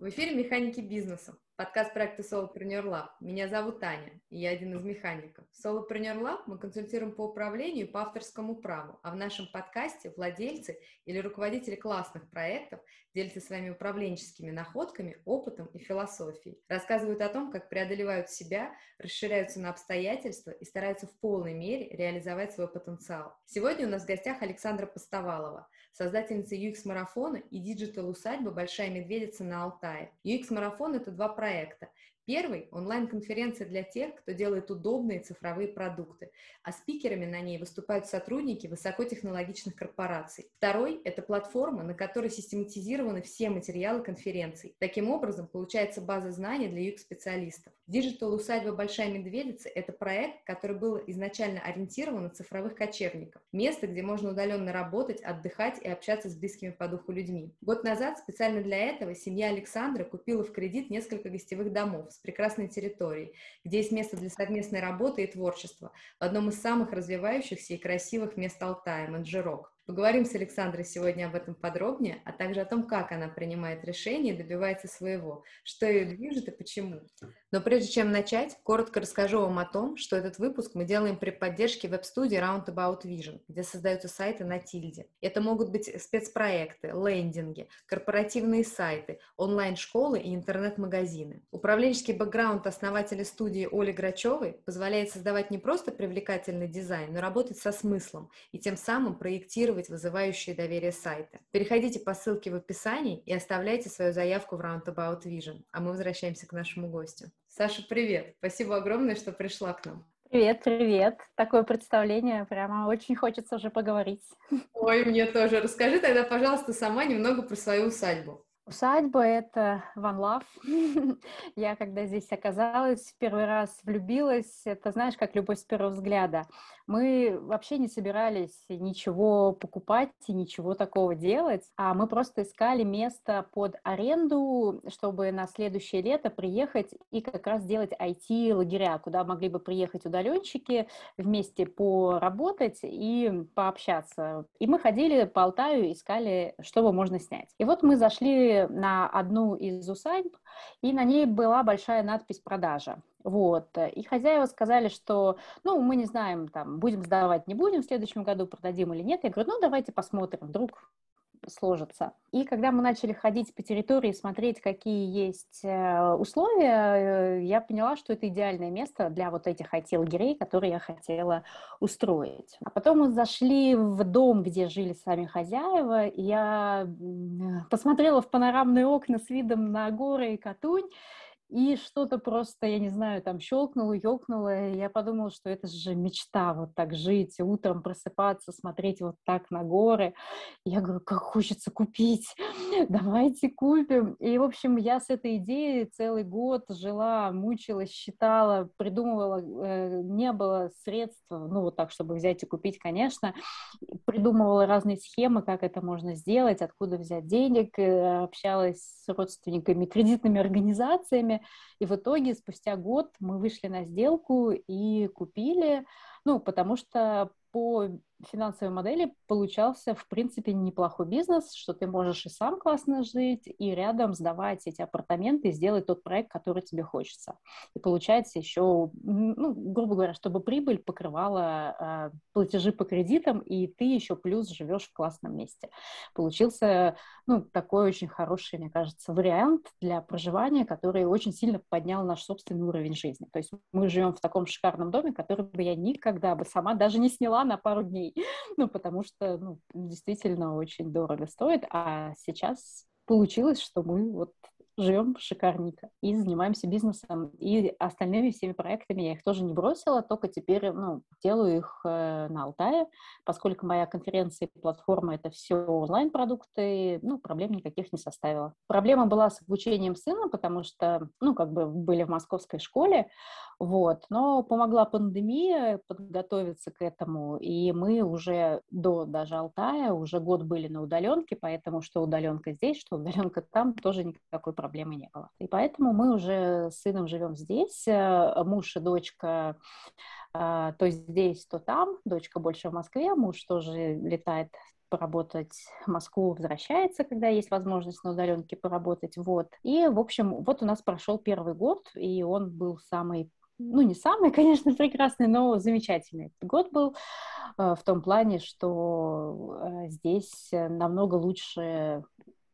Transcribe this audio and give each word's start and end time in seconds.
В 0.00 0.08
эфире 0.08 0.34
«Механики 0.34 0.80
бизнеса», 0.80 1.36
подкаст 1.56 1.92
проекта 1.92 2.22
Solopreneur 2.22 2.86
Lab. 2.86 3.08
Меня 3.20 3.48
зовут 3.48 3.80
Таня, 3.80 4.18
и 4.30 4.38
я 4.38 4.48
один 4.48 4.74
из 4.74 4.82
механиков. 4.82 5.44
В 5.52 5.62
Solopreneur 5.62 6.18
Lab 6.18 6.38
мы 6.46 6.56
консультируем 6.56 7.12
по 7.14 7.26
управлению 7.26 7.86
и 7.86 7.90
по 7.90 8.00
авторскому 8.00 8.56
праву, 8.56 8.98
а 9.02 9.10
в 9.10 9.16
нашем 9.16 9.46
подкасте 9.52 10.10
владельцы 10.16 10.80
или 11.04 11.18
руководители 11.18 11.74
классных 11.74 12.30
проектов 12.30 12.80
делятся 13.14 13.40
своими 13.40 13.68
управленческими 13.68 14.50
находками, 14.50 15.20
опытом 15.26 15.66
и 15.74 15.78
философией. 15.78 16.58
Рассказывают 16.66 17.20
о 17.20 17.28
том, 17.28 17.52
как 17.52 17.68
преодолевают 17.68 18.30
себя, 18.30 18.72
расширяются 18.96 19.60
на 19.60 19.68
обстоятельства 19.68 20.50
и 20.50 20.64
стараются 20.64 21.08
в 21.08 21.20
полной 21.20 21.52
мере 21.52 21.94
реализовать 21.94 22.54
свой 22.54 22.68
потенциал. 22.68 23.34
Сегодня 23.44 23.86
у 23.86 23.90
нас 23.90 24.04
в 24.04 24.08
гостях 24.08 24.40
Александра 24.40 24.86
Постовалова– 24.86 25.68
создательница 25.92 26.54
UX-марафона 26.54 27.36
и 27.50 27.58
digital-усадьба 27.58 28.50
«Большая 28.50 28.90
медведица» 28.90 29.44
на 29.44 29.64
Алтае. 29.64 30.12
UX-марафон– 30.24 30.94
это 30.96 31.10
два 31.10 31.28
проекта. 31.28 31.88
Первый– 32.26 32.68
онлайн-конференция 32.70 33.66
для 33.66 33.82
тех, 33.82 34.14
кто 34.14 34.32
делает 34.32 34.70
удобные 34.70 35.20
цифровые 35.20 35.68
продукты, 35.68 36.30
а 36.62 36.70
спикерами 36.70 37.24
на 37.24 37.40
ней 37.40 37.58
выступают 37.58 38.06
сотрудники 38.06 38.66
высокотехнологичных 38.66 39.74
корпораций. 39.74 40.48
Второй– 40.58 41.00
это 41.04 41.22
платформа, 41.22 41.82
на 41.82 41.94
которой 41.94 42.30
систематизированы 42.30 43.22
все 43.22 43.50
материалы 43.50 44.02
конференций. 44.02 44.76
Таким 44.78 45.10
образом, 45.10 45.48
получается 45.48 46.00
база 46.00 46.30
знаний 46.30 46.68
для 46.68 46.88
UX-специалистов. 46.90 47.72
Digital 47.88 48.28
усадьба 48.28 48.72
«Большая 48.72 49.10
медведица»– 49.10 49.68
это 49.74 49.92
проект, 49.92 50.44
который 50.44 50.76
был 50.76 51.00
изначально 51.08 51.60
ориентирован 51.60 52.24
на 52.24 52.30
цифровых 52.30 52.76
кочевников. 52.76 53.42
Место, 53.50 53.88
где 53.88 54.02
можно 54.02 54.30
удаленно 54.30 54.72
работать, 54.72 55.20
отдыхать 55.22 55.82
и 55.82 55.88
общаться 55.88 56.28
с 56.28 56.36
близкими 56.36 56.70
по 56.70 56.86
духу 56.86 57.10
людьми. 57.10 57.56
Год 57.60 57.82
назад 57.82 58.18
специально 58.18 58.62
для 58.62 58.76
этого 58.76 59.16
семья 59.16 59.48
Александра 59.48 60.04
купила 60.04 60.44
в 60.44 60.52
кредит 60.52 60.90
несколько 60.90 61.30
гостевых 61.30 61.72
домов 61.72 62.09
с 62.10 62.18
прекрасной 62.18 62.68
территорией, 62.68 63.34
где 63.64 63.78
есть 63.78 63.92
место 63.92 64.16
для 64.16 64.30
совместной 64.30 64.80
работы 64.80 65.24
и 65.24 65.26
творчества 65.26 65.92
в 66.18 66.24
одном 66.24 66.48
из 66.48 66.60
самых 66.60 66.92
развивающихся 66.92 67.74
и 67.74 67.78
красивых 67.78 68.36
мест 68.36 68.62
Алтая– 68.62 69.08
Манджирок. 69.10 69.72
Поговорим 69.86 70.24
с 70.24 70.34
Александрой 70.36 70.84
сегодня 70.84 71.26
об 71.26 71.34
этом 71.34 71.56
подробнее, 71.56 72.22
а 72.24 72.30
также 72.30 72.60
о 72.60 72.64
том, 72.64 72.86
как 72.86 73.10
она 73.10 73.26
принимает 73.26 73.84
решения 73.84 74.32
и 74.32 74.36
добивается 74.36 74.86
своего, 74.86 75.42
что 75.64 75.86
ее 75.86 76.04
движет 76.04 76.46
и 76.46 76.52
почему. 76.52 77.00
Но 77.50 77.60
прежде 77.60 77.90
чем 77.90 78.12
начать, 78.12 78.56
коротко 78.62 79.00
расскажу 79.00 79.40
вам 79.40 79.58
о 79.58 79.64
том, 79.64 79.96
что 79.96 80.16
этот 80.16 80.38
выпуск 80.38 80.72
мы 80.74 80.84
делаем 80.84 81.16
при 81.16 81.30
поддержке 81.30 81.88
веб-студии 81.88 82.38
Roundabout 82.38 83.02
Vision, 83.04 83.40
где 83.48 83.64
создаются 83.64 84.06
сайты 84.06 84.44
на 84.44 84.60
тильде. 84.60 85.06
Это 85.20 85.40
могут 85.40 85.70
быть 85.70 85.90
спецпроекты, 86.00 86.88
лендинги, 86.88 87.68
корпоративные 87.86 88.64
сайты, 88.64 89.18
онлайн-школы 89.36 90.20
и 90.20 90.34
интернет-магазины. 90.34 91.42
Управленческий 91.50 92.14
бэкграунд 92.14 92.64
основателя 92.68 93.24
студии 93.24 93.68
Оли 93.70 93.90
Грачевой 93.90 94.60
позволяет 94.64 95.10
создавать 95.10 95.50
не 95.50 95.58
просто 95.58 95.90
привлекательный 95.90 96.68
дизайн, 96.68 97.12
но 97.12 97.20
работать 97.20 97.58
со 97.58 97.72
смыслом 97.72 98.30
и 98.52 98.58
тем 98.60 98.76
самым 98.76 99.18
проектировать 99.18 99.69
редактировать 99.70 99.88
вызывающие 99.88 100.54
доверие 100.54 100.92
сайты. 100.92 101.38
Переходите 101.52 102.00
по 102.00 102.14
ссылке 102.14 102.50
в 102.50 102.54
описании 102.56 103.22
и 103.24 103.32
оставляйте 103.32 103.88
свою 103.88 104.12
заявку 104.12 104.56
в 104.56 104.60
Roundabout 104.60 105.22
Vision. 105.24 105.62
А 105.72 105.80
мы 105.80 105.90
возвращаемся 105.90 106.46
к 106.46 106.52
нашему 106.52 106.88
гостю. 106.88 107.30
Саша, 107.48 107.82
привет! 107.88 108.34
Спасибо 108.38 108.76
огромное, 108.76 109.14
что 109.14 109.32
пришла 109.32 109.72
к 109.72 109.86
нам. 109.86 110.04
Привет, 110.30 110.62
привет. 110.62 111.18
Такое 111.34 111.62
представление, 111.64 112.44
прямо 112.44 112.86
очень 112.86 113.16
хочется 113.16 113.56
уже 113.56 113.70
поговорить. 113.70 114.22
Ой, 114.72 115.04
мне 115.04 115.26
тоже. 115.26 115.60
Расскажи 115.60 115.98
тогда, 115.98 116.22
пожалуйста, 116.22 116.72
сама 116.72 117.04
немного 117.04 117.42
про 117.42 117.56
свою 117.56 117.86
усадьбу. 117.86 118.44
Усадьба— 118.70 119.24
это 119.24 119.82
One 119.96 120.18
Love. 120.18 121.18
Я, 121.56 121.74
когда 121.74 122.06
здесь 122.06 122.30
оказалась, 122.30 123.12
первый 123.18 123.46
раз 123.46 123.80
влюбилась. 123.82 124.62
Это, 124.64 124.92
знаешь, 124.92 125.16
как 125.16 125.34
любовь 125.34 125.58
с 125.58 125.64
первого 125.64 125.90
взгляда. 125.90 126.44
Мы 126.90 127.38
вообще 127.40 127.78
не 127.78 127.86
собирались 127.86 128.64
ничего 128.68 129.52
покупать 129.52 130.10
и 130.26 130.32
ничего 130.32 130.74
такого 130.74 131.14
делать, 131.14 131.62
а 131.76 131.94
мы 131.94 132.08
просто 132.08 132.42
искали 132.42 132.82
место 132.82 133.46
под 133.52 133.76
аренду, 133.84 134.82
чтобы 134.88 135.30
на 135.30 135.46
следующее 135.46 136.02
лето 136.02 136.30
приехать 136.30 136.90
и 137.12 137.20
как 137.20 137.46
раз 137.46 137.62
сделать 137.62 137.92
IT-лагеря, 137.92 138.98
куда 138.98 139.22
могли 139.22 139.48
бы 139.48 139.60
приехать 139.60 140.04
удаленщики 140.04 140.88
вместе 141.16 141.64
поработать 141.64 142.80
и 142.82 143.44
пообщаться. 143.54 144.46
И 144.58 144.66
мы 144.66 144.80
ходили 144.80 145.26
по 145.26 145.44
Алтаю, 145.44 145.92
искали, 145.92 146.56
что 146.60 146.82
бы 146.82 146.92
можно 146.92 147.20
снять. 147.20 147.54
И 147.58 147.64
вот 147.64 147.84
мы 147.84 147.98
зашли 147.98 148.66
на 148.68 149.08
одну 149.08 149.54
из 149.54 149.88
усадьб, 149.88 150.36
и 150.82 150.92
на 150.92 151.04
ней 151.04 151.26
была 151.26 151.62
большая 151.62 152.02
надпись 152.02 152.40
«Продажа». 152.40 153.00
Вот. 153.24 153.76
И 153.76 154.02
хозяева 154.02 154.46
сказали, 154.46 154.88
что, 154.88 155.36
ну, 155.64 155.80
мы 155.80 155.96
не 155.96 156.04
знаем, 156.06 156.48
там, 156.48 156.78
будем 156.78 157.02
сдавать, 157.02 157.46
не 157.46 157.54
будем 157.54 157.82
в 157.82 157.86
следующем 157.86 158.22
году, 158.22 158.46
продадим 158.46 158.92
или 158.94 159.02
нет. 159.02 159.20
Я 159.22 159.30
говорю, 159.30 159.50
ну, 159.50 159.60
давайте 159.60 159.92
посмотрим, 159.92 160.40
вдруг 160.42 160.90
сложится. 161.48 162.12
И 162.32 162.44
когда 162.44 162.70
мы 162.70 162.82
начали 162.82 163.12
ходить 163.12 163.54
по 163.54 163.62
территории, 163.62 164.12
смотреть, 164.12 164.60
какие 164.60 165.06
есть 165.10 165.60
э, 165.62 166.12
условия, 166.12 167.38
э, 167.38 167.42
я 167.44 167.60
поняла, 167.60 167.96
что 167.96 168.12
это 168.12 168.28
идеальное 168.28 168.70
место 168.70 169.08
для 169.10 169.30
вот 169.30 169.46
этих 169.46 169.72
IT-лагерей, 169.72 170.36
которые 170.36 170.72
я 170.72 170.78
хотела 170.78 171.44
устроить. 171.80 172.58
А 172.64 172.70
потом 172.70 172.98
мы 173.00 173.10
зашли 173.10 173.74
в 173.74 174.04
дом, 174.04 174.42
где 174.42 174.68
жили 174.68 174.92
сами 174.92 175.24
хозяева, 175.24 176.06
и 176.06 176.22
я 176.22 176.86
посмотрела 177.70 178.20
в 178.20 178.28
панорамные 178.28 178.86
окна 178.86 179.18
с 179.18 179.30
видом 179.30 179.72
на 179.72 179.90
горы 179.90 180.34
и 180.34 180.36
Катунь, 180.36 180.90
и 181.50 181.76
что-то 181.76 182.18
просто, 182.18 182.66
я 182.66 182.78
не 182.78 182.90
знаю, 182.90 183.22
там 183.22 183.40
щелкнуло, 183.40 183.92
ёкнуло, 183.92 184.68
и 184.68 184.76
я 184.76 184.88
подумала, 184.88 185.30
что 185.30 185.50
это 185.50 185.66
же 185.66 185.94
мечта, 185.94 186.54
вот 186.54 186.74
так 186.74 186.94
жить, 186.94 187.40
утром 187.40 187.82
просыпаться, 187.82 188.52
смотреть 188.52 189.00
вот 189.00 189.16
так 189.24 189.50
на 189.50 189.64
горы. 189.64 190.14
И 190.64 190.70
я 190.70 190.80
говорю, 190.80 191.00
как 191.00 191.18
хочется 191.18 191.72
купить, 191.72 192.36
давайте 192.88 193.48
купим. 193.48 194.14
И, 194.14 194.38
в 194.38 194.44
общем, 194.44 194.76
я 194.76 195.00
с 195.00 195.10
этой 195.10 195.38
идеей 195.38 195.86
целый 195.86 196.22
год 196.22 196.66
жила, 196.68 197.32
мучилась, 197.32 197.90
считала, 197.90 198.68
придумывала, 198.76 199.40
э, 199.40 200.02
не 200.02 200.32
было 200.32 200.70
средств, 200.84 201.24
ну, 201.30 201.62
вот 201.62 201.76
так, 201.76 201.90
чтобы 201.90 202.14
взять 202.14 202.42
и 202.44 202.46
купить, 202.46 202.78
конечно, 202.78 203.34
придумывала 204.04 204.66
разные 204.66 204.98
схемы, 204.98 205.42
как 205.42 205.64
это 205.64 205.84
можно 205.84 206.14
сделать, 206.14 206.62
откуда 206.62 206.96
взять 206.96 207.26
денег, 207.26 207.76
э, 207.76 208.22
общалась 208.22 208.82
с 209.04 209.08
родственниками, 209.08 209.86
кредитными 209.86 210.40
организациями, 210.40 211.39
и 211.78 211.86
в 211.86 211.94
итоге 211.94 212.34
спустя 212.34 212.76
год 212.76 213.14
мы 213.20 213.38
вышли 213.38 213.68
на 213.68 213.84
сделку 213.84 214.50
и 214.50 215.08
купили, 215.08 215.86
ну, 216.24 216.40
потому 216.40 216.76
что 216.76 217.30
по 217.52 217.88
финансовой 218.28 218.72
модели 218.72 219.14
получался, 219.26 219.94
в 219.94 220.06
принципе, 220.08 220.52
неплохой 220.52 221.06
бизнес, 221.06 221.54
что 221.54 221.72
ты 221.72 221.86
можешь 221.86 222.26
и 222.26 222.28
сам 222.28 222.58
классно 222.58 223.02
жить, 223.02 223.44
и 223.46 223.74
рядом 223.74 224.14
сдавать 224.14 224.66
эти 224.66 224.82
апартаменты 224.82 225.48
и 225.48 225.52
сделать 225.52 225.86
тот 225.86 226.02
проект, 226.02 226.30
который 226.30 226.62
тебе 226.62 226.82
хочется. 226.82 227.38
И 227.74 227.78
получается 227.78 228.38
еще, 228.38 228.90
ну, 229.02 229.54
грубо 229.54 229.94
говоря, 229.94 230.14
чтобы 230.14 230.40
прибыль 230.40 230.78
покрывала 230.78 232.10
э, 232.12 232.16
платежи 232.32 232.72
по 232.72 232.84
кредитам, 232.84 233.40
и 233.40 233.66
ты 233.66 233.84
еще 233.84 234.16
плюс 234.16 234.48
живешь 234.48 234.84
в 234.84 234.92
классном 234.92 235.36
месте. 235.36 235.70
Получился, 236.14 236.96
ну, 237.26 237.42
такой 237.42 237.86
очень 237.86 238.08
хороший, 238.08 238.58
мне 238.58 238.70
кажется, 238.70 239.12
вариант 239.12 239.66
для 239.80 240.00
проживания, 240.02 240.64
который 240.64 241.04
очень 241.04 241.32
сильно 241.32 241.60
поднял 241.68 242.04
наш 242.04 242.22
собственный 242.22 242.66
уровень 242.66 242.94
жизни. 242.94 243.26
То 243.32 243.38
есть 243.38 243.50
мы 243.72 243.88
живем 243.88 244.14
в 244.14 244.20
таком 244.20 244.46
шикарном 244.46 244.90
доме, 244.90 245.12
который 245.12 245.44
бы 245.44 245.62
я 245.62 245.74
никогда 245.74 246.34
бы 246.34 246.44
сама 246.44 246.74
даже 246.74 246.98
не 246.98 247.08
сняла 247.08 247.44
на 247.44 247.56
пару 247.56 247.82
дней 247.82 248.09
ну, 248.56 248.68
потому 248.68 249.02
что, 249.04 249.38
ну, 249.38 249.58
действительно 249.74 250.54
очень 250.56 250.92
дорого 250.92 251.26
стоит, 251.26 251.64
а 251.70 252.14
сейчас 252.18 252.86
получилось, 253.06 253.60
что 253.60 253.82
мы 253.82 254.10
вот 254.12 254.32
живем 254.76 255.16
шикарненько 255.18 255.90
и 256.02 256.14
занимаемся 256.14 256.66
бизнесом. 256.66 257.30
И 257.38 257.74
остальными 257.78 258.30
всеми 258.30 258.52
проектами 258.52 259.02
я 259.02 259.12
их 259.12 259.22
тоже 259.22 259.44
не 259.44 259.52
бросила, 259.52 260.02
только 260.02 260.28
теперь 260.28 260.72
ну, 260.72 261.02
делаю 261.22 261.58
их 261.58 261.80
э, 261.84 262.28
на 262.28 262.44
Алтае, 262.44 262.86
поскольку 263.24 263.66
моя 263.66 263.86
конференция 263.86 264.46
и 264.46 264.58
платформа— 264.58 265.14
это 265.16 265.30
все 265.30 265.56
онлайн-продукты, 265.56 267.00
ну, 267.02 267.18
проблем 267.18 267.52
никаких 267.52 267.92
не 267.92 267.98
составила. 267.98 268.54
Проблема 268.66 269.06
была 269.06 269.30
с 269.30 269.42
обучением 269.42 269.96
сына, 269.96 270.28
потому 270.28 270.62
что, 270.62 271.08
ну, 271.20 271.34
как 271.34 271.52
бы 271.52 271.66
были 271.66 272.02
в 272.04 272.08
московской 272.08 272.58
школе, 272.58 273.08
вот, 273.60 274.04
но 274.08 274.42
помогла 274.42 274.86
пандемия 274.86 275.80
подготовиться 275.86 276.70
к 276.70 276.80
этому, 276.80 277.36
и 277.36 277.72
мы 277.72 278.00
уже 278.00 278.62
до 278.70 279.04
даже 279.04 279.34
Алтая 279.36 279.92
уже 279.92 280.18
год 280.18 280.44
были 280.44 280.66
на 280.66 280.80
удаленке, 280.80 281.36
поэтому 281.36 281.82
что 281.82 282.00
удаленка 282.00 282.52
здесь, 282.52 282.80
что 282.80 282.96
удаленка 282.96 283.42
там, 283.42 283.74
тоже 283.74 284.04
никакой 284.04 284.54
проблемы 284.60 284.96
не 284.96 285.08
было. 285.14 285.30
И 285.38 285.46
поэтому 285.46 285.94
мы 285.94 286.14
уже 286.14 286.70
с 286.70 286.82
сыном 286.82 287.08
живем 287.08 287.34
здесь, 287.34 287.88
э, 287.88 288.44
муж 288.44 288.76
и 288.76 288.80
дочка 288.80 289.56
э, 290.34 290.72
то 290.78 290.90
здесь, 290.90 291.46
то 291.46 291.58
там, 291.58 291.96
дочка 292.04 292.40
больше 292.40 292.68
в 292.68 292.74
Москве, 292.74 293.14
муж 293.14 293.42
тоже 293.44 293.94
летает 293.94 294.50
поработать 294.90 295.54
в 295.86 295.88
Москву, 295.88 296.30
возвращается, 296.30 297.04
когда 297.04 297.28
есть 297.28 297.50
возможность 297.50 298.04
на 298.04 298.10
удаленке 298.10 298.56
поработать, 298.56 299.16
вот. 299.16 299.48
И, 299.62 299.86
в 299.86 299.98
общем, 299.98 300.42
вот 300.44 300.62
у 300.62 300.66
нас 300.66 300.82
прошел 300.82 301.16
первый 301.16 301.54
год, 301.54 301.88
и 301.94 302.22
он 302.22 302.50
был 302.50 302.78
самый 302.90 303.30
ну, 303.62 303.82
не 303.82 303.94
самый, 303.94 304.30
конечно, 304.32 304.74
прекрасный, 304.74 305.26
но 305.26 305.58
замечательный 305.58 306.32
год 306.42 306.70
был 306.70 306.96
э, 307.56 307.74
в 307.78 307.82
том 307.82 308.02
плане, 308.02 308.40
что 308.40 309.86
здесь 309.88 310.48
намного 310.52 311.14
лучше 311.14 312.02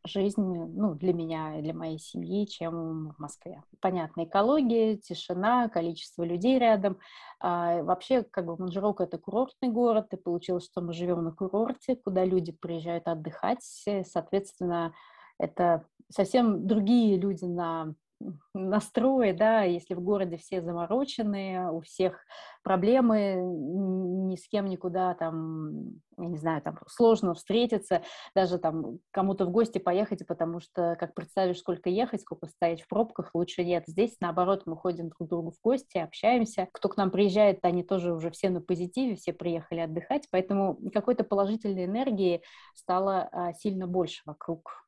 жизнь 0.06 0.42
ну, 0.42 0.94
для 0.94 1.12
меня 1.12 1.58
и 1.58 1.62
для 1.62 1.74
моей 1.74 1.98
семьи, 1.98 2.46
чем 2.46 3.10
в 3.10 3.18
Москве. 3.18 3.62
Понятно, 3.80 4.24
экология, 4.24 4.96
тишина, 4.96 5.68
количество 5.68 6.22
людей 6.22 6.58
рядом. 6.58 6.98
А, 7.40 7.82
вообще, 7.82 8.22
как 8.22 8.46
бы 8.46 8.56
Манжирок— 8.56 9.00
это 9.02 9.18
курортный 9.18 9.68
город, 9.68 10.12
и 10.12 10.16
получилось, 10.16 10.64
что 10.64 10.80
мы 10.80 10.92
живем 10.92 11.24
на 11.24 11.32
курорте, 11.32 11.96
куда 11.96 12.24
люди 12.24 12.52
приезжают 12.52 13.08
отдыхать. 13.08 13.62
Соответственно, 14.04 14.94
это 15.38 15.84
совсем 16.10 16.66
другие 16.66 17.16
люди 17.16 17.44
на 17.44 17.94
настрои, 18.54 19.32
да, 19.32 19.62
если 19.62 19.94
в 19.94 20.00
городе 20.00 20.36
все 20.36 20.62
замороченные, 20.62 21.70
у 21.70 21.80
всех 21.80 22.24
проблемы, 22.62 23.34
ни 23.36 24.36
с 24.36 24.48
кем 24.48 24.66
никуда 24.66 25.14
там, 25.14 26.00
я 26.18 26.26
не 26.26 26.38
знаю, 26.38 26.62
там 26.62 26.78
сложно 26.88 27.34
встретиться, 27.34 28.02
даже 28.34 28.58
там 28.58 28.98
кому-то 29.10 29.44
в 29.44 29.50
гости 29.50 29.78
поехать, 29.78 30.26
потому 30.26 30.60
что, 30.60 30.96
как 30.98 31.14
представишь, 31.14 31.58
сколько 31.58 31.90
ехать, 31.90 32.22
сколько 32.22 32.46
стоять 32.46 32.82
в 32.82 32.88
пробках, 32.88 33.30
лучше 33.34 33.64
нет. 33.64 33.84
Здесь, 33.86 34.16
наоборот, 34.20 34.62
мы 34.66 34.76
ходим 34.76 35.08
друг 35.08 35.28
к 35.28 35.30
другу 35.30 35.50
в 35.52 35.60
гости, 35.62 35.98
общаемся. 35.98 36.68
Кто 36.72 36.88
к 36.88 36.96
нам 36.96 37.10
приезжает, 37.10 37.58
они 37.62 37.82
тоже 37.82 38.12
уже 38.12 38.30
все 38.30 38.48
на 38.50 38.60
позитиве, 38.60 39.16
все 39.16 39.32
приехали 39.32 39.80
отдыхать, 39.80 40.26
поэтому 40.30 40.78
какой-то 40.92 41.24
положительной 41.24 41.84
энергии 41.84 42.42
стало 42.74 43.28
а, 43.30 43.52
сильно 43.52 43.86
больше 43.86 44.22
вокруг 44.24 44.85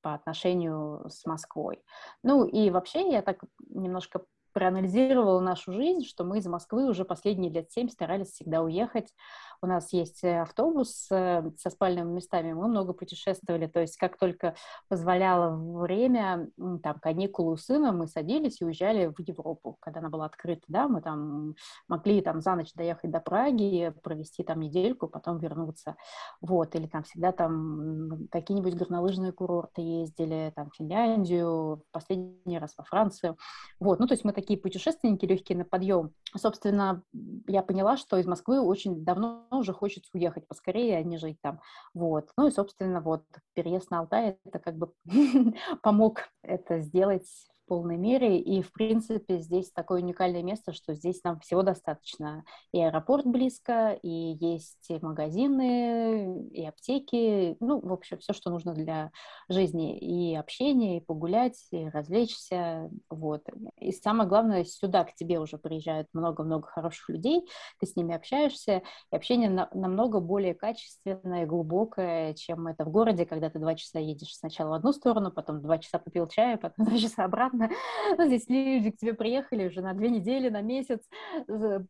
по 0.00 0.14
отношению 0.14 1.08
с 1.08 1.24
Москвой. 1.26 1.82
Ну 2.22 2.44
и 2.44 2.70
вообще 2.70 3.10
я 3.10 3.22
так 3.22 3.42
немножко 3.68 4.24
проанализировала 4.52 5.40
нашу 5.40 5.72
жизнь, 5.72 6.04
что 6.04 6.24
мы 6.24 6.38
из 6.38 6.46
Москвы 6.46 6.88
уже 6.88 7.04
последние 7.04 7.52
лет 7.52 7.70
семь 7.70 7.88
старались 7.88 8.32
всегда 8.32 8.62
уехать 8.62 9.12
у 9.62 9.66
нас 9.66 9.92
есть 9.92 10.24
э, 10.24 10.40
автобус 10.40 11.08
э, 11.10 11.50
со 11.58 11.70
спальными 11.70 12.12
местами, 12.12 12.52
мы 12.52 12.68
много 12.68 12.92
путешествовали, 12.92 13.66
то 13.66 13.80
есть 13.80 13.96
как 13.96 14.18
только 14.18 14.54
позволяло 14.88 15.54
время, 15.56 16.48
там, 16.82 16.98
каникулы 17.00 17.52
у 17.52 17.56
сына, 17.56 17.92
мы 17.92 18.06
садились 18.06 18.60
и 18.60 18.64
уезжали 18.64 19.06
в 19.06 19.20
Европу, 19.20 19.76
когда 19.80 20.00
она 20.00 20.08
была 20.08 20.26
открыта, 20.26 20.62
да, 20.68 20.88
мы 20.88 21.02
там 21.02 21.54
могли 21.88 22.22
там 22.22 22.40
за 22.40 22.54
ночь 22.54 22.72
доехать 22.74 23.10
до 23.10 23.20
Праги, 23.20 23.92
провести 24.02 24.42
там 24.42 24.60
недельку, 24.60 25.08
потом 25.08 25.38
вернуться, 25.38 25.96
вот, 26.40 26.74
или 26.74 26.86
там 26.86 27.02
всегда 27.02 27.32
там 27.32 28.28
какие-нибудь 28.30 28.74
горнолыжные 28.74 29.32
курорты 29.32 29.82
ездили, 29.82 30.52
там, 30.56 30.70
в 30.70 30.76
Финляндию, 30.76 31.82
последний 31.92 32.58
раз 32.58 32.74
во 32.78 32.84
Францию, 32.84 33.36
вот, 33.78 34.00
ну, 34.00 34.06
то 34.06 34.14
есть 34.14 34.24
мы 34.24 34.32
такие 34.32 34.58
путешественники 34.58 35.26
легкие 35.26 35.58
на 35.58 35.64
подъем. 35.64 36.12
Собственно, 36.36 37.02
я 37.46 37.62
поняла, 37.62 37.96
что 37.96 38.16
из 38.16 38.26
Москвы 38.26 38.60
очень 38.60 39.04
давно 39.04 39.46
уже 39.58 39.72
хочется 39.72 40.10
уехать 40.14 40.46
поскорее, 40.46 40.96
а 40.98 41.02
не 41.02 41.18
жить 41.18 41.38
там. 41.42 41.60
Вот. 41.94 42.30
Ну 42.36 42.48
и, 42.48 42.50
собственно, 42.50 43.00
вот 43.00 43.24
переезд 43.54 43.90
на 43.90 44.00
Алтай 44.00 44.38
это 44.44 44.58
как 44.58 44.76
бы 44.76 44.92
помог 45.82 46.22
это 46.42 46.80
сделать 46.80 47.26
полной 47.70 47.96
мере. 47.96 48.40
И, 48.40 48.62
в 48.62 48.72
принципе, 48.72 49.38
здесь 49.38 49.70
такое 49.70 50.02
уникальное 50.02 50.42
место, 50.42 50.72
что 50.72 50.92
здесь 50.92 51.22
нам 51.22 51.38
всего 51.38 51.62
достаточно. 51.62 52.42
И 52.72 52.82
аэропорт 52.82 53.24
близко, 53.26 53.92
и 54.02 54.08
есть 54.40 54.90
магазины, 55.02 56.48
и 56.48 56.66
аптеки. 56.66 57.56
Ну, 57.60 57.78
в 57.80 57.92
общем, 57.92 58.18
все, 58.18 58.32
что 58.32 58.50
нужно 58.50 58.74
для 58.74 59.12
жизни. 59.48 59.96
И 59.98 60.34
общения, 60.34 60.96
и 60.96 61.00
погулять, 61.00 61.64
и 61.70 61.88
развлечься. 61.88 62.90
Вот. 63.08 63.42
И 63.78 63.92
самое 63.92 64.28
главное, 64.28 64.64
сюда 64.64 65.04
к 65.04 65.14
тебе 65.14 65.38
уже 65.38 65.56
приезжают 65.56 66.08
много-много 66.12 66.66
хороших 66.66 67.08
людей, 67.08 67.46
ты 67.78 67.86
с 67.86 67.94
ними 67.94 68.16
общаешься, 68.16 68.82
и 69.12 69.16
общение 69.16 69.48
на, 69.48 69.68
намного 69.74 70.18
более 70.18 70.54
качественное 70.54 71.46
глубокое, 71.46 72.34
чем 72.34 72.66
это 72.66 72.84
в 72.84 72.90
городе, 72.90 73.26
когда 73.26 73.48
ты 73.48 73.60
два 73.60 73.76
часа 73.76 74.00
едешь 74.00 74.34
сначала 74.36 74.70
в 74.70 74.72
одну 74.72 74.92
сторону, 74.92 75.30
потом 75.30 75.62
два 75.62 75.78
часа 75.78 76.00
попил 76.00 76.26
чая, 76.26 76.56
потом 76.56 76.86
два 76.86 76.98
часа 76.98 77.24
обратно. 77.24 77.59
Ну, 78.18 78.26
здесь 78.26 78.48
люди 78.48 78.90
к 78.90 78.96
тебе 78.96 79.14
приехали 79.14 79.68
уже 79.68 79.80
на 79.82 79.94
две 79.94 80.10
недели, 80.10 80.48
на 80.48 80.62
месяц. 80.62 81.00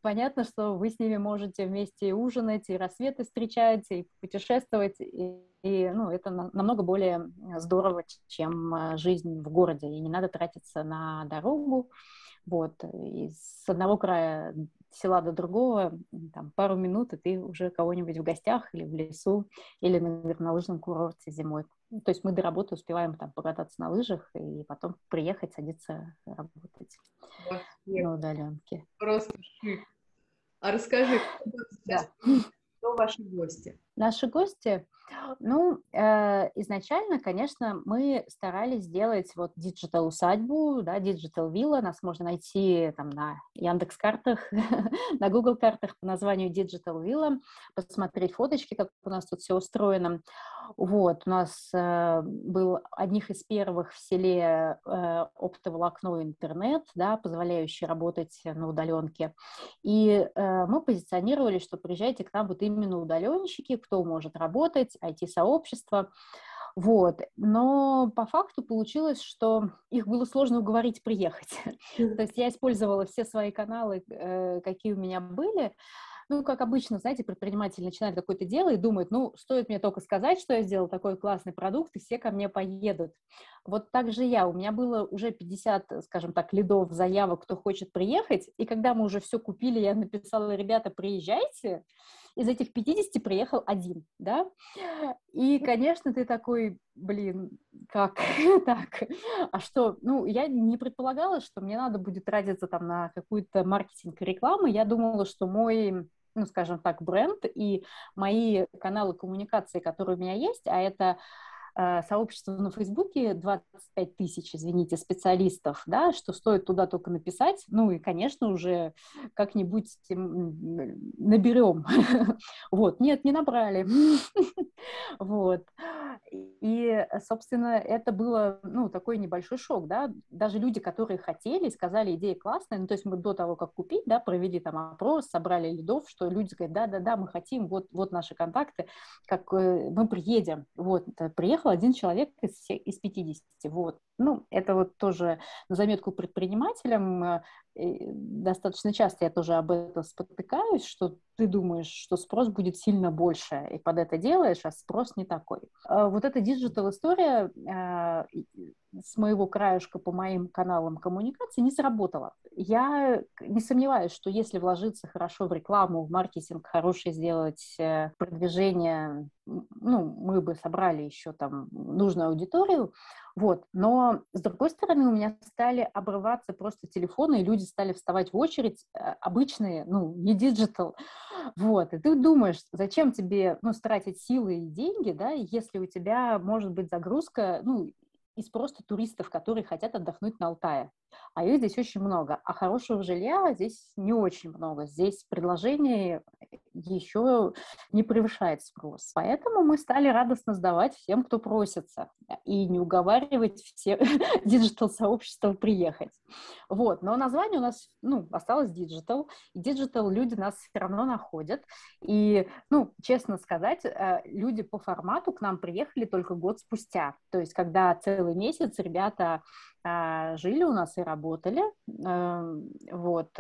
Понятно, 0.03 0.45
что 0.45 0.75
вы 0.77 0.91
с 0.91 0.99
ними 0.99 1.17
можете 1.17 1.67
вместе 1.67 2.15
ужинать, 2.15 2.69
и 2.69 2.77
рассветы 2.77 3.25
встречать, 3.25 3.85
и 3.91 4.07
путешествовать. 4.21 5.01
И, 5.01 5.41
и 5.63 5.91
ну, 5.91 6.11
это 6.11 6.31
намного 6.31 6.83
более 6.83 7.31
здорово, 7.59 8.05
чем 8.27 8.75
а, 8.75 8.97
жизнь 8.97 9.41
в 9.41 9.51
городе. 9.51 9.87
И 9.87 10.01
не 10.01 10.09
надо 10.09 10.29
тратиться 10.29 10.83
на 10.83 11.25
дорогу. 11.27 11.91
Вот. 12.47 12.75
И 13.05 13.31
с 13.31 13.69
одного 13.69 13.97
края 13.97 14.55
села 14.91 15.21
до 15.21 15.33
другого, 15.33 15.99
там, 16.35 16.53
пару 16.53 16.77
минут, 16.77 17.13
и 17.13 17.17
ты 17.17 17.39
уже 17.41 17.71
кого-нибудь 17.71 18.19
в 18.19 18.23
гостях 18.23 18.75
или 18.75 18.85
в 18.85 18.95
лесу, 18.95 19.49
или 19.81 19.99
на 19.99 20.21
горнолыжном 20.21 20.79
курорте 20.79 21.31
зимой. 21.31 21.65
Ну, 21.91 22.01
то 22.01 22.11
есть 22.11 22.23
мы 22.25 22.33
до 22.33 22.43
работы 22.43 22.75
успеваем 22.75 23.17
там 23.17 23.33
покататься 23.33 23.81
на 23.81 23.91
лыжах 23.91 24.31
и 24.35 24.63
потом 24.65 24.97
приехать, 25.09 25.55
садиться 25.55 26.15
работать 26.27 26.97
Вообще. 27.49 28.03
на 28.03 28.15
удаленке. 28.15 28.87
Просто 28.99 29.37
шик. 29.43 29.81
А 30.61 30.73
расскажи, 30.73 31.19
да. 31.85 32.09
кто 32.79 32.95
ваши 32.95 33.23
гости? 33.23 33.79
Наши 33.97 34.27
гости, 34.29 34.87
ну, 35.39 35.79
э, 35.93 36.51
изначально, 36.55 37.19
конечно, 37.19 37.81
мы 37.85 38.25
старались 38.29 38.85
сделать 38.85 39.31
вот 39.37 39.53
digital 39.57 40.07
усадьбу, 40.07 40.83
да, 40.83 40.99
digital 41.01 41.51
вилла, 41.51 41.81
нас 41.81 42.03
можно 42.03 42.27
найти 42.27 42.93
там 42.97 43.11
на 43.11 43.37
Яндекс 43.55 43.97
картах, 43.97 44.41
на 45.21 45.29
Google 45.29 45.57
картах 45.57 45.97
по 46.01 46.07
названию 46.07 46.51
digital 46.51 47.01
вилла, 47.01 47.39
посмотреть 47.75 48.35
фоточки, 48.35 48.75
как 48.75 48.91
у 49.05 49.11
нас 49.11 49.27
тут 49.27 49.41
все 49.41 49.55
устроено. 49.55 50.21
Вот, 50.77 51.23
у 51.27 51.31
нас 51.31 51.71
э, 51.75 52.23
был 52.23 52.79
одних 52.93 53.31
из 53.31 53.43
первых 53.43 53.93
в 53.93 53.99
селе 53.99 54.79
э, 54.87 55.27
оптоволокно 55.35 56.23
интернет, 56.23 56.85
да, 56.95 57.17
позволяющий 57.17 57.87
работать 57.87 58.41
на 58.45 58.69
удаленке. 58.69 59.35
И 59.83 60.29
э, 60.33 60.67
мы 60.67 60.81
позиционировали, 60.81 61.59
что 61.59 61.77
приезжайте 61.77 62.25
к 62.25 62.33
нам 62.33 62.47
вот 62.47 62.63
именно 62.63 62.99
удаленщики, 62.99 63.77
кто 63.81 64.05
может 64.05 64.37
работать, 64.37 64.97
IT-сообщество. 65.03 66.11
Вот. 66.77 67.21
Но 67.37 68.13
по 68.15 68.27
факту 68.27 68.63
получилось, 68.63 69.21
что 69.21 69.71
их 69.91 70.07
было 70.07 70.25
сложно 70.25 70.61
уговорить 70.61 71.03
приехать. 71.03 71.59
То 71.97 72.23
есть 72.23 72.37
я 72.37 72.49
использовала 72.49 73.07
все 73.07 73.25
свои 73.25 73.51
каналы, 73.51 74.05
э, 74.09 74.61
какие 74.61 74.93
у 74.93 74.97
меня 74.97 75.21
были, 75.21 75.73
ну, 76.31 76.45
как 76.45 76.61
обычно, 76.61 77.01
знаете, 77.01 77.25
предприниматель 77.25 77.83
начинает 77.83 78.15
какое-то 78.15 78.45
дело 78.45 78.73
и 78.73 78.77
думает, 78.77 79.11
ну, 79.11 79.35
стоит 79.37 79.69
мне 79.69 79.81
только 79.81 80.01
сказать, 80.01 80.39
что 80.39 80.55
я 80.55 80.63
сделал 80.63 80.87
такой 80.87 81.17
классный 81.17 81.53
продукт, 81.53 81.97
и 81.97 81.99
все 81.99 82.19
ко 82.19 82.31
мне 82.31 82.49
поедут. 82.49 83.11
Вот 83.65 83.91
так 83.91 84.13
же 84.13 84.23
я. 84.23 84.47
У 84.47 84.53
меня 84.53 84.71
было 84.71 85.03
уже 85.05 85.33
50, 85.33 86.05
скажем 86.05 86.33
так, 86.33 86.53
лидов, 86.53 86.93
заявок, 86.93 87.43
кто 87.43 87.57
хочет 87.57 87.93
приехать, 87.93 88.49
и 88.59 88.65
когда 88.65 88.95
мы 88.95 89.07
уже 89.07 89.19
все 89.19 89.41
купили, 89.41 89.81
я 89.81 89.93
написала, 89.97 90.55
ребята, 90.55 90.91
приезжайте, 90.91 91.83
из 92.37 92.49
этих 92.49 92.73
50 92.73 93.23
приехал 93.23 93.63
один, 93.67 94.05
да, 94.19 94.49
и, 95.33 95.59
конечно, 95.59 96.13
ты 96.13 96.25
такой, 96.25 96.79
блин, 96.95 97.51
как 97.89 98.21
так? 98.67 99.03
А 99.53 99.61
что? 99.61 99.97
Ну, 100.03 100.27
я 100.27 100.47
не 100.47 100.77
предполагала, 100.77 101.41
что 101.41 101.61
мне 101.61 101.77
надо 101.77 101.99
будет 101.99 102.25
тратиться 102.25 102.67
там 102.67 102.87
на 102.87 103.11
какую-то 103.15 103.65
маркетинг 103.65 104.21
и 104.21 104.25
рекламу. 104.25 104.67
Я 104.67 104.85
думала, 104.85 105.25
что 105.25 105.47
мой 105.47 106.09
ну, 106.35 106.47
скажем 106.47 106.79
так, 106.79 107.03
бренд 107.03 107.45
и 107.55 107.85
мои 108.15 108.67
каналы 108.81 109.15
коммуникации, 109.15 109.81
которые 109.81 110.17
у 110.17 110.21
меня 110.21 110.35
есть, 110.35 110.67
а 110.67 110.81
это 110.81 111.19
сообщество 111.77 112.53
на 112.53 112.71
Фейсбуке 112.71 113.35
25 113.35 114.17
тысяч, 114.17 114.55
извините, 114.55 114.97
специалистов, 114.97 115.83
да, 115.87 116.13
что 116.13 116.33
стоит 116.33 116.65
туда 116.67 116.87
только 116.87 117.11
написать, 117.11 117.65
ну 117.69 117.91
и, 117.91 117.99
конечно, 117.99 118.49
уже 118.49 118.93
как-нибудь 119.35 119.97
наберем. 120.09 121.85
Вот, 122.71 123.01
нет, 123.01 123.25
не 123.25 123.33
набрали. 123.33 123.87
Вот. 125.19 125.67
И, 126.33 127.07
собственно, 127.29 127.77
это 127.77 128.13
было, 128.13 128.61
ну, 128.63 128.89
такой 128.89 129.19
небольшой 129.19 129.59
шок, 129.59 129.87
да, 129.87 130.11
даже 130.31 130.59
люди, 130.59 130.81
которые 130.81 131.19
хотели, 131.19 131.69
сказали, 131.69 132.15
идея 132.15 132.35
классная, 132.35 132.79
ну, 132.79 132.87
то 132.87 132.95
есть 132.95 133.05
мы 133.05 133.17
до 133.17 133.35
того, 133.35 133.57
как 133.57 133.75
купить, 133.75 134.05
да, 134.07 134.21
провели 134.21 134.61
там 134.61 134.77
опрос, 134.77 135.27
собрали 135.27 135.71
лидов, 135.71 136.05
что 136.09 136.29
люди 136.29 136.55
говорят, 136.55 136.73
да-да-да, 136.73 137.17
мы 137.17 137.29
хотим, 137.29 137.69
вот, 137.69 137.87
вот 137.93 138.13
наши 138.13 138.35
контакты, 138.35 138.87
как 139.27 139.53
э, 139.53 139.91
мы 139.91 140.09
приедем, 140.09 140.67
вот, 140.77 141.05
приехали 141.37 141.60
приехал 141.61 141.71
один 141.71 141.93
человек 141.93 142.31
из, 142.43 142.53
всех, 142.55 142.81
из 142.87 142.99
50. 142.99 143.43
Вот. 143.65 143.99
Ну, 144.19 144.47
это 144.51 144.75
вот 144.75 144.97
тоже 144.97 145.39
на 145.69 145.77
заметку 145.77 146.13
предпринимателям. 146.13 147.25
Э, 147.25 147.43
достаточно 147.75 148.93
часто 148.93 149.25
я 149.25 149.31
тоже 149.31 149.55
об 149.55 149.71
этом 149.71 150.03
спотыкаюсь, 150.03 150.85
что 150.85 151.17
ты 151.37 151.47
думаешь, 151.47 151.89
что 151.89 152.17
спрос 152.17 152.49
будет 152.49 152.77
сильно 152.77 153.11
больше, 153.11 153.67
и 153.73 153.79
под 153.79 153.99
это 153.99 154.19
делаешь, 154.19 154.61
а 154.65 154.73
спрос 154.73 155.17
не 155.17 155.25
такой. 155.25 155.61
А 155.85 156.09
вот 156.09 156.25
эта 156.25 156.41
диджитал-история 156.41 157.51
а, 157.69 158.27
с 159.03 159.17
моего 159.17 159.47
краешка 159.47 159.99
по 159.99 160.13
моим 160.13 160.49
каналам 160.49 160.97
коммуникации 160.97 161.61
не 161.61 161.71
сработала. 161.71 162.35
Я 162.53 163.23
не 163.41 163.61
сомневаюсь, 163.61 164.13
что 164.13 164.31
если 164.31 164.59
вложиться 164.59 165.07
хорошо 165.07 165.47
в 165.47 165.53
рекламу, 165.53 166.05
в 166.05 166.11
маркетинг, 166.11 166.67
хорошее 166.67 167.15
сделать 167.15 167.77
э, 167.79 168.11
продвижение, 168.19 169.29
ну, 169.47 170.05
мы 170.05 170.41
бы 170.41 170.55
собрали 170.55 171.03
еще 171.03 171.33
там 171.33 171.69
нужную 171.71 172.29
аудиторию, 172.29 172.93
вот. 173.37 173.65
Но, 173.73 174.23
с 174.33 174.41
другой 174.41 174.71
стороны, 174.71 175.09
у 175.09 175.13
меня 175.13 175.37
стали 175.47 175.89
обрываться 175.95 176.53
просто 176.53 176.87
телефоны, 176.87 177.41
и 177.41 177.45
люди 177.45 177.63
стали 177.63 177.93
вставать 177.93 178.33
в 178.33 178.37
очередь, 178.37 178.85
э, 178.95 179.15
обычные, 179.21 179.85
ну, 179.87 180.13
не 180.15 180.35
digital. 180.35 180.97
Вот. 181.57 181.95
И 181.95 181.99
ты 181.99 182.15
думаешь, 182.15 182.63
зачем 182.73 183.13
тебе, 183.13 183.59
ну, 183.63 183.73
тратить 183.73 184.21
силы 184.21 184.59
и 184.59 184.67
деньги, 184.67 185.13
да, 185.13 185.31
если 185.31 185.79
у 185.79 185.87
тебя 185.87 186.39
может 186.39 186.73
быть 186.73 186.91
загрузка, 186.91 187.61
ну, 187.63 187.91
из 188.37 188.49
просто 188.49 188.83
туристов, 188.83 189.31
которые 189.31 189.65
хотят 189.65 189.95
отдохнуть 189.95 190.39
на 190.41 190.49
Алтае. 190.49 190.91
А 191.35 191.45
их 191.45 191.59
здесь 191.59 191.79
очень 191.79 192.01
много. 192.01 192.41
А 192.45 192.53
хорошего 192.53 193.03
жилья 193.03 193.53
здесь 193.55 193.93
не 193.97 194.13
очень 194.13 194.51
много. 194.51 194.87
Здесь 194.87 195.25
предложение 195.29 196.23
еще 196.73 197.53
не 197.93 198.03
превышает 198.03 198.63
спрос. 198.63 199.11
Поэтому 199.15 199.63
мы 199.63 199.79
стали 199.79 200.09
радостно 200.09 200.55
сдавать 200.55 200.95
всем, 200.95 201.25
кто 201.25 201.39
просится, 201.39 202.11
и 202.45 202.67
не 202.67 202.81
уговаривать 202.81 203.61
все 203.61 203.99
digital-сообщество 204.45 205.53
приехать. 205.55 206.13
Вот. 206.69 207.03
Но 207.03 207.17
название 207.17 207.59
у 207.59 207.63
нас 207.63 207.89
ну, 208.03 208.29
осталось 208.31 208.71
digital. 208.71 209.29
И 209.55 209.61
digital 209.61 210.11
люди 210.11 210.35
нас 210.35 210.55
все 210.57 210.79
равно 210.79 211.05
находят. 211.05 211.63
И, 212.03 212.49
ну, 212.71 212.93
честно 213.03 213.39
сказать, 213.39 213.85
э, 213.85 214.23
люди 214.25 214.63
по 214.63 214.79
формату 214.79 215.33
к 215.33 215.41
нам 215.41 215.59
приехали 215.59 216.05
только 216.05 216.35
год 216.35 216.61
спустя. 216.61 217.17
То 217.31 217.39
есть, 217.39 217.53
когда 217.53 217.95
целый 217.95 218.20
месяц 218.35 218.79
ребята 218.79 219.43
а, 219.83 220.37
жили 220.37 220.63
у 220.65 220.73
нас 220.73 220.97
и 220.99 221.03
работали. 221.03 221.63
Эм, 222.05 222.71
вот. 222.91 223.31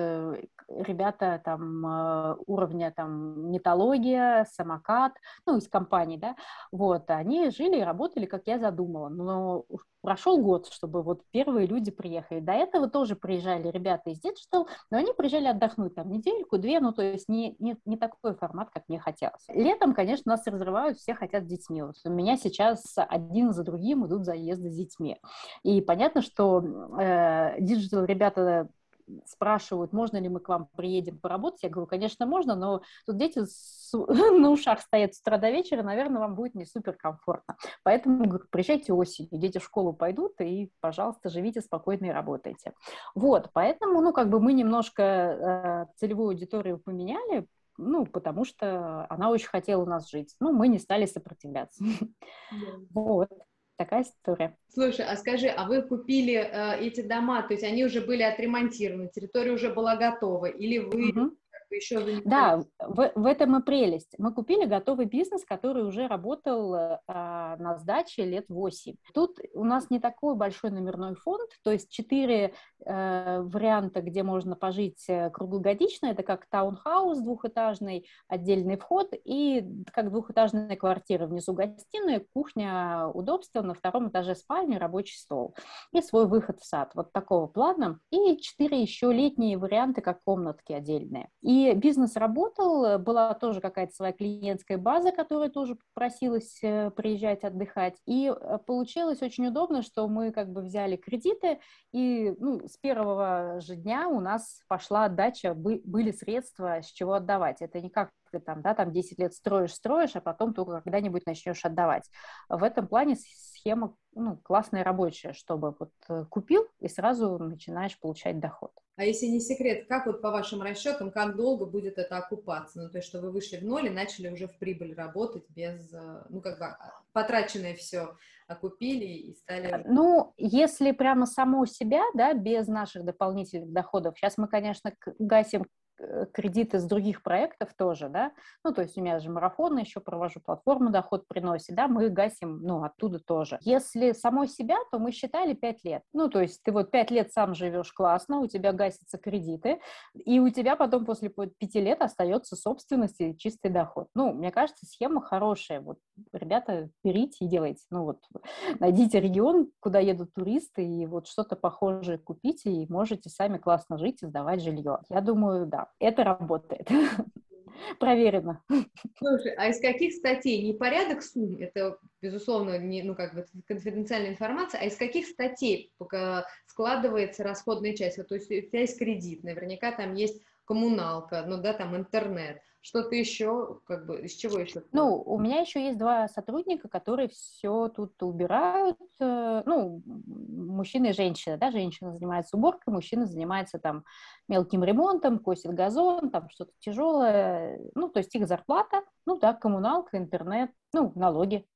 Ребята 0.71 1.41
там 1.45 1.87
э, 1.87 2.37
уровня 2.47 2.93
там 2.95 3.50
металлогия, 3.50 4.47
самокат, 4.53 5.12
ну, 5.47 5.57
из 5.57 5.69
компаний, 5.69 6.17
да, 6.17 6.37
вот, 6.71 7.11
они 7.11 7.50
жили 7.50 7.81
и 7.81 7.85
работали, 7.85 8.27
как 8.27 8.47
я 8.47 8.59
задумала. 8.59 9.09
Но 9.09 9.65
прошел 10.03 10.39
год, 10.39 10.69
чтобы 10.73 11.03
вот 11.03 11.23
первые 11.31 11.67
люди 11.67 11.91
приехали. 11.91 12.41
До 12.41 12.53
этого 12.53 12.89
тоже 12.89 13.17
приезжали 13.17 13.69
ребята 13.69 14.11
из 14.11 14.21
Digital, 14.21 14.67
но 14.91 14.99
они 14.99 15.12
приезжали 15.12 15.47
отдохнуть 15.47 15.95
там 15.95 16.11
недельку, 16.11 16.59
две, 16.59 16.81
ну, 16.81 16.93
то 16.93 17.03
есть 17.03 17.29
не, 17.29 17.57
не, 17.59 17.77
не 17.85 17.97
такой 17.97 18.35
формат, 18.35 18.71
как 18.71 18.85
мне 18.89 18.99
хотелось. 18.99 19.45
Летом, 19.49 19.95
конечно, 19.95 20.31
нас 20.31 20.47
разрывают, 20.47 20.99
все 20.99 21.15
хотят 21.15 21.45
с 21.45 21.47
детьми. 21.47 21.83
Вот 21.83 21.97
у 22.05 22.11
меня 22.11 22.37
сейчас 22.37 22.95
один 22.97 23.53
за 23.53 23.65
другим 23.65 24.07
идут 24.07 24.25
заезды 24.25 24.71
с 24.71 24.77
детьми. 24.77 25.21
И 25.62 25.81
понятно, 25.81 26.23
что 26.23 26.62
э, 26.99 27.61
Digital 27.61 28.07
ребята 28.07 28.69
спрашивают, 29.26 29.93
можно 29.93 30.17
ли 30.19 30.29
мы 30.29 30.40
к 30.40 30.49
вам 30.49 30.69
приедем 30.76 31.19
поработать. 31.19 31.62
Я 31.62 31.69
говорю, 31.69 31.87
конечно, 31.87 32.26
можно, 32.26 32.55
но 32.55 32.83
тут 33.07 33.17
дети 33.17 33.45
с, 33.45 33.93
на 33.93 34.50
ушах 34.50 34.81
стоят 34.81 35.14
с 35.14 35.21
утра 35.21 35.38
до 35.38 35.50
вечера, 35.50 35.83
наверное, 35.83 36.21
вам 36.21 36.35
будет 36.35 36.55
не 36.55 36.64
супер 36.64 36.95
комфортно. 36.95 37.57
Поэтому 37.83 38.25
говорю, 38.25 38.45
приезжайте 38.50 38.93
осенью, 38.93 39.31
дети 39.33 39.59
в 39.59 39.64
школу 39.64 39.93
пойдут, 39.93 40.40
и, 40.40 40.71
пожалуйста, 40.81 41.29
живите 41.29 41.61
спокойно 41.61 42.07
и 42.07 42.11
работайте. 42.11 42.73
Вот, 43.14 43.50
поэтому, 43.52 44.00
ну, 44.00 44.12
как 44.12 44.29
бы 44.29 44.40
мы 44.40 44.52
немножко 44.52 45.02
э, 45.02 45.87
целевую 45.97 46.31
аудиторию 46.31 46.79
поменяли, 46.79 47.47
ну, 47.76 48.05
потому 48.05 48.45
что 48.45 49.07
она 49.09 49.31
очень 49.31 49.49
хотела 49.49 49.83
у 49.83 49.87
нас 49.87 50.11
жить. 50.11 50.35
Ну, 50.38 50.52
мы 50.52 50.69
не 50.69 50.79
стали 50.79 51.07
сопротивляться. 51.07 51.83
Yeah. 51.83 52.87
Вот 52.90 53.31
такая 53.81 54.03
история. 54.03 54.57
Слушай, 54.69 55.07
а 55.07 55.17
скажи, 55.17 55.49
а 55.49 55.67
вы 55.67 55.81
купили 55.81 56.35
э, 56.35 56.81
эти 56.81 57.01
дома, 57.01 57.43
то 57.43 57.55
есть 57.55 57.65
они 57.65 57.83
уже 57.83 58.03
были 58.03 58.23
отремонтированы, 58.23 59.09
территория 59.09 59.53
уже 59.53 59.73
была 59.73 59.97
готова, 59.97 60.47
или 60.47 60.79
вы 60.79 61.09
угу 61.09 61.37
еще 61.77 62.21
Да, 62.25 62.62
в, 62.79 63.12
в 63.15 63.27
этом 63.27 63.57
и 63.57 63.62
прелесть. 63.62 64.15
Мы 64.19 64.33
купили 64.33 64.65
готовый 64.65 65.07
бизнес, 65.07 65.45
который 65.45 65.85
уже 65.85 66.07
работал 66.07 66.75
э, 66.75 66.99
на 67.07 67.77
сдаче 67.79 68.25
лет 68.25 68.47
8. 68.49 68.95
Тут 69.15 69.39
у 69.55 69.65
нас 69.65 69.91
не 69.91 70.00
такой 70.00 70.35
большой 70.35 70.71
номерной 70.71 71.15
фонд, 71.15 71.50
то 71.62 71.71
есть 71.71 71.91
четыре 71.91 72.55
э, 72.85 73.41
варианта, 73.43 74.00
где 74.03 74.23
можно 74.23 74.57
пожить 74.57 75.05
э, 75.09 75.31
круглогодично. 75.31 76.07
Это 76.07 76.23
как 76.23 76.47
таунхаус 76.47 77.21
двухэтажный, 77.21 78.07
отдельный 78.29 78.77
вход 78.77 79.12
и 79.12 79.65
как 79.93 80.11
двухэтажная 80.11 80.77
квартира. 80.77 81.27
Внизу 81.27 81.53
гостиная, 81.53 82.25
кухня, 82.33 83.09
удобства, 83.12 83.62
на 83.62 83.75
втором 83.75 84.09
этаже 84.09 84.35
спальня, 84.35 84.79
рабочий 84.79 85.19
стол 85.19 85.55
и 85.93 86.03
свой 86.03 86.27
выход 86.27 86.61
в 86.61 86.65
сад. 86.65 86.91
Вот 86.95 87.12
такого 87.12 87.47
плана. 87.47 88.00
И 88.11 88.37
четыре 88.39 88.81
еще 88.81 89.12
летние 89.12 89.59
варианты, 89.59 90.00
как 90.00 90.23
комнатки 90.25 90.73
отдельные. 90.73 91.29
И 91.43 91.60
бизнес 91.75 92.17
работал, 92.17 92.99
была 92.99 93.35
тоже 93.35 93.61
какая-то 93.61 93.95
своя 93.95 94.12
клиентская 94.12 94.79
база, 94.79 95.12
которая 95.12 95.50
тоже 95.50 95.76
просилась 95.95 96.59
э, 96.62 96.90
приезжать 96.90 97.45
отдыхать. 97.45 97.97
И 98.07 98.29
э, 98.29 98.59
получилось 98.67 99.23
очень 99.23 99.47
удобно, 99.47 99.83
что 99.83 100.09
мы 100.09 100.33
как 100.33 100.50
бы 100.50 100.62
взяли 100.62 100.97
кредиты, 100.97 101.61
и 101.93 102.35
ну, 102.38 102.61
с 102.69 102.76
первого 102.76 103.61
же 103.61 103.76
дня 103.76 104.09
у 104.09 104.21
нас 104.21 104.62
пошла 104.69 105.05
отдача, 105.05 105.55
были 105.55 106.11
средства, 106.12 106.83
с 106.83 106.87
чего 106.87 107.14
отдавать. 107.14 107.62
Это 107.62 107.81
не 107.81 107.90
как 107.90 108.11
ты 108.31 108.40
там, 108.40 108.62
да, 108.62 108.75
там 108.75 108.93
10 108.93 109.19
лет 109.19 109.35
строишь, 109.35 109.75
строишь, 109.75 110.14
а 110.14 110.21
потом 110.21 110.55
только 110.55 110.81
когда-нибудь 110.81 111.26
начнешь 111.26 111.64
отдавать. 111.64 112.09
В 112.49 112.62
этом 112.62 112.87
плане 112.87 113.17
схема 113.17 113.97
ну, 114.14 114.37
классная 114.38 114.85
рабочая, 114.85 115.33
чтобы 115.33 115.75
вот 115.79 115.93
э, 116.09 116.25
купил 116.31 116.67
и 116.79 116.88
сразу 116.88 117.38
начинаешь 117.38 117.99
получать 117.99 118.40
доход. 118.40 118.73
А 119.00 119.04
если 119.04 119.25
не 119.25 119.40
секрет, 119.40 119.87
как 119.88 120.04
вот 120.04 120.21
по 120.21 120.30
вашим 120.30 120.61
расчетам, 120.61 121.11
как 121.11 121.35
долго 121.35 121.64
будет 121.64 121.97
это 121.97 122.19
окупаться? 122.19 122.83
Ну, 122.83 122.90
то 122.90 122.99
есть, 122.99 123.09
что 123.09 123.19
вы 123.23 123.30
вышли 123.30 123.57
в 123.57 123.64
ноль 123.64 123.87
и 123.87 123.88
начали 123.88 124.28
уже 124.28 124.47
в 124.47 124.59
прибыль 124.59 124.95
работать 124.95 125.49
без, 125.49 125.90
э, 125.95 126.25
ну, 126.28 126.42
как 126.42 126.59
бы 126.59 126.66
а, 126.66 127.00
потраченное 127.14 127.75
все 127.76 128.14
окупили 128.47 129.07
и 129.07 129.33
стали... 129.33 129.87
Ну, 129.88 130.35
если 130.37 130.92
прямо 130.92 131.25
само 131.25 131.64
себя, 131.64 132.02
да, 132.12 132.35
без 132.35 132.66
наших 132.66 133.07
дополнительных 133.07 133.73
доходов, 133.73 134.19
сейчас 134.19 134.37
мы, 134.37 134.49
конечно, 134.49 134.92
гасим 135.19 135.64
Э, 135.64 135.89
кредиты 136.33 136.78
с 136.78 136.85
других 136.85 137.23
проектов 137.23 137.75
тоже, 137.76 138.09
да, 138.09 138.33
ну, 138.64 138.73
то 138.73 138.83
есть 138.83 138.97
у 138.97 139.00
меня 139.00 139.19
же 139.21 139.30
марафоны 139.30 139.80
еще 139.80 140.00
провожу, 140.00 140.40
платформу 140.40 140.90
доход 140.90 141.26
приносит, 141.28 141.75
да, 141.75 141.88
мы 141.88 142.09
гасим, 142.09 142.62
ну, 142.62 142.83
оттуда 142.83 143.19
тоже. 143.19 143.59
Если 143.62 144.12
самой 144.12 144.49
себя, 144.49 144.76
то 144.90 144.99
мы 144.99 145.12
считали 145.12 145.54
5 145.54 145.85
лет, 145.85 146.02
ну, 146.12 146.28
то 146.28 146.40
есть 146.40 146.62
ты 146.62 146.73
вот 146.73 146.90
5 146.90 147.11
лет 147.11 147.33
сам 147.33 147.54
живешь 147.54 147.92
классно, 147.92 148.40
у 148.40 148.47
тебя 148.47 148.73
гасятся 148.73 149.19
кредиты, 149.19 149.80
и 150.14 150.40
у 150.40 150.49
тебя 150.50 150.76
потом 150.76 151.04
после 151.04 151.28
5 151.28 151.75
лет 151.76 152.02
остается 152.02 152.57
собственность 152.57 153.21
и 153.21 153.37
чистый 153.37 153.71
доход. 153.71 154.09
Ну, 154.14 154.33
мне 154.33 154.50
кажется, 154.50 154.87
схема 154.87 155.21
хорошая, 155.21 155.80
вот, 155.80 155.99
ребята, 156.33 156.91
берите 157.05 157.45
и 157.45 157.49
делайте, 157.49 157.83
ну, 157.91 158.05
вот, 158.05 158.19
найдите 158.81 159.21
регион, 159.21 159.71
куда 159.81 159.99
едут 159.99 160.33
туристы, 160.35 160.85
и 160.85 161.07
вот 161.07 161.27
что-то 161.27 161.57
похожее 161.57 162.19
купите, 162.19 162.71
и 162.71 162.91
можете 162.91 163.31
сами 163.31 163.59
классно 163.59 163.99
жить 163.99 164.23
и 164.23 164.27
сдавать 164.27 164.62
жилье. 164.62 165.00
Я 165.09 165.21
думаю, 165.21 165.67
да, 165.67 165.89
это 165.99 166.25
работает. 166.25 166.89
Проверено. 167.99 168.62
Слушай, 169.19 169.55
а 169.57 169.69
из 169.69 169.81
каких 169.81 170.15
статей? 170.15 170.62
Не 170.62 170.75
порядок 170.75 171.23
сумм, 171.23 171.57
это, 171.59 171.99
безусловно, 172.21 172.79
не, 172.79 173.03
ну, 173.03 173.15
как 173.15 173.35
бы 173.35 173.47
конфиденциальная 173.67 174.31
информация, 174.31 174.81
а 174.81 174.85
из 174.85 174.97
каких 174.97 175.27
статей 175.27 175.93
складывается 176.67 177.43
расходная 177.43 177.95
часть? 177.95 178.17
То 178.27 178.35
есть 178.35 178.50
у 178.50 178.61
тебя 178.61 178.81
есть 178.81 178.99
кредит, 178.99 179.45
наверняка 179.45 179.93
там 179.93 180.15
есть 180.15 180.43
коммуналка, 180.65 181.45
ну 181.47 181.57
да, 181.57 181.73
там 181.73 181.97
интернет. 181.97 182.61
Что-то 182.83 183.15
еще, 183.15 183.81
как 183.87 184.07
бы, 184.07 184.23
из 184.23 184.35
чего 184.35 184.59
еще? 184.59 184.83
Ну, 184.93 185.21
у 185.21 185.39
меня 185.39 185.61
еще 185.61 185.85
есть 185.85 185.99
два 185.99 186.29
сотрудника, 186.29 186.89
которые 186.89 187.29
все 187.29 187.89
тут 187.89 188.23
убирают. 188.23 188.99
Э, 189.21 189.63
ну, 189.67 190.03
мужчина 190.07 191.09
и 191.09 191.13
женщина, 191.13 191.59
да, 191.59 191.71
женщина 191.71 192.15
занимается 192.15 192.57
уборкой, 192.57 192.95
мужчина 192.95 193.27
занимается 193.27 193.79
там 193.79 194.05
мелким 194.49 194.83
ремонтом, 194.83 195.41
косит 195.41 195.75
газон, 195.75 196.31
там 196.31 196.49
что-то 196.49 196.73
тяжелое. 196.79 197.79
Ну, 197.95 198.09
то 198.09 198.19
есть 198.21 198.35
их 198.35 198.47
зарплата, 198.47 199.03
ну 199.27 199.39
да, 199.39 199.53
коммуналка, 199.53 200.17
интернет, 200.17 200.71
ну, 200.95 201.13
налоги. 201.15 201.67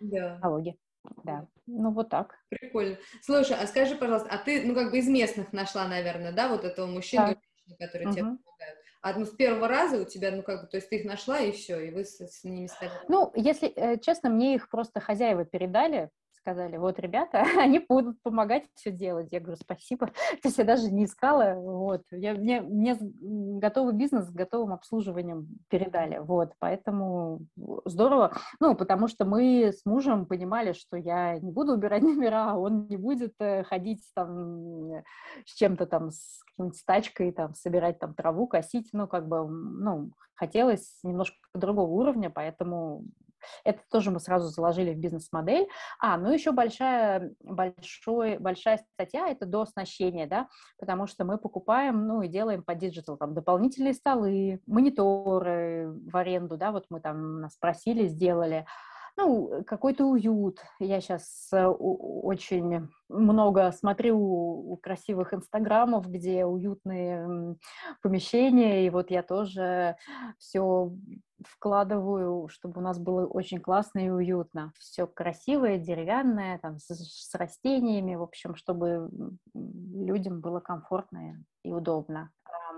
Да. 0.00 0.40
Налоги. 0.42 0.76
Да, 1.24 1.46
ну 1.66 1.92
вот 1.92 2.08
так. 2.08 2.34
Прикольно. 2.48 2.96
Слушай, 3.22 3.56
а 3.60 3.66
скажи, 3.66 3.94
пожалуйста, 3.94 4.28
а 4.30 4.38
ты, 4.38 4.64
ну, 4.66 4.74
как 4.74 4.90
бы 4.90 4.98
из 4.98 5.08
местных 5.08 5.52
нашла, 5.52 5.86
наверное, 5.86 6.32
да, 6.32 6.48
вот 6.48 6.64
этого 6.64 6.86
мужчину, 6.86 7.36
да. 7.68 7.86
который 7.86 8.06
угу. 8.06 8.12
тебе 8.12 8.24
помогает? 8.24 8.81
Одну 9.02 9.26
с 9.26 9.30
первого 9.30 9.68
раза 9.68 10.00
у 10.00 10.04
тебя, 10.04 10.30
ну, 10.30 10.42
как 10.42 10.62
бы, 10.62 10.66
то 10.68 10.76
есть 10.76 10.88
ты 10.88 10.96
их 10.96 11.04
нашла, 11.04 11.40
и 11.40 11.52
все, 11.52 11.78
и 11.80 11.90
вы 11.90 12.04
с, 12.04 12.20
с 12.20 12.44
ними 12.44 12.66
стали... 12.66 12.90
Ну, 13.08 13.32
если 13.34 13.68
э, 13.68 13.98
честно, 13.98 14.30
мне 14.30 14.54
их 14.54 14.70
просто 14.70 15.00
хозяева 15.00 15.44
передали, 15.44 16.08
сказали, 16.42 16.76
вот, 16.76 16.98
ребята, 16.98 17.42
они 17.58 17.78
будут 17.78 18.20
помогать 18.22 18.64
все 18.74 18.90
делать. 18.90 19.28
Я 19.30 19.40
говорю, 19.40 19.56
спасибо. 19.60 20.06
То 20.42 20.48
есть 20.48 20.58
я 20.58 20.64
даже 20.64 20.90
не 20.90 21.04
искала, 21.04 21.54
вот. 21.54 22.02
Я, 22.10 22.34
мне, 22.34 22.60
мне 22.60 22.96
готовый 23.00 23.94
бизнес 23.94 24.26
с 24.26 24.30
готовым 24.30 24.72
обслуживанием 24.72 25.48
передали, 25.68 26.18
вот. 26.18 26.52
Поэтому 26.58 27.46
здорово. 27.84 28.36
Ну, 28.60 28.74
потому 28.74 29.08
что 29.08 29.24
мы 29.24 29.72
с 29.72 29.86
мужем 29.86 30.26
понимали, 30.26 30.72
что 30.72 30.96
я 30.96 31.38
не 31.38 31.50
буду 31.50 31.72
убирать 31.72 32.02
номера, 32.02 32.52
а 32.52 32.58
он 32.58 32.86
не 32.88 32.96
будет 32.96 33.34
э, 33.38 33.64
ходить 33.64 34.02
там 34.14 35.02
с 35.46 35.54
чем-то 35.54 35.86
там, 35.86 36.10
с 36.10 36.42
какой-нибудь 36.50 36.82
тачкой, 36.86 37.32
там, 37.32 37.54
собирать 37.54 37.98
там 37.98 38.14
траву, 38.14 38.46
косить. 38.46 38.88
Ну, 38.92 39.06
как 39.06 39.28
бы, 39.28 39.48
ну, 39.48 40.10
хотелось 40.34 40.98
немножко 41.04 41.36
другого 41.54 41.90
уровня, 41.90 42.30
поэтому 42.30 43.04
это 43.64 43.80
тоже 43.90 44.10
мы 44.10 44.20
сразу 44.20 44.48
заложили 44.48 44.94
в 44.94 44.98
бизнес-модель. 44.98 45.68
А, 45.98 46.16
ну 46.16 46.32
еще 46.32 46.52
большая, 46.52 47.32
большой, 47.40 48.38
большая 48.38 48.78
статья– 48.94 49.28
это 49.30 49.46
дооснащения, 49.46 50.26
да, 50.26 50.48
потому 50.78 51.06
что 51.06 51.24
мы 51.24 51.38
покупаем, 51.38 52.06
ну 52.06 52.22
и 52.22 52.28
делаем 52.28 52.62
по 52.62 52.74
digital, 52.74 53.16
там, 53.16 53.34
дополнительные 53.34 53.94
столы, 53.94 54.60
мониторы 54.66 55.92
в 56.10 56.16
аренду, 56.16 56.56
да, 56.56 56.72
вот 56.72 56.86
мы 56.90 57.00
там 57.00 57.40
нас 57.40 57.56
просили, 57.56 58.06
сделали 58.06 58.66
ну, 59.16 59.62
какой-то 59.66 60.06
уют. 60.06 60.60
Я 60.78 61.00
сейчас 61.00 61.48
э, 61.52 61.66
очень 61.66 62.88
много 63.08 63.70
смотрю 63.72 64.78
красивых 64.82 65.34
инстаграмов, 65.34 66.08
где 66.08 66.44
уютные 66.46 67.56
помещения, 68.02 68.86
и 68.86 68.90
вот 68.90 69.10
я 69.10 69.22
тоже 69.22 69.96
все 70.38 70.92
вкладываю, 71.48 72.48
чтобы 72.48 72.80
у 72.80 72.84
нас 72.84 72.98
было 72.98 73.26
очень 73.26 73.60
классно 73.60 74.00
и 74.00 74.10
уютно. 74.10 74.72
Все 74.78 75.06
красивое, 75.06 75.78
деревянное, 75.78 76.58
там, 76.58 76.78
с, 76.78 76.88
с 76.88 77.34
растениями, 77.34 78.14
в 78.14 78.22
общем, 78.22 78.54
чтобы 78.54 79.10
людям 79.54 80.40
было 80.40 80.60
комфортно 80.60 81.44
и 81.64 81.72
удобно 81.72 82.30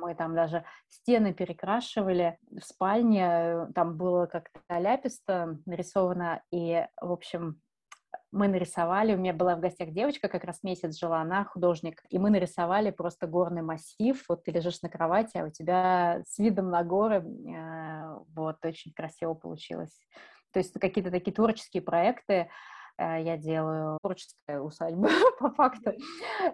мы 0.04 0.14
там 0.14 0.34
даже 0.34 0.64
стены 0.88 1.32
перекрашивали 1.32 2.38
в 2.50 2.60
спальне, 2.60 3.24
э, 3.24 3.66
там 3.74 3.96
было 3.96 4.26
как-то 4.26 4.60
ляписто 4.68 5.58
нарисовано, 5.66 6.42
и, 6.52 6.86
в 7.00 7.12
общем, 7.12 7.60
мы 8.34 8.48
нарисовали, 8.48 9.14
у 9.14 9.16
меня 9.16 9.32
была 9.32 9.54
в 9.54 9.60
гостях 9.60 9.90
девочка, 9.90 10.28
как 10.28 10.42
раз 10.44 10.62
месяц 10.64 10.98
жила, 10.98 11.20
она 11.20 11.44
художник, 11.44 12.02
и 12.10 12.18
мы 12.18 12.30
нарисовали 12.30 12.90
просто 12.90 13.28
горный 13.28 13.62
массив, 13.62 14.22
вот 14.28 14.42
ты 14.42 14.50
лежишь 14.50 14.82
на 14.82 14.88
кровати, 14.88 15.38
а 15.38 15.44
у 15.44 15.50
тебя 15.50 16.22
с 16.26 16.38
видом 16.38 16.68
на 16.68 16.82
горы, 16.82 17.22
э, 17.22 18.18
вот, 18.34 18.56
очень 18.64 18.92
красиво 18.92 19.34
получилось. 19.34 19.96
То 20.52 20.58
есть 20.58 20.72
какие-то 20.78 21.12
такие 21.12 21.32
творческие 21.32 21.82
проекты, 21.82 22.48
я 22.98 23.36
делаю 23.36 23.98
творческая 24.00 24.60
усадьба 24.60 25.08
по 25.38 25.50
факту. 25.50 25.92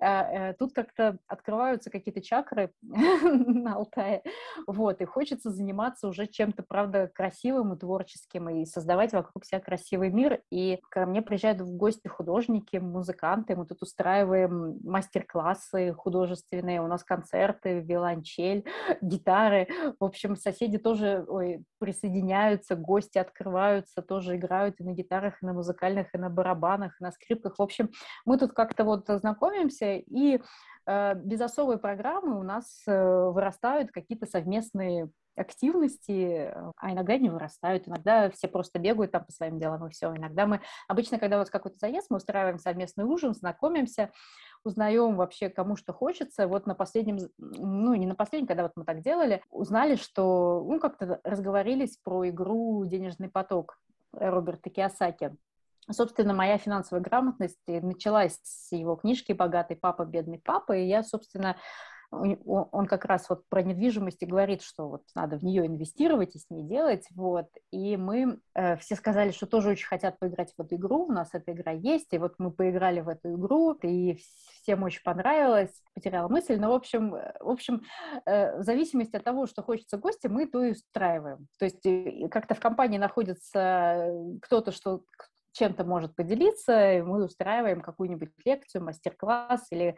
Э, 0.00 0.50
э, 0.50 0.54
тут 0.54 0.72
как-то 0.72 1.18
открываются 1.26 1.90
какие-то 1.90 2.22
чакры 2.22 2.72
на 2.82 3.74
Алтае, 3.74 4.22
вот, 4.66 5.00
и 5.00 5.04
хочется 5.04 5.50
заниматься 5.50 6.08
уже 6.08 6.26
чем-то, 6.26 6.62
правда, 6.62 7.10
красивым 7.12 7.74
и 7.74 7.78
творческим, 7.78 8.48
и 8.48 8.64
создавать 8.64 9.12
вокруг 9.12 9.44
себя 9.44 9.60
красивый 9.60 10.10
мир, 10.10 10.40
и 10.50 10.80
ко 10.90 11.06
мне 11.06 11.22
приезжают 11.22 11.60
в 11.60 11.76
гости 11.76 12.08
художники, 12.08 12.76
музыканты, 12.76 13.56
мы 13.56 13.66
тут 13.66 13.82
устраиваем 13.82 14.78
мастер-классы 14.82 15.92
художественные, 15.92 16.80
у 16.80 16.86
нас 16.86 17.04
концерты, 17.04 17.80
виолончель, 17.80 18.64
гитары, 19.00 19.68
в 19.98 20.04
общем, 20.04 20.36
соседи 20.36 20.78
тоже 20.78 21.24
ой, 21.28 21.64
присоединяются, 21.78 22.76
гости 22.76 23.18
открываются, 23.18 24.02
тоже 24.02 24.36
играют 24.36 24.80
и 24.80 24.84
на 24.84 24.92
гитарах, 24.92 25.42
и 25.42 25.46
на 25.46 25.52
музыкальных, 25.52 26.14
и 26.14 26.18
на 26.18 26.29
барабанах, 26.30 26.98
на 27.00 27.12
скрипках. 27.12 27.58
В 27.58 27.62
общем, 27.62 27.90
мы 28.24 28.38
тут 28.38 28.52
как-то 28.52 28.84
вот 28.84 29.04
знакомимся, 29.06 29.94
и 29.94 30.40
э, 30.86 31.14
без 31.14 31.40
особой 31.40 31.78
программы 31.78 32.38
у 32.38 32.42
нас 32.42 32.82
э, 32.86 33.30
вырастают 33.30 33.90
какие-то 33.90 34.26
совместные 34.26 35.10
активности, 35.36 36.52
а 36.76 36.92
иногда 36.92 37.16
не 37.16 37.30
вырастают, 37.30 37.88
иногда 37.88 38.30
все 38.30 38.48
просто 38.48 38.78
бегают 38.78 39.12
там 39.12 39.24
по 39.24 39.32
своим 39.32 39.58
делам 39.58 39.86
и 39.86 39.90
все. 39.90 40.14
Иногда 40.14 40.46
мы, 40.46 40.60
обычно, 40.88 41.18
когда 41.18 41.38
вот 41.38 41.50
какой-то 41.50 41.78
заезд, 41.78 42.08
мы 42.10 42.18
устраиваем 42.18 42.58
совместный 42.58 43.04
ужин, 43.04 43.34
знакомимся, 43.34 44.10
узнаем 44.64 45.16
вообще, 45.16 45.48
кому 45.48 45.76
что 45.76 45.92
хочется. 45.92 46.46
Вот 46.46 46.66
на 46.66 46.74
последнем, 46.74 47.18
ну, 47.38 47.94
не 47.94 48.06
на 48.06 48.14
последнем, 48.14 48.46
когда 48.46 48.64
вот 48.64 48.72
мы 48.76 48.84
так 48.84 49.02
делали, 49.02 49.42
узнали, 49.50 49.96
что, 49.96 50.64
ну, 50.66 50.78
как-то 50.78 51.20
разговорились 51.24 51.96
про 51.96 52.28
игру 52.28 52.84
«Денежный 52.84 53.28
поток» 53.28 53.78
Роберта 54.12 54.70
Киосаки. 54.70 55.36
Собственно, 55.90 56.34
моя 56.34 56.58
финансовая 56.58 57.02
грамотность 57.02 57.58
началась 57.66 58.38
с 58.42 58.72
его 58.72 58.96
книжки 58.96 59.32
«Богатый 59.32 59.76
папа, 59.76 60.04
бедный 60.04 60.38
папа», 60.38 60.76
и 60.76 60.86
я, 60.86 61.02
собственно, 61.02 61.56
он 62.10 62.86
как 62.86 63.04
раз 63.04 63.28
вот 63.28 63.48
про 63.48 63.62
недвижимость 63.62 64.22
и 64.22 64.26
говорит, 64.26 64.62
что 64.62 64.88
вот 64.88 65.02
надо 65.14 65.38
в 65.38 65.44
нее 65.44 65.66
инвестировать 65.66 66.34
и 66.34 66.40
с 66.40 66.50
ней 66.50 66.64
делать, 66.64 67.06
вот, 67.14 67.46
и 67.70 67.96
мы 67.96 68.40
э, 68.54 68.76
все 68.78 68.96
сказали, 68.96 69.30
что 69.30 69.46
тоже 69.46 69.70
очень 69.70 69.86
хотят 69.86 70.18
поиграть 70.18 70.52
в 70.56 70.60
эту 70.60 70.74
игру, 70.74 71.06
у 71.06 71.12
нас 71.12 71.30
эта 71.34 71.52
игра 71.52 71.70
есть, 71.70 72.12
и 72.12 72.18
вот 72.18 72.34
мы 72.38 72.50
поиграли 72.50 73.00
в 73.00 73.08
эту 73.08 73.34
игру, 73.34 73.74
и 73.74 74.18
всем 74.62 74.82
очень 74.82 75.02
понравилось, 75.04 75.82
потеряла 75.94 76.28
мысль, 76.28 76.58
но, 76.58 76.70
в 76.70 76.74
общем, 76.74 77.14
э, 77.14 77.32
в 77.38 77.48
общем, 77.48 77.82
э, 78.26 78.58
в 78.58 78.64
зависимости 78.64 79.14
от 79.14 79.22
того, 79.22 79.46
что 79.46 79.62
хочется 79.62 79.96
гости, 79.96 80.26
мы 80.26 80.46
то 80.46 80.64
и 80.64 80.72
устраиваем, 80.72 81.46
то 81.60 81.64
есть 81.64 81.86
э, 81.86 82.28
как-то 82.28 82.56
в 82.56 82.60
компании 82.60 82.98
находится 82.98 84.12
кто-то, 84.42 84.72
что 84.72 85.04
чем-то 85.52 85.84
может 85.84 86.14
поделиться, 86.14 86.92
и 86.92 87.02
мы 87.02 87.24
устраиваем 87.24 87.80
какую-нибудь 87.80 88.30
лекцию, 88.44 88.84
мастер-класс 88.84 89.66
или 89.70 89.96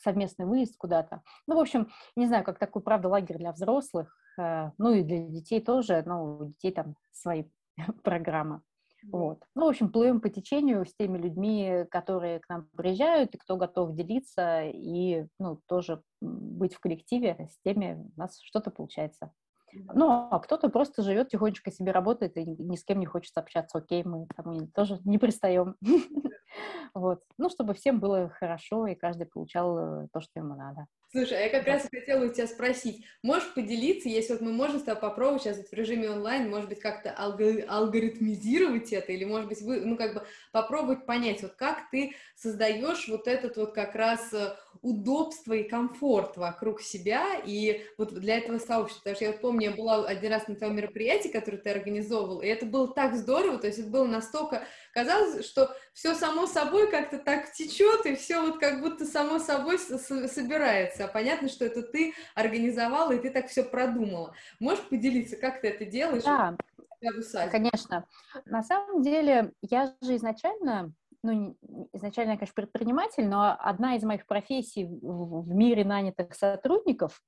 совместный 0.00 0.46
выезд 0.46 0.76
куда-то. 0.76 1.22
Ну, 1.46 1.56
в 1.56 1.60
общем, 1.60 1.88
не 2.16 2.26
знаю, 2.26 2.44
как 2.44 2.58
такой, 2.58 2.82
правда, 2.82 3.08
лагерь 3.08 3.38
для 3.38 3.52
взрослых, 3.52 4.16
э, 4.38 4.70
ну 4.78 4.92
и 4.92 5.02
для 5.02 5.20
детей 5.20 5.60
тоже, 5.60 6.02
но 6.06 6.24
у 6.24 6.44
детей 6.46 6.72
там 6.72 6.96
свои 7.12 7.44
программы. 8.02 8.62
Вот. 9.12 9.44
Ну, 9.54 9.66
в 9.66 9.68
общем, 9.68 9.90
плывем 9.90 10.20
по 10.20 10.28
течению 10.28 10.84
с 10.84 10.94
теми 10.94 11.18
людьми, 11.18 11.84
которые 11.90 12.40
к 12.40 12.48
нам 12.48 12.68
приезжают, 12.76 13.34
и 13.34 13.38
кто 13.38 13.56
готов 13.56 13.94
делиться, 13.94 14.64
и, 14.64 15.26
ну, 15.38 15.60
тоже 15.66 16.02
быть 16.20 16.74
в 16.74 16.80
коллективе 16.80 17.48
с 17.50 17.58
теми, 17.62 18.10
у 18.16 18.20
нас 18.20 18.40
что-то 18.42 18.70
получается. 18.70 19.32
Ну, 19.72 20.28
а 20.30 20.38
кто-то 20.38 20.68
просто 20.68 21.02
живет 21.02 21.28
тихонечко 21.28 21.70
себе 21.70 21.92
работает 21.92 22.36
и 22.36 22.44
ни 22.44 22.76
с 22.76 22.84
кем 22.84 23.00
не 23.00 23.06
хочет 23.06 23.36
общаться. 23.36 23.78
Окей, 23.78 24.04
мы 24.04 24.26
там 24.36 24.68
тоже 24.68 24.98
не 25.04 25.18
пристаем. 25.18 25.76
Вот. 26.94 27.22
Ну, 27.36 27.50
чтобы 27.50 27.74
всем 27.74 28.00
было 28.00 28.30
хорошо, 28.30 28.86
и 28.86 28.94
каждый 28.94 29.26
получал 29.26 29.78
э, 29.78 30.08
то, 30.12 30.20
что 30.20 30.40
ему 30.40 30.54
надо. 30.54 30.86
Слушай, 31.10 31.38
а 31.38 31.40
я 31.40 31.48
как 31.48 31.64
да. 31.64 31.72
раз 31.72 31.88
хотела 31.90 32.26
у 32.26 32.28
тебя 32.28 32.46
спросить, 32.46 33.02
можешь 33.22 33.54
поделиться, 33.54 34.10
если 34.10 34.34
вот 34.34 34.42
мы 34.42 34.52
можем 34.52 34.78
с 34.78 34.82
тобой 34.82 35.00
попробовать 35.00 35.42
сейчас 35.42 35.56
в 35.56 35.72
режиме 35.72 36.10
онлайн, 36.10 36.50
может 36.50 36.68
быть, 36.68 36.80
как-то 36.80 37.12
алгоритмизировать 37.12 38.92
это, 38.92 39.12
или, 39.12 39.24
может 39.24 39.48
быть, 39.48 39.62
вы, 39.62 39.80
ну, 39.80 39.96
как 39.96 40.12
бы 40.12 40.22
попробовать 40.52 41.06
понять, 41.06 41.40
вот 41.40 41.52
как 41.52 41.88
ты 41.90 42.12
создаешь 42.36 43.08
вот 43.08 43.26
этот 43.26 43.56
вот 43.56 43.72
как 43.72 43.94
раз 43.94 44.34
э, 44.34 44.54
удобство 44.82 45.54
и 45.54 45.66
комфорт 45.66 46.36
вокруг 46.36 46.82
себя, 46.82 47.40
и 47.42 47.86
вот 47.96 48.12
для 48.12 48.36
этого 48.36 48.58
сообщества, 48.58 49.00
потому 49.00 49.16
что 49.16 49.24
я 49.24 49.32
вот 49.32 49.40
помню, 49.40 49.57
я 49.58 49.70
была 49.72 50.06
один 50.06 50.32
раз 50.32 50.48
на 50.48 50.54
твоем 50.54 50.76
мероприятии, 50.76 51.28
которое 51.28 51.58
ты 51.58 51.70
организовывал, 51.70 52.40
и 52.40 52.46
это 52.46 52.66
было 52.66 52.88
так 52.92 53.14
здорово, 53.14 53.58
то 53.58 53.66
есть 53.66 53.78
это 53.78 53.88
было 53.88 54.06
настолько, 54.06 54.62
казалось, 54.92 55.44
что 55.46 55.74
все 55.92 56.14
само 56.14 56.46
собой 56.46 56.90
как-то 56.90 57.18
так 57.18 57.52
течет, 57.52 58.06
и 58.06 58.16
все 58.16 58.40
вот 58.40 58.58
как 58.58 58.80
будто 58.80 59.04
само 59.04 59.38
собой 59.38 59.78
собирается, 59.78 61.04
а 61.04 61.08
понятно, 61.08 61.48
что 61.48 61.64
это 61.64 61.82
ты 61.82 62.14
организовала, 62.34 63.12
и 63.12 63.18
ты 63.18 63.30
так 63.30 63.48
все 63.48 63.62
продумала. 63.62 64.34
Можешь 64.60 64.84
поделиться, 64.84 65.36
как 65.36 65.60
ты 65.60 65.68
это 65.68 65.84
делаешь? 65.84 66.24
Да, 66.24 66.56
конечно. 67.50 68.06
На 68.46 68.62
самом 68.62 69.02
деле, 69.02 69.52
я 69.62 69.94
же 70.02 70.16
изначально 70.16 70.92
ну, 71.22 71.56
изначально 71.92 72.32
я, 72.32 72.36
конечно, 72.36 72.54
предприниматель, 72.54 73.26
но 73.26 73.56
одна 73.58 73.96
из 73.96 74.02
моих 74.04 74.26
профессий 74.26 74.86
в 74.86 75.48
мире 75.48 75.84
нанятых 75.84 76.34
сотрудников, 76.34 77.20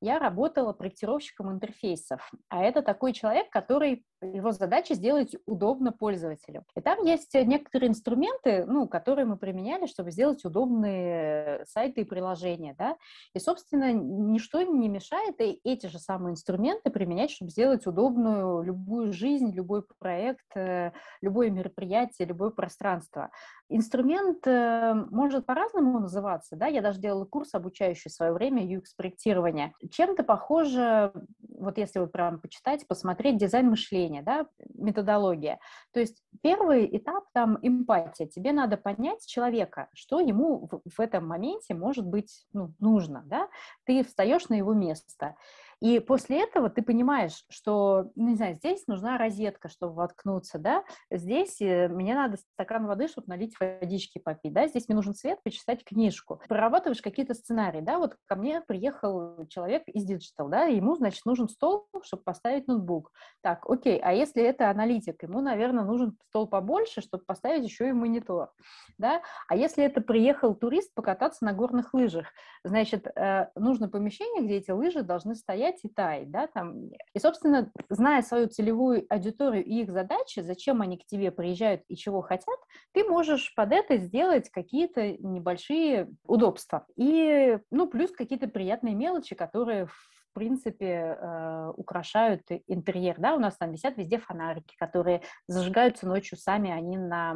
я 0.00 0.18
работала 0.18 0.72
проектировщиком 0.72 1.50
интерфейсов. 1.50 2.30
А 2.48 2.62
это 2.62 2.82
такой 2.82 3.12
человек, 3.12 3.48
который, 3.50 4.04
его 4.20 4.52
задача 4.52 4.94
сделать 4.94 5.34
удобно 5.46 5.92
пользователю. 5.92 6.64
И 6.76 6.80
там 6.80 7.04
есть 7.04 7.34
некоторые 7.34 7.90
инструменты, 7.90 8.64
ну, 8.66 8.86
которые 8.88 9.24
мы 9.24 9.36
применяли, 9.36 9.86
чтобы 9.86 10.10
сделать 10.10 10.44
удобные 10.44 11.64
сайты 11.66 12.02
и 12.02 12.04
приложения, 12.04 12.74
да. 12.78 12.96
И, 13.34 13.38
собственно, 13.38 13.92
ничто 13.92 14.62
не 14.62 14.88
мешает 14.88 15.36
эти 15.38 15.86
же 15.86 15.98
самые 15.98 16.32
инструменты 16.32 16.90
применять, 16.90 17.30
чтобы 17.30 17.50
сделать 17.50 17.86
удобную 17.86 18.62
любую 18.62 19.12
жизнь, 19.12 19.52
любой 19.52 19.82
проект, 19.98 20.44
э, 20.56 20.92
любое 21.20 21.50
мероприятие, 21.50 22.28
любое 22.28 22.50
пространство. 22.50 23.21
Книжка. 23.22 23.30
Инструмент 23.68 24.46
э, 24.46 24.94
может 25.10 25.46
по-разному 25.46 25.98
называться, 25.98 26.56
да, 26.56 26.66
я 26.66 26.82
даже 26.82 27.00
делала 27.00 27.24
курс, 27.24 27.54
обучающий 27.54 28.10
в 28.10 28.14
свое 28.14 28.32
время 28.32 28.66
UX-проектирования. 28.66 29.72
Чем-то 29.90 30.24
похоже, 30.24 31.12
вот 31.58 31.78
если 31.78 32.00
вы 32.00 32.06
прям 32.06 32.38
почитать, 32.38 32.86
посмотреть 32.86 33.38
дизайн 33.38 33.70
мышления, 33.70 34.22
да, 34.22 34.46
методология. 34.74 35.58
То 35.92 36.00
есть 36.00 36.22
первый 36.42 36.86
этап 36.94 37.24
там 37.32 37.58
эмпатия. 37.62 38.26
Тебе 38.26 38.52
надо 38.52 38.76
понять 38.76 39.26
человека, 39.26 39.88
что 39.94 40.20
ему 40.20 40.68
в, 40.70 40.82
в 40.84 41.00
этом 41.00 41.26
моменте 41.26 41.72
может 41.72 42.06
быть 42.06 42.44
ну, 42.52 42.74
нужно, 42.78 43.22
да. 43.24 43.48
Ты 43.86 44.04
встаешь 44.04 44.50
на 44.50 44.54
его 44.54 44.74
место. 44.74 45.34
И 45.82 45.98
после 45.98 46.44
этого 46.44 46.70
ты 46.70 46.80
понимаешь, 46.80 47.44
что, 47.50 48.12
ну, 48.14 48.28
не 48.28 48.36
знаю, 48.36 48.54
здесь 48.54 48.86
нужна 48.86 49.18
розетка, 49.18 49.68
чтобы 49.68 49.94
воткнуться, 49.94 50.60
да, 50.60 50.84
здесь 51.10 51.60
э, 51.60 51.88
мне 51.88 52.14
надо 52.14 52.36
стакан 52.36 52.86
воды, 52.86 53.08
чтобы 53.08 53.26
налить 53.26 53.58
водички 53.58 54.20
попить, 54.20 54.52
да, 54.52 54.68
здесь 54.68 54.86
мне 54.86 54.94
нужен 54.94 55.12
свет, 55.12 55.42
почитать 55.42 55.84
книжку. 55.84 56.40
Прорабатываешь 56.48 57.02
какие-то 57.02 57.34
сценарии, 57.34 57.80
да, 57.80 57.98
вот 57.98 58.14
ко 58.26 58.36
мне 58.36 58.60
приехал 58.60 59.44
человек 59.48 59.82
из 59.88 60.04
digital, 60.04 60.48
да, 60.48 60.66
ему, 60.66 60.94
значит, 60.94 61.24
нужен 61.24 61.48
стол, 61.48 61.88
чтобы 62.04 62.22
поставить 62.22 62.68
ноутбук. 62.68 63.10
Так, 63.40 63.68
окей, 63.68 63.98
а 63.98 64.12
если 64.12 64.40
это 64.40 64.70
аналитик, 64.70 65.20
ему, 65.24 65.40
наверное, 65.40 65.82
нужен 65.82 66.16
стол 66.28 66.46
побольше, 66.46 67.00
чтобы 67.00 67.24
поставить 67.24 67.64
еще 67.64 67.88
и 67.88 67.92
монитор, 67.92 68.52
да, 68.98 69.20
а 69.48 69.56
если 69.56 69.82
это 69.82 70.00
приехал 70.00 70.54
турист 70.54 70.94
покататься 70.94 71.44
на 71.44 71.52
горных 71.52 71.92
лыжах, 71.92 72.28
значит, 72.62 73.08
э, 73.08 73.48
нужно 73.56 73.88
помещение, 73.88 74.44
где 74.44 74.58
эти 74.58 74.70
лыжи 74.70 75.02
должны 75.02 75.34
стоять 75.34 75.71
гулять 75.72 75.80
и 75.84 75.88
таять, 75.88 76.30
да, 76.30 76.46
там. 76.46 76.90
И, 77.14 77.18
собственно, 77.18 77.70
зная 77.88 78.22
свою 78.22 78.48
целевую 78.48 79.06
аудиторию 79.08 79.64
и 79.64 79.82
их 79.82 79.90
задачи, 79.90 80.40
зачем 80.40 80.82
они 80.82 80.98
к 80.98 81.06
тебе 81.06 81.30
приезжают 81.30 81.82
и 81.88 81.96
чего 81.96 82.22
хотят, 82.22 82.58
ты 82.92 83.04
можешь 83.04 83.54
под 83.54 83.72
это 83.72 83.96
сделать 83.96 84.50
какие-то 84.50 85.16
небольшие 85.18 86.10
удобства. 86.26 86.86
И, 86.96 87.58
ну, 87.70 87.88
плюс 87.88 88.10
какие-то 88.10 88.48
приятные 88.48 88.94
мелочи, 88.94 89.34
которые 89.34 89.86
в 89.86 90.21
принципе, 90.32 91.16
э, 91.18 91.72
украшают 91.76 92.42
интерьер. 92.66 93.16
Да? 93.18 93.34
У 93.34 93.38
нас 93.38 93.56
там 93.56 93.72
висят 93.72 93.96
везде 93.96 94.18
фонарики, 94.18 94.74
которые 94.78 95.22
зажигаются 95.46 96.06
ночью 96.06 96.38
сами, 96.38 96.70
они 96.70 96.98
на 96.98 97.34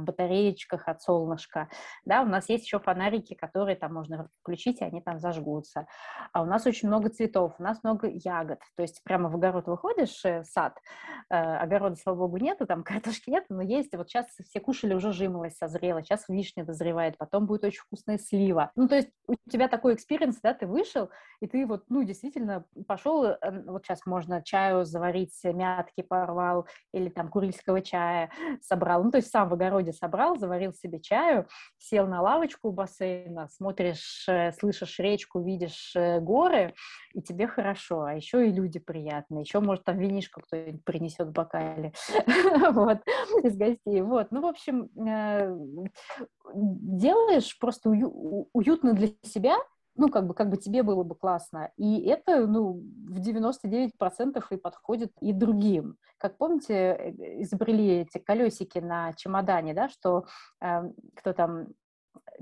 батареечках 0.00 0.88
от 0.88 1.02
солнышка. 1.02 1.68
Да? 2.04 2.22
У 2.22 2.26
нас 2.26 2.48
есть 2.48 2.64
еще 2.64 2.78
фонарики, 2.78 3.34
которые 3.34 3.76
там 3.76 3.94
можно 3.94 4.28
включить, 4.40 4.80
и 4.80 4.84
они 4.84 5.00
там 5.00 5.18
зажгутся. 5.18 5.86
А 6.32 6.42
у 6.42 6.44
нас 6.44 6.66
очень 6.66 6.88
много 6.88 7.08
цветов, 7.08 7.54
у 7.58 7.62
нас 7.62 7.82
много 7.82 8.08
ягод. 8.08 8.60
То 8.76 8.82
есть 8.82 9.02
прямо 9.04 9.28
в 9.28 9.34
огород 9.36 9.66
выходишь, 9.66 10.24
э, 10.24 10.44
сад, 10.44 10.78
э, 11.30 11.36
огорода, 11.36 11.96
слава 11.96 12.18
богу, 12.18 12.38
нету, 12.38 12.66
там 12.66 12.82
картошки 12.84 13.30
нет, 13.30 13.44
но 13.48 13.62
есть. 13.62 13.94
Вот 13.94 14.08
сейчас 14.08 14.26
все 14.26 14.60
кушали, 14.60 14.94
уже 14.94 15.12
жимолость 15.12 15.58
созрела, 15.58 16.02
сейчас 16.02 16.28
вишня 16.28 16.64
дозревает, 16.64 17.18
потом 17.18 17.46
будет 17.46 17.64
очень 17.64 17.80
вкусная 17.80 18.18
слива. 18.18 18.70
Ну, 18.76 18.88
то 18.88 18.96
есть 18.96 19.10
у 19.26 19.34
тебя 19.50 19.68
такой 19.68 19.94
experience, 19.94 20.40
да, 20.42 20.54
ты 20.54 20.66
вышел, 20.66 21.10
и 21.40 21.46
ты 21.46 21.66
вот, 21.66 21.84
ну, 21.88 22.02
действительно 22.02 22.37
действительно 22.38 22.64
пошел, 22.86 23.24
э, 23.24 23.36
вот 23.66 23.84
сейчас 23.84 24.06
можно 24.06 24.42
чаю 24.42 24.84
заварить, 24.84 25.34
мятки 25.44 26.02
порвал 26.02 26.66
или 26.92 27.08
там 27.08 27.28
курильского 27.28 27.82
чая 27.82 28.30
собрал, 28.62 29.04
ну, 29.04 29.10
то 29.10 29.18
есть 29.18 29.30
сам 29.30 29.48
в 29.48 29.54
огороде 29.54 29.92
собрал, 29.92 30.36
заварил 30.38 30.72
себе 30.72 31.00
чаю, 31.00 31.46
сел 31.78 32.06
на 32.06 32.22
лавочку 32.22 32.68
у 32.68 32.72
бассейна, 32.72 33.48
смотришь, 33.48 34.26
э, 34.28 34.52
слышишь 34.52 34.98
речку, 34.98 35.42
видишь 35.42 35.94
э, 35.96 36.20
горы, 36.20 36.74
и 37.14 37.22
тебе 37.22 37.46
хорошо, 37.46 38.04
а 38.04 38.14
еще 38.14 38.48
и 38.48 38.52
люди 38.52 38.78
приятные, 38.78 39.42
еще, 39.42 39.60
может, 39.60 39.84
там 39.84 39.98
винишко 39.98 40.40
кто-нибудь 40.40 40.84
принесет 40.84 41.28
в 41.28 41.32
бокале, 41.32 41.92
вот, 42.72 43.00
из 43.42 43.56
гостей, 43.56 44.02
вот, 44.02 44.28
ну, 44.30 44.42
в 44.42 44.46
общем, 44.46 44.88
делаешь 46.54 47.58
просто 47.58 47.90
уютно 47.90 48.92
для 48.94 49.08
себя, 49.22 49.56
ну, 49.98 50.08
как 50.08 50.26
бы, 50.26 50.32
как 50.32 50.48
бы 50.48 50.56
тебе 50.56 50.82
было 50.82 51.02
бы 51.02 51.14
классно. 51.16 51.72
И 51.76 52.00
это, 52.02 52.46
ну, 52.46 52.80
в 53.08 53.18
99% 53.18 54.44
и 54.50 54.56
подходит 54.56 55.12
и 55.20 55.32
другим. 55.32 55.96
Как 56.18 56.38
помните, 56.38 56.74
э, 56.74 57.42
изобрели 57.42 57.98
эти 58.02 58.18
колесики 58.18 58.78
на 58.78 59.12
чемодане, 59.14 59.74
да, 59.74 59.88
что 59.88 60.24
э, 60.60 60.82
кто 61.16 61.32
там 61.32 61.66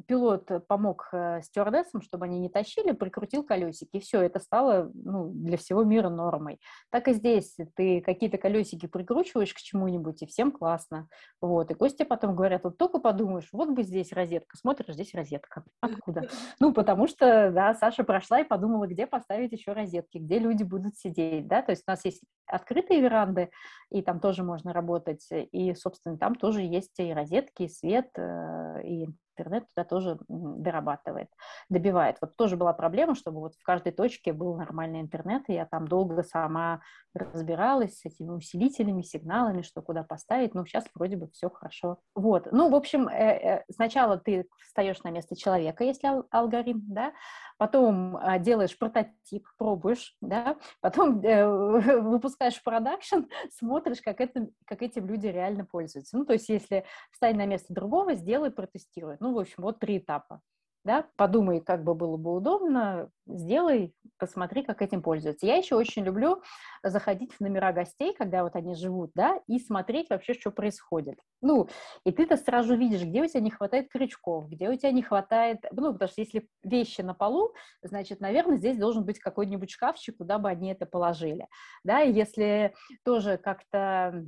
пилот 0.07 0.51
помог 0.69 1.09
э, 1.13 1.41
стюардессам, 1.43 2.03
чтобы 2.03 2.27
они 2.27 2.39
не 2.39 2.49
тащили, 2.49 2.93
прикрутил 2.93 3.43
колесики, 3.43 3.97
и 3.97 4.01
все, 4.01 4.21
это 4.21 4.41
стало 4.41 4.91
ну, 4.95 5.29
для 5.29 5.57
всего 5.57 5.85
мира 5.85 6.09
нормой. 6.09 6.61
Так 6.91 7.09
и 7.09 7.13
здесь 7.13 7.57
ты 7.75 8.01
какие-то 8.01 8.39
колесики 8.39 8.87
прикручиваешь 8.87 9.55
к 9.55 9.59
чему-нибудь, 9.59 10.23
и 10.23 10.27
всем 10.27 10.53
классно. 10.53 11.09
Вот. 11.41 11.71
И 11.71 11.75
гости 11.75 12.03
потом 12.03 12.37
говорят, 12.37 12.65
вот 12.65 12.79
только 12.79 12.99
подумаешь, 12.99 13.49
вот 13.53 13.71
бы 13.71 13.83
здесь 13.83 14.13
розетка, 14.13 14.57
смотришь, 14.57 14.95
здесь 14.95 15.15
розетка. 15.15 15.65
Откуда? 15.81 16.23
Ну, 16.59 16.73
потому 16.73 17.07
что, 17.07 17.51
да, 17.51 17.75
Саша 17.75 18.03
прошла 18.03 18.41
и 18.41 18.45
подумала, 18.45 18.87
где 18.87 19.07
поставить 19.07 19.53
еще 19.53 19.73
розетки, 19.73 20.19
где 20.19 20.39
люди 20.39 20.63
будут 20.63 20.97
сидеть, 20.97 21.47
да, 21.47 21.63
то 21.63 21.71
есть 21.73 21.85
у 21.87 21.91
нас 21.91 22.05
есть 22.05 22.23
открытые 22.47 23.01
веранды, 23.01 23.51
и 23.91 24.03
там 24.03 24.21
тоже 24.21 24.43
можно 24.43 24.73
работать, 24.73 25.27
и, 25.31 25.75
собственно, 25.75 26.17
там 26.17 26.35
тоже 26.35 26.63
есть 26.63 26.99
и 26.99 27.13
розетки, 27.13 27.65
и 27.65 27.69
свет, 27.69 28.09
э, 28.17 28.83
и 28.85 29.09
интернет 29.37 29.65
туда 29.75 29.85
тоже 29.85 30.19
дорабатывает, 30.29 31.29
добивает. 31.69 32.17
Вот 32.21 32.37
тоже 32.37 32.57
была 32.57 32.73
проблема, 32.73 33.15
чтобы 33.15 33.41
вот 33.41 33.55
в 33.55 33.63
каждой 33.63 33.93
точке 33.93 34.33
был 34.33 34.57
нормальный 34.57 35.01
интернет, 35.01 35.45
и 35.49 35.55
я 35.55 35.67
там 35.67 35.87
долго 35.89 36.23
сама 36.23 36.81
разбиралась 37.15 37.99
с 37.99 38.05
этими 38.05 38.31
усилителями, 38.31 39.03
сигналами, 39.03 39.63
что 39.63 39.83
куда 39.83 40.03
поставить, 40.03 40.55
но 40.55 40.65
сейчас 40.65 40.85
вроде 40.95 41.17
бы 41.17 41.29
все 41.29 41.51
хорошо. 41.51 41.99
Вот, 42.15 42.49
ну, 42.53 42.71
в 42.71 42.75
общем, 42.75 43.09
э, 43.09 43.59
э, 43.59 43.65
сначала 43.71 44.19
ты 44.19 44.47
встаешь 44.59 45.03
на 45.03 45.11
место 45.11 45.37
человека, 45.37 45.85
если 45.85 46.09
алгоритм, 46.31 46.81
да, 46.89 47.13
потом 47.59 48.17
а, 48.17 48.39
делаешь 48.39 48.77
прототип, 48.79 49.47
пробуешь, 49.59 50.17
да, 50.21 50.57
потом 50.81 51.21
э, 51.21 51.47
выпускаешь 52.01 52.63
продакшн, 52.63 53.21
смотришь, 53.51 54.01
как, 54.03 54.21
это, 54.21 54.49
как 54.67 54.83
этим 54.83 55.07
люди 55.07 55.27
реально 55.27 55.65
пользуются. 55.65 56.17
Ну, 56.17 56.25
то 56.25 56.35
есть 56.35 56.49
если 56.49 56.85
встань 57.11 57.37
на 57.37 57.47
место 57.47 57.73
другого, 57.73 58.15
сделай, 58.15 58.51
протестируй. 58.51 59.17
Ну, 59.21 59.35
в 59.35 59.39
общем, 59.39 59.63
вот 59.63 59.79
три 59.79 59.99
этапа 59.99 60.41
да, 60.87 61.05
подумай, 61.17 61.61
как 61.61 61.83
бы 61.83 61.97
было 61.97 62.17
бы 62.17 62.37
удобно, 62.37 63.11
сделай, 63.27 63.93
посмотри, 64.19 64.63
как 64.63 64.81
этим 64.83 65.03
пользуются. 65.03 65.45
Я 65.45 65.57
еще 65.57 65.75
очень 65.75 66.05
люблю 66.05 66.43
заходить 66.85 67.33
в 67.33 67.41
номера 67.41 67.73
гостей, 67.73 68.15
когда 68.15 68.45
вот 68.45 68.55
они 68.55 68.77
живут, 68.77 69.11
да, 69.15 69.41
и 69.49 69.59
смотреть 69.59 70.11
вообще, 70.11 70.33
что 70.33 70.53
происходит. 70.53 71.19
Ну, 71.43 71.69
и 72.05 72.13
ты-то 72.13 72.37
сразу 72.37 72.77
видишь, 72.77 73.03
где 73.03 73.21
у 73.21 73.27
тебя 73.27 73.41
не 73.41 73.51
хватает 73.51 73.89
крючков, 73.91 74.49
где 74.49 74.71
у 74.71 74.77
тебя 74.77 74.93
не 74.93 75.03
хватает, 75.03 75.59
ну, 75.73 75.93
потому 75.93 76.09
что 76.09 76.21
если 76.21 76.49
вещи 76.63 77.01
на 77.01 77.15
полу, 77.15 77.53
значит, 77.83 78.21
наверное, 78.21 78.57
здесь 78.57 78.79
должен 78.79 79.05
быть 79.05 79.19
какой-нибудь 79.19 79.71
шкафчик, 79.71 80.17
куда 80.17 80.39
бы 80.39 80.49
они 80.49 80.71
это 80.71 80.87
положили, 80.87 81.49
да, 81.83 81.99
если 81.99 82.75
тоже 83.05 83.39
как-то 83.39 84.25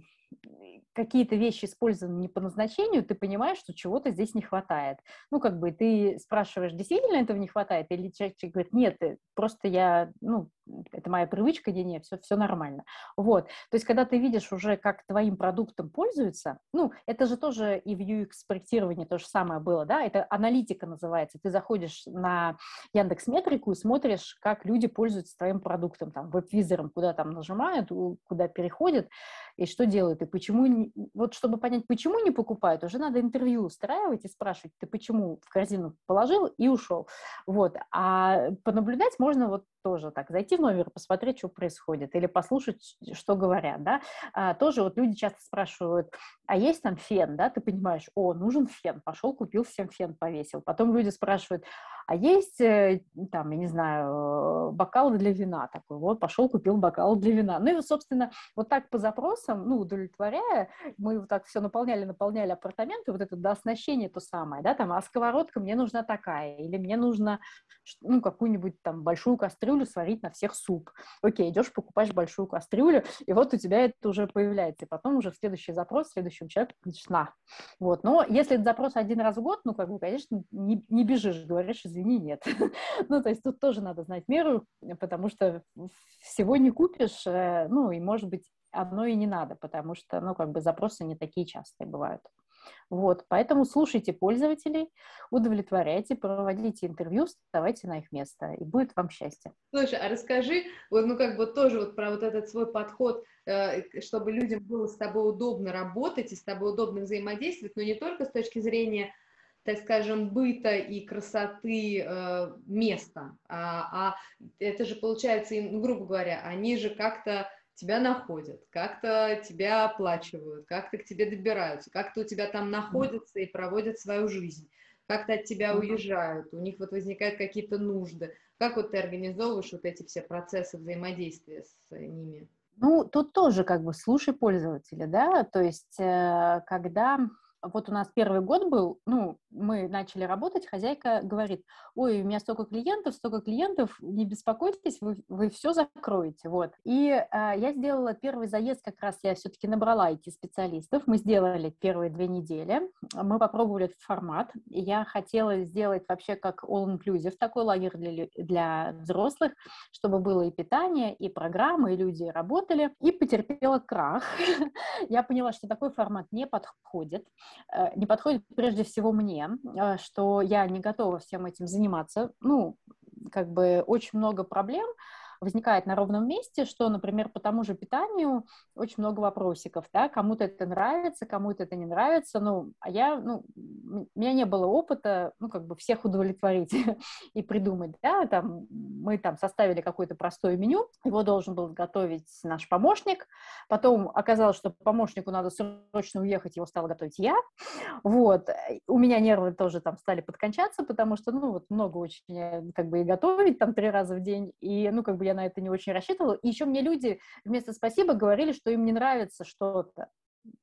какие-то 0.93 1.37
вещи 1.37 1.65
использованы 1.65 2.19
не 2.19 2.29
по 2.29 2.41
назначению, 2.41 3.05
ты 3.05 3.15
понимаешь, 3.15 3.59
что 3.59 3.73
чего-то 3.73 4.11
здесь 4.11 4.35
не 4.35 4.43
хватает. 4.43 4.99
Ну, 5.31 5.41
как 5.41 5.59
бы 5.59 5.71
ты 5.71 6.19
спрашиваешь, 6.19 6.73
действительно 6.73 7.19
этого 7.19 7.37
не 7.37 7.47
хватает, 7.47 7.87
или 7.91 8.11
человек 8.11 8.37
говорит, 8.43 8.73
нет, 8.73 8.97
э, 9.01 9.17
просто 9.35 9.69
я, 9.69 10.11
ну, 10.21 10.51
это 10.93 11.11
моя 11.11 11.27
привычка, 11.27 11.73
не, 11.73 11.85
не, 11.85 12.01
все, 12.01 12.19
все 12.19 12.37
нормально. 12.37 12.85
Вот. 13.17 13.47
То 13.71 13.75
есть, 13.75 13.85
когда 13.85 14.05
ты 14.05 14.19
видишь 14.19 14.53
уже, 14.53 14.77
как 14.77 15.05
твоим 15.07 15.37
продуктом 15.37 15.91
пользуются, 15.91 16.59
ну, 16.73 16.93
это 17.07 17.27
же 17.27 17.37
тоже 17.37 17.79
и 17.79 17.95
в 17.95 18.01
UX-проектировании 18.01 19.05
то 19.05 19.19
же 19.19 19.27
самое 19.27 19.61
было, 19.61 19.85
да, 19.85 20.03
это 20.03 20.27
аналитика 20.31 20.87
называется. 20.87 21.39
Ты 21.43 21.51
заходишь 21.51 22.03
на 22.07 22.57
Яндекс 22.93 23.27
Метрику 23.27 23.73
и 23.73 23.75
смотришь, 23.75 24.37
как 24.41 24.65
люди 24.65 24.87
пользуются 24.87 25.37
твоим 25.37 25.61
продуктом, 25.61 26.13
там, 26.13 26.31
веб-визором, 26.31 26.91
куда 26.91 27.13
там 27.13 27.31
нажимают, 27.31 27.91
куда 28.25 28.49
переходят, 28.49 29.09
и 29.57 29.67
что 29.67 29.87
делают, 29.87 30.23
и 30.23 30.27
почему, 30.27 30.93
вот 31.15 31.35
чтобы 31.35 31.59
понять, 31.59 31.87
почему 31.87 32.21
не 32.21 32.31
покупают, 32.31 32.85
уже 32.85 32.99
надо 32.99 33.21
интервью 33.21 33.65
устраивать 33.65 34.25
и 34.25 34.29
спрашивать, 34.29 34.73
ты 34.79 34.87
почему 34.87 35.41
в 35.43 35.49
корзину 35.49 35.97
положил 36.07 36.47
и 36.47 36.69
ушел. 36.69 37.09
Вот. 37.47 37.77
А 37.93 38.51
понаблюдать 38.65 39.19
можно 39.19 39.49
вот 39.49 39.65
тоже 39.83 40.11
так, 40.11 40.31
зайти 40.31 40.58
номер, 40.59 40.91
посмотреть, 40.91 41.39
что 41.39 41.49
происходит, 41.49 42.15
или 42.15 42.27
послушать, 42.27 42.97
что 43.13 43.37
говорят, 43.37 43.83
да. 43.83 44.01
А, 44.33 44.55
тоже 44.55 44.83
вот 44.83 44.97
люди 44.97 45.15
часто 45.15 45.41
спрашивают, 45.41 46.13
а 46.47 46.57
есть 46.57 46.83
там 46.83 46.97
фен, 46.97 47.37
да, 47.37 47.51
ты 47.51 47.61
понимаешь, 47.61 48.09
о, 48.15 48.35
нужен 48.35 48.67
фен, 48.67 49.01
пошел, 49.05 49.35
купил 49.35 49.65
всем 49.65 49.89
фен, 49.89 50.15
повесил. 50.15 50.63
Потом 50.63 50.97
люди 50.97 51.11
спрашивают, 51.11 51.65
А 52.09 52.15
есть, 52.15 52.59
э, 52.63 53.03
там, 53.31 53.51
я 53.51 53.59
не 53.59 53.67
знаю, 53.67 54.73
бокал 54.73 55.11
для 55.11 55.31
вина 55.31 55.69
такой, 55.71 55.99
вот, 55.99 56.21
пошел, 56.21 56.49
купил 56.49 56.79
бокал 56.79 57.17
для 57.17 57.33
вина. 57.33 57.59
Ну 57.59 57.79
и, 57.79 57.83
собственно, 57.83 58.31
вот 58.57 58.71
так 58.71 58.89
по 58.89 58.97
запросам, 58.97 59.69
ну, 59.69 59.77
удовлетворяя, 59.77 60.71
мы 60.97 61.21
вот 61.21 61.29
так 61.29 61.45
все 61.45 61.61
наполняли, 61.61 62.05
наполняли 62.05 62.53
апартаменты, 62.53 63.13
вот 63.13 63.21
это 63.21 63.37
до 63.37 63.51
оснащения 63.51 64.09
то 64.09 64.21
самое, 64.21 64.63
да, 64.63 64.73
там, 64.73 64.91
а 64.91 65.03
сковородка 65.03 65.61
мне 65.61 65.77
нужна 65.77 66.03
такая, 66.03 66.57
или 66.57 66.79
мне 66.79 66.97
нужно, 66.97 67.41
ну, 68.01 68.23
какую-нибудь 68.23 68.81
там 68.81 69.03
большую 69.03 69.37
кастрюлю 69.37 69.85
сварить 69.85 70.23
на 70.23 70.31
всех 70.31 70.55
суп. 70.55 70.91
Окей, 71.21 71.51
идешь, 71.51 71.71
покупаешь 71.71 72.15
большую 72.15 72.47
кастрюлю, 72.47 73.05
и 73.27 73.35
вот 73.35 73.53
у 73.53 73.59
тебя 73.59 73.85
это 73.85 74.09
уже 74.09 74.27
появляется, 74.29 74.87
и 74.87 74.89
потом 74.89 75.19
уже 75.19 75.31
следующий 75.39 75.75
запрос, 75.75 76.13
следующему 76.13 76.49
человеку 76.49 76.73
говоришь, 76.83 77.07
на. 77.11 77.35
Вот, 77.79 78.03
но 78.03 78.25
если 78.27 78.55
этот 78.55 78.65
запрос 78.65 78.97
один 78.97 79.21
раз 79.21 79.37
в 79.37 79.43
год, 79.43 79.61
ну, 79.65 79.75
как 79.75 79.91
бы, 79.91 79.99
конечно, 79.99 80.43
не, 80.51 80.83
не 80.89 81.05
бежишь, 81.05 81.45
говоришь, 81.45 81.83
извини, 81.99 82.19
нет. 82.19 82.43
ну, 83.09 83.23
то 83.23 83.29
есть 83.29 83.43
тут 83.43 83.61
тоже 83.61 83.81
надо 83.81 84.03
знать 84.03 84.25
меру, 84.29 84.65
потому 85.01 85.29
что 85.29 85.63
всего 86.21 86.57
не 86.57 86.71
купишь, 86.71 87.27
э, 87.27 87.67
ну, 87.69 87.91
и, 87.91 88.01
может 88.01 88.29
быть, 88.29 88.45
одно 88.71 89.07
и 89.07 89.15
не 89.15 89.27
надо, 89.27 89.57
потому 89.57 89.95
что, 89.95 90.21
ну, 90.21 90.35
как 90.35 90.51
бы 90.51 90.61
запросы 90.61 91.05
не 91.05 91.17
такие 91.17 91.47
частые 91.47 91.89
бывают. 91.89 92.23
Вот, 92.91 93.25
поэтому 93.29 93.65
слушайте 93.65 94.13
пользователей, 94.13 94.91
удовлетворяйте, 95.31 96.17
проводите 96.17 96.87
интервью, 96.87 97.27
вставайте 97.27 97.87
на 97.87 97.99
их 97.99 98.13
место, 98.13 98.53
и 98.59 98.65
будет 98.65 98.93
вам 98.95 99.09
счастье. 99.09 99.53
Слушай, 99.75 99.99
а 99.99 100.09
расскажи, 100.09 100.65
вот, 100.91 101.07
ну, 101.07 101.17
как 101.17 101.37
бы 101.37 101.47
тоже 101.47 101.81
вот 101.81 101.97
про 101.97 102.11
вот 102.11 102.23
этот 102.23 102.49
свой 102.51 102.71
подход, 102.71 103.25
э, 103.47 104.01
чтобы 104.01 104.33
людям 104.33 104.63
было 104.65 104.87
с 104.87 104.97
тобой 104.97 105.31
удобно 105.31 105.73
работать 105.73 106.33
и 106.33 106.37
с 106.37 106.43
тобой 106.43 106.73
удобно 106.73 107.03
взаимодействовать, 107.03 107.77
но 107.77 107.83
не 107.83 107.95
только 107.95 108.25
с 108.25 108.31
точки 108.31 108.59
зрения 108.59 109.15
так 109.69 109.81
скажем, 109.81 110.31
быта 110.31 110.77
и 110.77 111.05
красоты 111.05 112.01
э, 112.01 112.53
места, 112.65 113.37
а, 113.51 114.13
а 114.13 114.17
это 114.59 114.87
же 114.87 114.95
получается, 114.95 115.57
ну, 115.57 115.83
грубо 115.83 116.07
говоря, 116.07 116.41
они 116.43 116.79
же 116.79 116.89
как-то 116.89 117.51
тебя 117.75 118.01
находят, 118.01 118.63
как-то 118.71 119.43
тебя 119.47 119.85
оплачивают, 119.85 120.67
как-то 120.67 120.97
к 120.97 121.05
тебе 121.05 121.29
добираются, 121.29 121.91
как-то 121.91 122.23
у 122.23 122.25
тебя 122.25 122.47
там 122.47 122.71
находятся 122.71 123.41
и 123.41 123.45
проводят 123.45 123.99
свою 123.99 124.29
жизнь, 124.29 124.71
как-то 125.07 125.35
от 125.35 125.45
тебя 125.45 125.77
уезжают, 125.77 126.49
у 126.55 126.61
них 126.61 126.77
вот 126.79 126.91
возникают 126.91 127.37
какие-то 127.37 127.77
нужды. 127.77 128.33
Как 128.57 128.77
вот 128.77 128.93
ты 128.93 128.97
организовываешь 128.97 129.73
вот 129.73 129.85
эти 129.85 130.03
все 130.07 130.23
процессы 130.23 130.79
взаимодействия 130.79 131.63
с 131.63 131.91
ними? 131.91 132.49
Ну, 132.79 133.05
тут 133.05 133.35
тоже 133.35 133.65
как 133.65 133.85
бы 133.85 133.93
слушай 133.93 134.33
пользователя, 134.33 135.07
да, 135.07 135.45
то 135.45 135.61
есть 135.61 136.01
э, 136.01 136.63
когда 136.67 137.29
вот 137.63 137.89
у 137.89 137.93
нас 137.93 138.09
первый 138.15 138.41
год 138.41 138.69
был, 138.69 139.01
ну, 139.07 139.39
мы 139.51 139.89
начали 139.89 140.25
работать, 140.25 140.67
хозяйка 140.67 141.21
говорит, 141.23 141.65
ой, 141.95 142.23
у 142.23 142.25
меня 142.25 142.39
столько 142.41 142.65
клиентов, 142.65 143.15
столько 143.15 143.41
клиентов, 143.41 143.97
не 144.01 144.25
беспокойтесь, 144.25 144.99
вы, 145.01 145.17
вы 145.29 145.51
все 145.51 145.73
закроете, 145.73 146.49
вот. 146.49 146.73
И 146.85 147.09
э, 147.11 147.25
я 147.33 147.73
сделала 147.73 148.15
первый 148.15 148.49
заезд, 148.49 148.83
как 148.85 149.01
раз 149.01 149.19
я 149.23 149.35
все-таки 149.35 149.67
набрала 149.67 150.11
эти 150.11 150.31
специалистов, 150.31 151.05
мы 151.07 151.17
сделали 151.19 151.71
первые 151.81 152.11
две 152.11 152.29
недели, 152.29 152.83
мы 153.15 153.39
попробовали 153.39 153.87
этот 153.87 154.01
формат, 154.01 154.51
я 154.67 155.05
хотела 155.05 155.65
сделать 155.65 156.05
вообще 156.09 156.37
как 156.37 156.65
all-inclusive, 156.65 157.37
такой 157.39 157.65
лагерь 157.65 157.97
для, 157.97 158.29
для 158.37 158.93
взрослых, 159.01 159.53
чтобы 159.93 160.19
было 160.21 160.43
и 160.43 160.51
питание, 160.51 161.15
и 161.15 161.29
программы, 161.29 161.95
и 161.95 161.97
люди 161.97 162.25
работали, 162.25 162.95
и 163.01 163.11
потерпела 163.13 163.79
крах. 163.79 164.25
Я 165.09 165.23
поняла, 165.23 165.53
что 165.53 165.69
такой 165.69 165.91
формат 165.91 166.27
не 166.31 166.47
подходит, 166.47 167.27
не 167.97 168.07
подходит 168.07 168.45
прежде 168.57 168.85
всего 168.85 169.13
мне, 169.13 169.49
э, 169.77 169.99
что 169.99 170.41
я 170.41 170.67
не 170.67 170.81
готова 170.81 171.19
всем 171.19 171.47
этим 171.47 171.67
заниматься. 171.67 172.33
Ну, 172.41 172.77
как 173.31 173.51
бы 173.51 173.83
очень 173.87 174.19
много 174.19 174.45
проблем, 174.45 174.87
возникает 175.41 175.87
на 175.87 175.95
ровном 175.95 176.27
месте, 176.27 176.65
что, 176.65 176.89
например, 176.89 177.29
по 177.29 177.41
тому 177.41 177.65
же 177.65 177.75
питанию 177.75 178.45
очень 178.75 178.97
много 178.99 179.21
вопросиков, 179.21 179.87
да, 179.93 180.09
кому-то 180.09 180.45
это 180.45 180.67
нравится, 180.67 181.27
кому-то 181.27 181.63
это 181.63 181.77
не 181.77 181.87
нравится, 181.87 182.41
ну, 182.41 182.73
а 182.81 182.91
я, 182.91 183.17
ну, 183.17 183.45
у 183.57 184.19
меня 184.19 184.33
не 184.33 184.45
было 184.45 184.67
опыта, 184.67 185.33
ну, 185.39 185.49
как 185.49 185.67
бы 185.67 185.77
всех 185.77 186.05
удовлетворить 186.05 186.75
и 187.35 187.43
придумать, 187.43 187.97
да, 188.03 188.27
там, 188.27 188.67
мы 188.71 189.19
там 189.19 189.37
составили 189.37 189.81
какое-то 189.81 190.15
простое 190.15 190.57
меню, 190.57 190.87
его 191.05 191.23
должен 191.23 191.55
был 191.55 191.69
готовить 191.69 192.29
наш 192.43 192.69
помощник, 192.69 193.27
потом 193.69 194.11
оказалось, 194.15 194.57
что 194.57 194.75
помощнику 194.85 195.31
надо 195.31 195.51
срочно 195.51 196.21
уехать, 196.21 196.57
его 196.57 196.67
стала 196.67 196.89
готовить 196.89 197.19
я, 197.19 197.37
вот, 198.03 198.49
у 198.87 198.99
меня 198.99 199.21
нервы 199.21 199.53
тоже 199.53 199.81
там 199.81 199.97
стали 199.97 200.21
подкончаться, 200.21 200.85
потому 200.85 201.17
что, 201.17 201.33
ну, 201.33 201.53
вот 201.53 201.65
много 201.69 201.99
очень, 201.99 202.39
э, 202.39 202.73
как 202.75 202.89
бы, 202.89 203.01
и 203.01 203.05
готовить 203.05 203.59
там 203.59 203.75
три 203.75 203.91
раза 203.91 204.15
в 204.15 204.21
день, 204.21 204.53
и, 204.61 204.91
ну, 204.91 205.03
как 205.03 205.17
бы 205.17 205.28
я 205.29 205.35
на 205.35 205.47
это 205.47 205.61
не 205.61 205.71
очень 205.71 205.93
рассчитывала. 205.93 206.35
И 206.35 206.49
еще 206.49 206.65
мне 206.65 206.81
люди 206.81 207.21
вместо 207.45 207.73
спасибо 207.73 208.15
говорили, 208.15 208.53
что 208.53 208.71
им 208.71 208.85
не 208.85 208.93
нравится 208.93 209.45
что-то. 209.45 210.09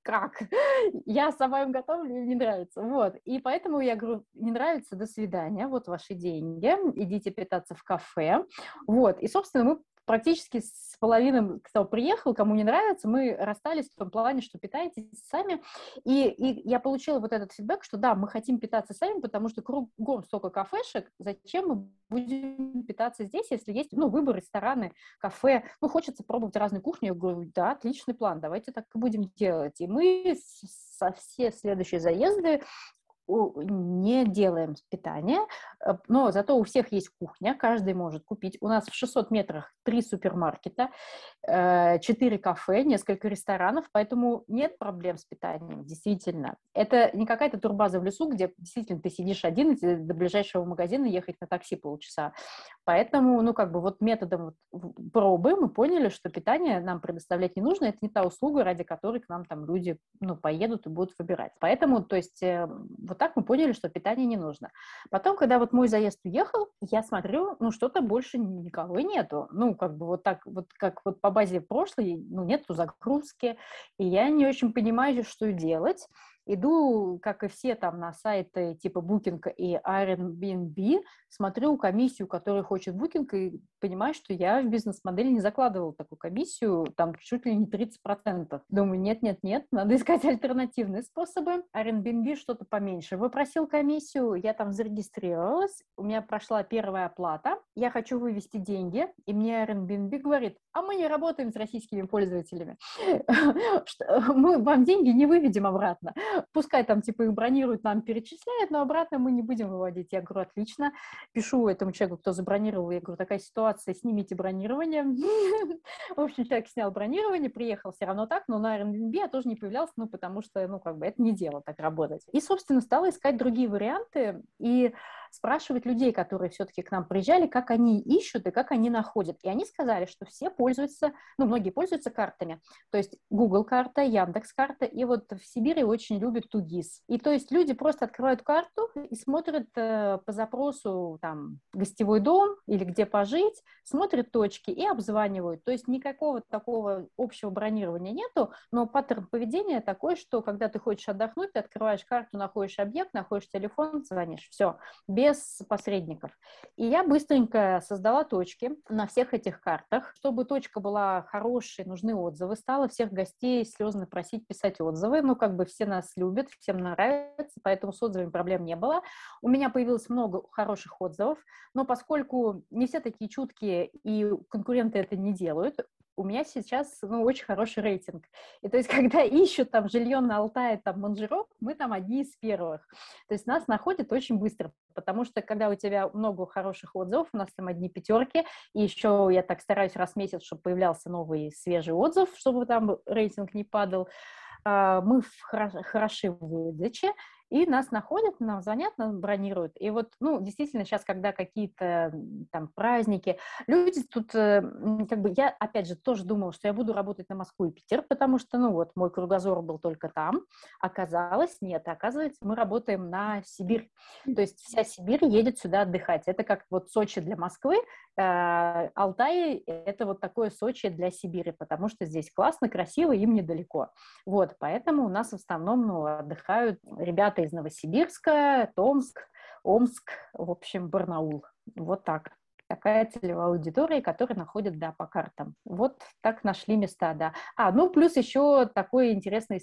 Как? 0.01 0.41
Я 1.06 1.32
сама 1.32 1.63
им 1.63 1.71
готовлю, 1.71 2.15
им 2.15 2.28
не 2.28 2.36
нравится. 2.36 2.82
Вот. 2.82 3.15
И 3.25 3.39
поэтому 3.39 3.80
я 3.82 3.95
говорю, 3.95 4.23
не 4.34 4.51
нравится, 4.51 4.95
до 4.95 5.06
свидания, 5.06 5.67
вот 5.67 5.88
ваши 5.88 6.13
деньги, 6.13 6.67
идите 6.95 7.30
питаться 7.32 7.75
в 7.75 7.84
кафе. 7.84 8.45
Вот. 8.88 9.19
И, 9.21 9.28
собственно, 9.28 9.63
мы 9.63 9.80
практически 10.06 10.62
с 10.62 10.98
половиной, 11.00 11.60
кто 11.60 11.86
приехал, 11.86 12.34
кому 12.34 12.56
не 12.56 12.63
нравится, 12.63 13.08
мы 13.08 13.36
расстались 13.36 13.89
в 13.89 13.96
том 13.96 14.10
плане, 14.10 14.41
что 14.41 14.58
питаетесь 14.58 15.06
сами. 15.30 15.62
И, 16.04 16.28
и 16.28 16.68
я 16.70 16.80
получила 16.80 17.20
вот 17.20 17.34
этот 17.34 17.52
фидбэк, 17.52 17.84
что 17.84 17.98
да, 17.98 18.15
мы 18.15 18.28
хотим 18.28 18.60
питаться 18.60 18.94
сами, 18.94 19.20
потому 19.20 19.50
что 19.50 19.62
кругом 19.62 20.24
столько 20.24 20.50
кафешек, 20.50 21.12
зачем 21.20 21.68
мы 21.68 21.89
будем 22.10 22.84
питаться 22.84 23.26
здесь, 23.26 23.48
если 23.50 23.74
есть 23.74 23.91
ну, 23.91 24.10
выбор, 24.10 24.36
рестораны, 24.38 24.94
кафе. 25.20 25.63
Ну, 25.82 25.89
хочется 25.89 26.24
пробовать 26.24 26.56
разные 26.56 26.82
кухни. 26.82 27.08
Я 27.08 27.13
говорю, 27.13 27.52
да, 27.54 27.72
отличный 27.72 28.13
план, 28.13 28.39
давайте 28.39 28.72
так 28.72 28.86
и 28.94 28.98
будем 28.98 29.24
делать. 29.36 29.82
И 29.82 29.88
мы 29.88 30.38
со 30.98 31.12
все 31.13 31.52
следующие 31.52 32.00
заезды 32.00 32.62
не 33.28 34.26
делаем 34.26 34.76
питание, 34.90 35.40
э, 35.86 35.94
но 36.08 36.32
зато 36.32 36.58
у 36.58 36.64
всех 36.64 36.92
есть 36.92 37.10
кухня, 37.20 37.56
каждый 37.56 37.94
может 37.94 38.24
купить. 38.24 38.58
У 38.62 38.68
нас 38.68 38.86
в 38.88 38.94
600 38.94 39.32
метрах 39.32 39.74
три 39.84 40.02
супермаркета, 40.02 40.90
э, 41.48 42.00
четыре 42.00 42.38
кафе, 42.38 42.84
несколько 42.84 43.28
ресторанов, 43.28 43.86
поэтому 43.92 44.44
нет 44.48 44.78
проблем 44.78 45.18
с 45.18 45.26
питанием, 45.26 45.86
действительно. 45.86 46.58
Это 46.74 47.16
не 47.16 47.26
какая-то 47.26 47.60
турбаза 47.60 48.00
в 48.00 48.04
лесу, 48.04 48.30
где 48.30 48.52
действительно 48.58 49.02
ты 49.02 49.10
сидишь 49.10 49.46
один, 49.46 49.74
и 49.74 49.96
до 49.96 50.14
ближайшего 50.14 50.66
магазина 50.66 51.06
ехать 51.06 51.36
на 51.42 51.48
такси 51.48 51.76
полчаса. 51.76 52.34
Поэтому, 52.86 53.41
ну, 53.41 53.54
как 53.54 53.71
бы 53.71 53.82
вот 53.82 54.00
методом 54.00 54.54
пробы 55.12 55.56
мы 55.56 55.69
поняли, 55.69 56.10
что 56.10 56.30
питание 56.30 56.80
нам 56.80 57.02
предоставлять 57.02 57.56
не 57.56 57.62
нужно, 57.62 57.86
это 57.86 57.98
не 58.02 58.10
та 58.10 58.24
услуга, 58.24 58.63
ради 58.63 58.84
которой 58.84 59.19
к 59.19 59.28
нам 59.28 59.43
там 59.43 59.65
люди, 59.65 59.98
ну, 60.19 60.36
поедут 60.36 60.86
и 60.86 60.89
будут 60.89 61.15
выбирать. 61.17 61.54
Поэтому, 61.60 62.04
то 62.04 62.15
есть, 62.15 62.43
э, 62.43 62.67
вот 62.67 63.17
так 63.17 63.36
мы 63.36 63.43
поняли, 63.43 63.74
что 63.74 63.89
питание 63.89 64.28
не 64.28 64.38
нужно. 64.38 64.71
Потом, 65.10 65.36
когда 65.36 65.58
вот 65.58 65.74
мой 65.74 65.88
заезд 65.88 66.19
уехал, 66.24 66.69
я 66.80 67.02
смотрю, 67.02 67.58
ну, 67.60 67.71
что-то 67.71 68.02
больше 68.02 68.38
никого 68.38 69.00
нету. 69.00 69.48
Ну, 69.52 69.74
как 69.74 69.98
бы 69.98 70.06
вот 70.06 70.24
так, 70.24 70.45
вот 70.45 70.67
как 70.74 71.02
вот 71.06 71.19
по 71.21 71.32
базе 71.32 71.62
прошлой, 71.62 72.24
ну, 72.30 72.43
нету 72.43 72.76
загрузки, 72.76 73.58
и 73.98 74.06
я 74.06 74.30
не 74.30 74.45
очень 74.45 74.74
понимаю, 74.74 75.24
что 75.24 75.52
делать 75.52 76.08
иду, 76.45 77.19
как 77.21 77.43
и 77.43 77.47
все 77.47 77.75
там 77.75 77.99
на 77.99 78.13
сайты 78.13 78.75
типа 78.75 78.99
Booking 78.99 79.41
и 79.58 79.75
Airbnb, 79.75 81.01
смотрю 81.29 81.77
комиссию, 81.77 82.27
которую 82.27 82.63
хочет 82.63 82.95
Booking, 82.95 83.27
и 83.36 83.62
понимаю, 83.79 84.13
что 84.13 84.34
я 84.34 84.62
в 84.62 84.67
бизнес-модели 84.67 85.29
не 85.29 85.39
закладывала 85.39 85.93
такую 85.93 86.17
комиссию, 86.17 86.86
там 86.95 87.13
чуть 87.15 87.45
ли 87.45 87.55
не 87.55 87.65
30%. 87.65 88.62
Думаю, 88.69 88.99
нет-нет-нет, 88.99 89.65
надо 89.71 89.95
искать 89.95 90.23
альтернативные 90.25 91.03
способы. 91.03 91.63
Airbnb 91.75 92.36
что-то 92.36 92.65
поменьше. 92.65 93.17
Выпросил 93.17 93.67
комиссию, 93.67 94.36
я 94.36 94.53
там 94.53 94.71
зарегистрировалась, 94.71 95.84
у 95.97 96.03
меня 96.03 96.21
прошла 96.21 96.63
первая 96.63 97.08
оплата, 97.08 97.60
я 97.75 97.89
хочу 97.89 98.19
вывести 98.19 98.58
деньги, 98.58 99.08
и 99.25 99.34
мне 99.34 99.63
Airbnb 99.63 100.17
говорит, 100.19 100.58
а 100.73 100.81
мы 100.81 100.95
не 100.95 101.08
работаем 101.08 101.51
с 101.51 101.55
российскими 101.55 102.03
пользователями. 102.03 102.77
Мы 104.36 104.62
вам 104.62 104.84
деньги 104.84 105.10
не 105.10 105.25
выведем 105.25 105.65
обратно 105.65 106.13
пускай 106.52 106.84
там 106.84 107.02
типа 107.02 107.24
их 107.24 107.34
бронируют, 107.34 107.84
нам 107.84 108.02
перечисляют, 108.02 108.71
но 108.71 108.82
обратно 108.82 109.19
мы 109.19 109.32
не 109.32 109.41
будем 109.41 109.69
выводить. 109.69 110.10
Я 110.12 110.21
говорю, 110.21 110.48
отлично. 110.48 110.91
Пишу 111.32 111.67
этому 111.67 111.91
человеку, 111.91 112.17
кто 112.17 112.32
забронировал, 112.32 112.91
я 112.91 113.00
говорю, 113.00 113.17
такая 113.17 113.39
ситуация, 113.39 113.93
снимите 113.93 114.36
бронирование. 114.36 115.04
В 116.15 116.19
общем, 116.19 116.45
человек 116.45 116.67
снял 116.67 116.91
бронирование, 116.91 117.50
приехал 117.50 117.91
все 117.91 118.06
равно 118.06 118.26
так, 118.26 118.43
но 118.48 118.60
на 118.60 118.80
Airbnb 118.80 119.12
я 119.13 119.28
тоже 119.28 119.48
не 119.48 119.56
появлялся, 119.56 119.93
ну, 119.98 120.08
потому 120.08 120.41
что, 120.41 120.67
ну, 120.67 120.80
как 120.80 120.98
бы 120.98 121.06
это 121.06 121.21
не 121.21 121.34
дело 121.34 121.62
так 121.62 121.80
работать. 121.80 122.24
И, 122.32 122.41
собственно, 122.41 122.82
стала 122.82 123.10
искать 123.10 123.38
другие 123.38 123.67
варианты, 123.67 124.41
и 124.60 124.93
спрашивать 125.36 125.86
людей, 125.86 126.12
которые 126.12 126.50
все-таки 126.50 126.82
к 126.82 126.91
нам 126.91 127.06
приезжали, 127.06 127.48
как 127.48 127.71
они 127.71 128.00
ищут 128.00 128.48
и 128.48 128.52
как 128.52 128.71
они 128.71 128.89
находят. 128.89 129.38
И 129.43 129.50
они 129.50 129.65
сказали, 129.65 130.06
что 130.06 130.26
все 130.26 130.50
пользуются, 130.50 131.13
ну, 131.38 131.45
многие 131.45 131.71
пользуются 131.71 132.10
картами. 132.10 132.62
То 132.91 132.98
есть 132.98 133.17
Google 133.30 133.63
карта, 133.63 134.02
Яндекс 134.02 134.54
карта, 134.54 134.86
и 134.86 135.04
вот 135.04 135.32
в 135.32 135.45
Сибири 135.45 135.84
очень 135.84 136.17
любят 136.17 136.50
Тугис. 136.50 137.02
И 137.08 137.17
то 137.17 137.32
есть 137.32 137.52
люди 137.52 137.74
просто 137.74 138.06
открывают 138.06 138.41
карту 138.41 138.89
и 139.10 139.15
смотрят 139.15 139.67
э, 139.76 140.19
по 140.26 140.32
запросу 140.32 141.17
там 141.21 141.60
гостевой 141.74 142.19
дом 142.19 142.56
или 142.67 142.84
где 142.84 143.06
пожить, 143.06 143.62
смотрят 143.84 144.32
точки 144.32 144.71
и 144.71 144.86
обзванивают. 144.86 145.63
То 145.63 145.71
есть 145.71 145.88
никакого 145.88 146.41
такого 146.41 147.08
общего 147.17 147.50
бронирования 147.50 148.13
нету, 148.13 148.52
но 148.71 148.86
паттерн 148.86 149.28
поведения 149.28 149.82
такой, 149.82 150.15
что 150.15 150.41
когда 150.41 150.69
ты 150.69 150.80
хочешь 150.80 151.10
отдохнуть, 151.10 151.54
ты 151.54 151.60
открываешь 151.60 152.06
карту, 152.06 152.38
находишь 152.38 152.80
объект, 152.80 153.13
находишь 153.13 153.50
телефон, 153.50 154.04
звонишь. 154.04 154.48
Все, 154.50 154.78
без 155.08 155.25
посредников. 155.68 156.32
И 156.76 156.86
я 156.86 157.04
быстренько 157.04 157.82
создала 157.86 158.24
точки 158.24 158.72
на 158.90 159.08
всех 159.08 159.34
этих 159.34 159.62
картах. 159.62 160.14
Чтобы 160.16 160.46
точка 160.46 160.80
была 160.80 161.24
хорошей, 161.24 161.86
нужны 161.86 162.16
отзывы. 162.16 162.56
Стала 162.56 162.88
всех 162.88 163.12
гостей 163.12 163.66
слезно 163.66 164.06
просить 164.06 164.48
писать 164.48 164.80
отзывы. 164.80 165.22
Ну, 165.22 165.36
как 165.36 165.56
бы 165.56 165.66
все 165.66 165.86
нас 165.86 166.12
любят, 166.16 166.50
всем 166.60 166.78
нравится, 166.78 167.60
поэтому 167.64 167.94
с 167.94 168.02
отзывами 168.04 168.30
проблем 168.30 168.66
не 168.66 168.76
было. 168.76 169.02
У 169.42 169.50
меня 169.50 169.70
появилось 169.70 170.10
много 170.10 170.44
хороших 170.52 171.02
отзывов, 171.02 171.40
но 171.74 171.86
поскольку 171.86 172.64
не 172.70 172.88
все 172.88 173.00
такие 173.00 173.30
чуткие 173.30 173.88
и 174.04 174.30
конкуренты 174.50 175.00
это 175.00 175.16
не 175.16 175.34
делают, 175.34 175.80
у 176.17 176.23
меня 176.23 176.43
сейчас, 176.43 176.99
ну, 177.01 177.23
очень 177.23 177.45
хороший 177.45 177.84
рейтинг. 177.84 178.25
И 178.62 178.69
то 178.69 178.78
есть, 178.78 178.89
когда 178.89 179.21
ищут 179.21 179.71
там 179.71 179.89
жилье 179.89 180.19
на 180.19 180.38
Алтае, 180.38 180.78
там, 180.78 181.01
Манжирок, 181.01 181.47
мы 181.60 181.75
там 181.75 181.93
одни 181.93 182.21
из 182.21 182.36
первых. 182.38 182.88
То 183.28 183.34
есть 183.34 183.45
нас 183.45 183.67
находят 183.67 184.12
очень 184.12 184.38
быстро, 184.38 184.71
потому 184.93 185.25
что 185.25 185.41
когда 185.41 185.69
у 185.69 185.75
тебя 185.75 186.10
много 186.13 186.45
хороших 186.45 186.95
отзывов, 186.95 187.28
у 187.34 187.38
нас 187.38 187.49
там 187.56 187.67
одни 187.67 187.89
пятерки, 187.89 188.45
и 188.73 188.82
еще 188.82 189.30
я 189.32 189.43
так 189.43 189.62
стараюсь 189.62 189.95
раз 189.95 190.13
в 190.13 190.15
месяц, 190.15 190.43
чтобы 190.43 190.62
появлялся 190.62 191.10
новый 191.10 191.51
свежий 191.51 191.93
отзыв, 191.93 192.30
чтобы 192.38 192.65
там 192.65 192.97
рейтинг 193.06 193.54
не 193.54 193.63
падал, 193.63 194.08
а, 194.63 195.01
мы 195.01 195.21
хороши 195.43 196.32
в 196.32 196.38
выдаче, 196.39 197.13
и 197.56 197.65
нас 197.65 197.89
находят, 197.89 198.41
нам 198.41 198.62
звонят, 198.62 198.98
нам 198.98 199.22
бронируют. 199.22 199.78
И 199.80 199.89
вот, 199.89 200.12
ну, 200.20 200.41
действительно, 200.41 200.84
сейчас, 200.84 201.06
когда 201.06 201.32
какие-то 201.32 202.13
там 202.52 202.68
праздники, 202.68 203.38
люди 203.65 204.04
тут, 204.04 204.36
э, 204.36 204.62
как 205.10 205.22
бы, 205.22 205.34
я, 205.38 205.56
опять 205.58 205.88
же, 205.88 205.96
тоже 205.96 206.26
думала, 206.26 206.52
что 206.52 206.68
я 206.68 206.74
буду 206.74 206.91
работать 206.91 207.30
на 207.30 207.36
Москву 207.36 207.68
и 207.68 207.72
Питер, 207.72 208.02
потому 208.02 208.39
что, 208.39 208.58
ну, 208.58 208.74
вот, 208.74 208.91
мой 208.96 209.10
кругозор 209.10 209.62
был 209.62 209.80
только 209.80 210.10
там. 210.10 210.41
Оказалось, 210.82 211.58
нет, 211.62 211.88
оказывается, 211.88 212.46
мы 212.46 212.56
работаем 212.56 213.10
на 213.10 213.41
Сибирь. 213.46 213.89
То 214.26 214.41
есть 214.41 214.60
вся 214.60 214.84
Сибирь 214.84 215.24
едет 215.24 215.58
сюда 215.58 215.84
отдыхать. 215.84 216.24
Это 216.26 216.44
как 216.44 216.65
вот 216.70 216.89
Сочи 216.89 217.22
для 217.22 217.38
Москвы, 217.38 217.78
э, 218.18 218.89
Алтай— 218.96 219.56
это 219.65 220.06
вот 220.06 220.20
такое 220.20 220.50
Сочи 220.50 220.89
для 220.89 221.10
Сибири, 221.10 221.52
потому 221.52 221.88
что 221.88 222.06
здесь 222.06 222.30
классно, 222.34 222.68
красиво, 222.68 223.13
им 223.13 223.34
недалеко. 223.34 223.91
Вот, 224.26 224.56
поэтому 224.60 225.06
у 225.06 225.10
нас 225.10 225.30
в 225.30 225.36
основном, 225.36 225.88
ну, 225.88 226.06
отдыхают 226.06 226.82
ребята 226.98 227.44
из 227.45 227.51
Новосибирска, 227.51 228.71
Томск, 228.75 229.21
Омск, 229.63 230.12
в 230.34 230.51
общем, 230.51 230.89
Барнаул. 230.89 231.45
Вот 231.75 232.03
так. 232.03 232.31
Такая 232.67 233.05
целевая 233.05 233.47
аудитория, 233.47 234.01
которая 234.01 234.39
находит, 234.39 234.79
да, 234.79 234.91
по 234.97 235.05
картам. 235.05 235.53
Вот 235.65 236.01
так 236.21 236.43
нашли 236.43 236.75
места, 236.75 237.13
да. 237.13 237.34
А, 237.55 237.71
ну, 237.71 237.91
плюс 237.91 238.15
еще 238.15 238.65
такой 238.73 239.12
интересный 239.12 239.62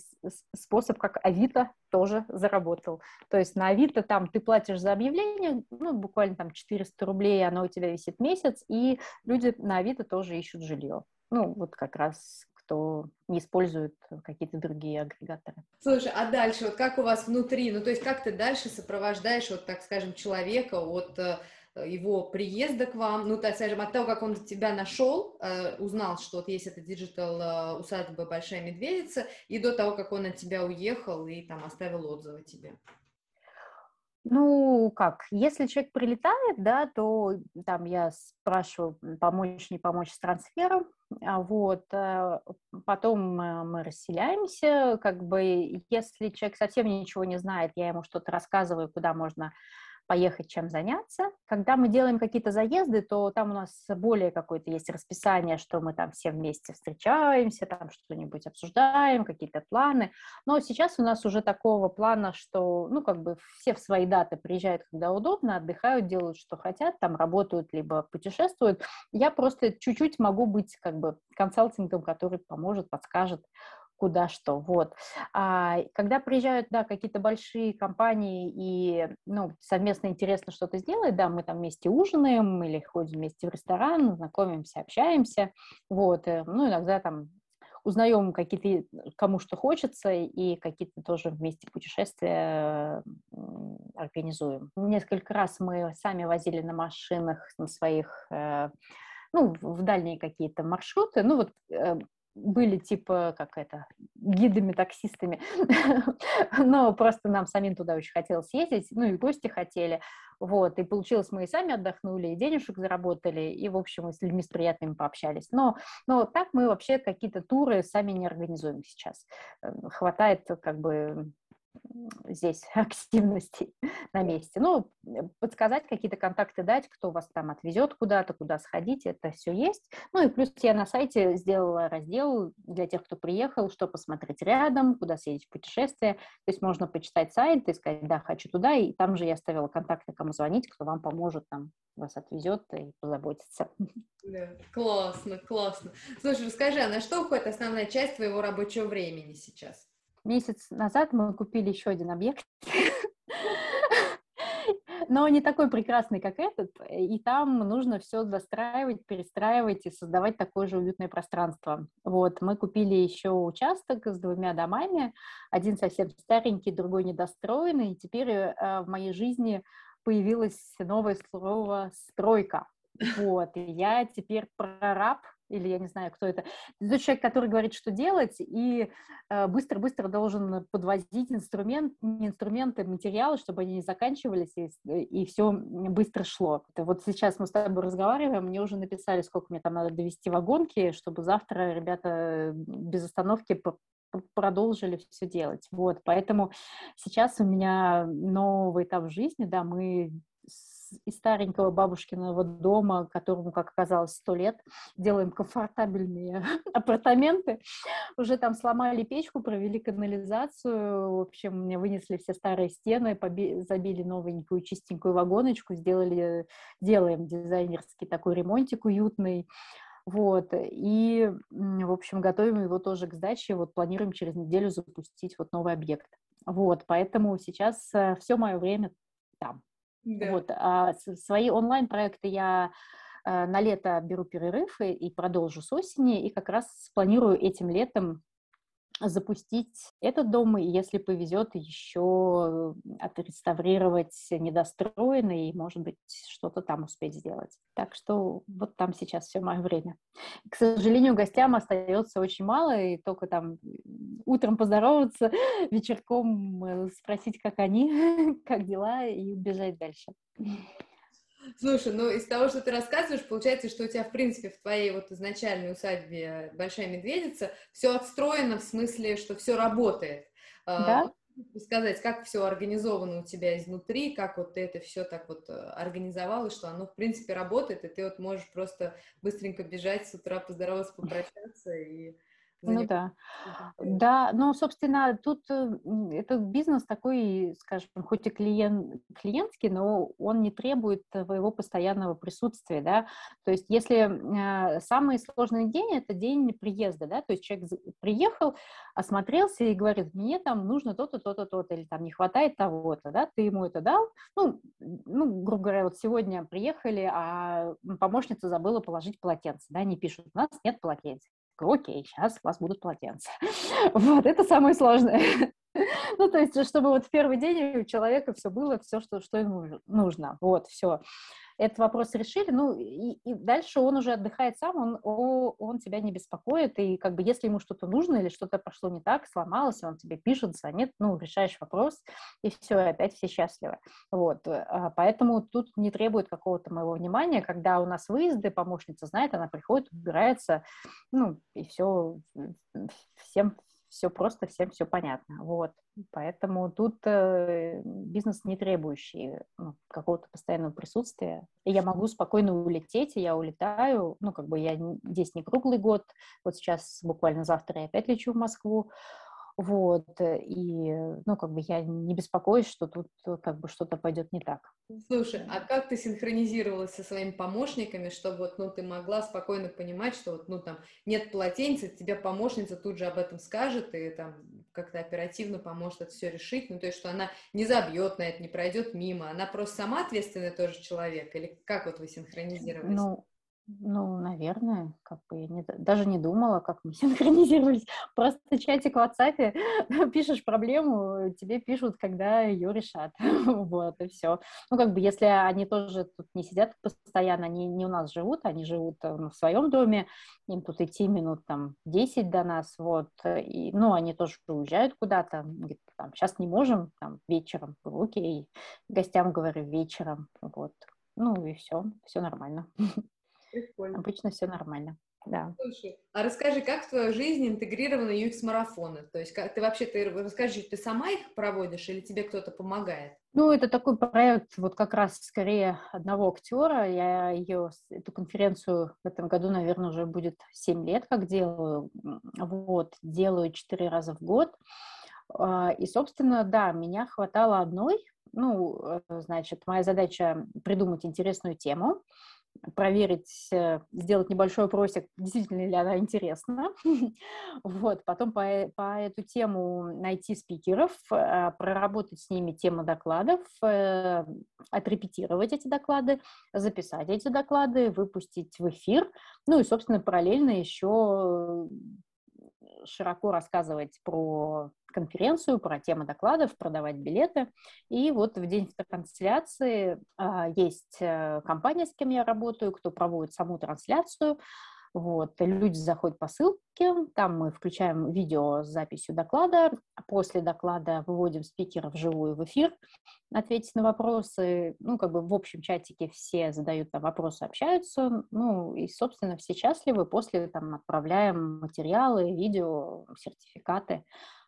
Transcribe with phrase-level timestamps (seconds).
[0.54, 3.02] способ, как Авито тоже заработал.
[3.28, 7.64] То есть на Авито там ты платишь за объявление, ну, буквально там 400 рублей, оно
[7.64, 11.02] у тебя висит месяц, и люди на Авито тоже ищут жилье.
[11.30, 13.94] Ну, вот как раз кто не использует
[14.24, 15.56] какие-то другие агрегаторы.
[15.80, 19.50] Слушай, а дальше, вот как у вас внутри, ну, то есть как ты дальше сопровождаешь,
[19.50, 21.38] вот, так скажем, человека от э,
[21.74, 26.18] его приезда к вам, ну, так скажем, от того, как он тебя нашел, э, узнал,
[26.18, 30.36] что вот есть эта digital э, усадьба Большая Медведица, и до того, как он от
[30.36, 32.74] тебя уехал и там оставил отзывы тебе?
[34.24, 37.32] Ну, как, если человек прилетает, да, то
[37.66, 40.86] там я спрашиваю, помочь, не помочь с трансфером,
[41.20, 42.38] а вот, э,
[42.86, 48.88] потом мы расселяемся, как бы, если человек совсем ничего не знает, я ему что-то рассказываю,
[48.88, 49.52] куда можно
[50.06, 51.30] поехать, чем заняться.
[51.46, 55.94] Когда мы делаем какие-то заезды, то там у нас более какое-то есть расписание, что мы
[55.94, 60.12] там все вместе встречаемся, там что-нибудь обсуждаем, какие-то планы.
[60.46, 64.36] Но сейчас у нас уже такого плана, что, ну, как бы все в свои даты
[64.36, 68.82] приезжают, когда удобно, отдыхают, делают, что хотят, там работают, либо путешествуют.
[69.12, 73.44] Я просто чуть-чуть могу быть как бы консалтингом, который поможет, подскажет,
[74.02, 74.94] куда что, вот.
[75.32, 81.44] А, когда приезжают, да, какие-то большие компании и, ну, совместно интересно что-то сделать, да, мы
[81.44, 85.52] там вместе ужинаем или ходим вместе в ресторан, знакомимся, общаемся,
[85.88, 87.28] вот, э, ну, иногда там
[87.84, 93.04] узнаем какие-то, кому что хочется, и какие-то тоже вместе путешествия
[93.94, 94.72] организуем.
[94.74, 98.68] Несколько раз мы сами возили на машинах, на своих, э,
[99.32, 102.00] ну, в дальние какие-то маршруты, ну, вот э,
[102.34, 105.40] были типа, как это, гидами, таксистами,
[106.58, 110.00] но просто нам самим туда очень хотелось ездить, ну и гости хотели,
[110.40, 114.42] вот, и получилось, мы и сами отдохнули, и денежек заработали, и, в общем, с людьми
[114.42, 119.26] с приятными пообщались, но, но так мы вообще какие-то туры сами не организуем сейчас,
[119.62, 121.32] э, хватает как бы
[122.28, 123.72] здесь активности
[124.12, 124.60] на месте.
[124.60, 124.90] Ну,
[125.38, 129.90] подсказать, какие-то контакты дать, кто вас там отвезет куда-то, куда сходить, это все есть.
[130.12, 134.96] Ну и плюс я на сайте сделала раздел для тех, кто приехал, что посмотреть рядом,
[134.96, 136.14] куда съездить в путешествие.
[136.14, 139.68] То есть можно почитать сайт и сказать, да, хочу туда, и там же я оставила
[139.68, 143.68] контакты, кому звонить, кто вам поможет, там, вас отвезет и позаботится.
[144.24, 145.92] Да, классно, классно.
[146.20, 149.91] Слушай, расскажи, а на что уходит основная часть твоего рабочего времени сейчас?
[150.24, 152.46] Месяц назад мы купили еще один объект,
[155.08, 160.68] но не такой прекрасный, как этот, и там нужно все достраивать, перестраивать и создавать такое
[160.68, 161.86] же уютное пространство.
[162.04, 165.12] Вот, мы купили еще участок с двумя домами,
[165.50, 169.62] один совсем старенький, другой недостроенный, и теперь э, в моей жизни
[170.04, 172.68] появилось новое слово «стройка».
[173.16, 175.18] Вот, и я теперь прораб
[175.52, 176.44] или я не знаю, кто это.
[176.80, 178.90] Это человек, который говорит, что делать, и
[179.30, 185.52] э, быстро-быстро должен подвозить инструмент, не инструменты, материалы, чтобы они не заканчивались, и, и все
[185.52, 186.64] быстро шло.
[186.74, 190.30] Это вот сейчас мы с тобой разговариваем, мне уже написали, сколько мне там надо довести
[190.30, 193.60] вагонки, чтобы завтра ребята без остановки
[194.34, 195.66] продолжили все делать.
[195.70, 196.50] Вот, поэтому
[196.96, 200.12] сейчас у меня новый этап в жизни, да, мы
[201.04, 204.56] из старенького бабушкиного дома, которому, как оказалось, сто лет,
[204.96, 207.60] делаем комфортабельные апартаменты.
[208.16, 213.18] Уже там сломали печку, провели канализацию, в общем, мне вынесли все старые стены,
[213.68, 216.46] забили новенькую чистенькую вагоночку, сделали,
[216.80, 219.46] делаем дизайнерский такой ремонтик уютный.
[220.04, 225.52] Вот, и, в общем, готовим его тоже к сдаче, вот планируем через неделю запустить вот
[225.52, 226.08] новый объект.
[226.44, 228.90] Вот, поэтому сейчас э, все мое время
[229.38, 229.62] там.
[230.04, 230.30] Да.
[230.32, 232.72] Вот, а свои онлайн-проекты я
[233.24, 237.70] э, на лето беру перерыв и, и продолжу с осени, и как раз планирую этим
[237.70, 238.22] летом
[239.00, 245.96] запустить этот дом, и если повезет, еще отреставрировать недостроенный, и, может быть,
[246.28, 247.56] что-то там успеть сделать.
[247.74, 249.96] Так что вот там сейчас все мое время.
[250.50, 253.58] К сожалению, гостям остается очень мало, и только там
[254.24, 255.30] утром поздороваться,
[255.70, 260.12] вечерком э, спросить, как они, как дела, и убежать дальше.
[261.58, 264.90] Слушай, ну из того, что ты рассказываешь, получается, что у тебя, в принципе, в твоей
[264.92, 270.26] вот изначальной усадьбе Большая Медведица все отстроено в смысле, что все работает.
[270.66, 271.12] А, да.
[271.58, 275.52] Сказать, как все организовано у тебя изнутри, как вот ты это все так вот э,
[275.52, 280.40] организовала, что оно, в принципе, работает, и ты вот можешь просто быстренько бежать с утра,
[280.40, 282.16] поздороваться, попрощаться и
[282.62, 283.12] ну да.
[283.78, 285.70] Да, ну, собственно, тут э,
[286.12, 292.80] этот бизнес такой, скажем, хоть и клиент, клиентский, но он не требует твоего постоянного присутствия,
[292.80, 293.06] да.
[293.44, 297.68] То есть если э, самый сложный день– это день приезда, да, то есть человек
[298.00, 298.54] приехал,
[298.94, 303.28] осмотрелся и говорит, мне там нужно то-то, то-то, то-то, или там не хватает того-то, да,
[303.34, 309.18] ты ему это дал, ну, ну, грубо говоря, вот сегодня приехали, а помощница забыла положить
[309.18, 311.28] полотенце, да, они пишут, у нас нет полотенца
[311.58, 313.30] окей, сейчас у вас будут полотенца.
[313.94, 315.52] Вот, это самое сложное.
[316.18, 319.38] Ну, то есть, чтобы вот в первый день у человека все было, все, что, что
[319.38, 320.38] ему нужно.
[320.40, 321.00] Вот, все.
[321.58, 326.10] Этот вопрос решили, ну, и, и дальше он уже отдыхает сам, он, он тебя не
[326.10, 329.96] беспокоит, и как бы если ему что-то нужно или что-то пошло не так, сломалось, он
[329.96, 332.02] тебе пишет, звонит, ну, решаешь вопрос,
[332.42, 333.78] и все, и опять все счастливы.
[334.10, 339.34] Вот, а, поэтому тут не требует какого-то моего внимания, когда у нас выезды, помощница знает,
[339.34, 340.64] она приходит, убирается,
[341.12, 342.18] ну, и все,
[343.14, 343.56] всем,
[343.92, 345.44] все просто, всем все понятно.
[345.44, 345.72] Вот.
[346.12, 351.46] Поэтому тут э, бизнес не требующий ну, какого-то постоянного присутствия.
[351.66, 354.16] И я могу спокойно улететь, и я улетаю.
[354.20, 356.04] Ну, как бы я здесь не круглый год.
[356.42, 358.90] Вот сейчас буквально завтра я опять лечу в Москву.
[359.56, 360.92] Вот, э, и,
[361.26, 364.72] ну, как бы я не беспокоюсь, что тут э, как бы что-то пойдет не так.
[365.06, 370.14] Слушай, а как ты синхронизировалась со своими помощниками, чтобы вот, ну, ты могла спокойно понимать,
[370.14, 374.34] что вот, ну, там, нет полотенца, тебе помощница тут же об этом скажет и там
[374.72, 378.42] как-то оперативно поможет это все решить, ну, то есть, что она не забьет на это,
[378.42, 382.96] не пройдет мимо, она просто сама ответственный тоже человек, или как вот вы синхронизировались?
[382.96, 383.26] Ну,
[383.66, 387.84] ну, наверное, как бы я не, даже не думала, как мы синхронизировались.
[388.14, 389.52] Просто чатик в WhatsApp,
[390.10, 393.12] пишешь проблему, тебе пишут, когда ее решат.
[393.46, 394.40] вот, и все.
[394.70, 398.40] Ну, как бы, если они тоже тут не сидят постоянно, они не у нас живут,
[398.44, 400.06] они живут э, в своем доме,
[400.48, 405.46] им тут идти минут там 10 до нас, вот, и, ну, они тоже уезжают куда-то,
[405.96, 408.48] там, сейчас не можем, там, вечером, окей,
[408.88, 410.72] гостям говорю, вечером, вот,
[411.16, 412.66] ну, и все, все нормально.
[413.52, 413.98] Прикольно.
[413.98, 414.96] Обычно все нормально.
[415.24, 415.54] Да.
[415.60, 419.02] Слушай, а расскажи, как в твою жизнь интегрированы UX-марафоны?
[419.12, 423.12] То есть как, ты вообще, ты расскажи, ты сама их проводишь или тебе кто-то помогает?
[423.32, 426.88] Ну, это такой проект вот как раз скорее одного актера.
[426.88, 431.90] Я ее, эту конференцию в этом году, наверное, уже будет 7 лет, как делаю.
[432.38, 434.52] Вот, делаю 4 раза в год.
[435.32, 438.04] А, и, собственно, да, меня хватало одной.
[438.32, 442.02] Ну, э, значит, моя задача придумать интересную тему,
[442.74, 446.70] проверить, э, сделать небольшой опросик, действительно ли она интересна.
[447.64, 454.24] вот, потом по, по эту тему найти спикеров, э, проработать с ними тему докладов, э,
[454.70, 456.20] отрепетировать эти доклады,
[456.52, 459.10] записать эти доклады, выпустить в эфир,
[459.46, 461.68] ну и, собственно, параллельно еще
[462.84, 467.48] широко рассказывать про конференцию, про темы докладов, продавать билеты.
[467.88, 473.34] И вот в день трансляции а, есть э, компания, с кем я работаю, кто проводит
[473.34, 474.38] саму трансляцию.
[474.94, 481.02] Вот, люди заходят по ссылке, там мы включаем видео с записью доклада, а после доклада
[481.06, 482.76] выводим спикера вживую в эфир,
[483.32, 488.74] ответить на вопросы, ну, как бы в общем чатике все задают там вопросы, общаются, ну,
[488.74, 494.04] и, собственно, все счастливы, после там отправляем материалы, видео, сертификаты,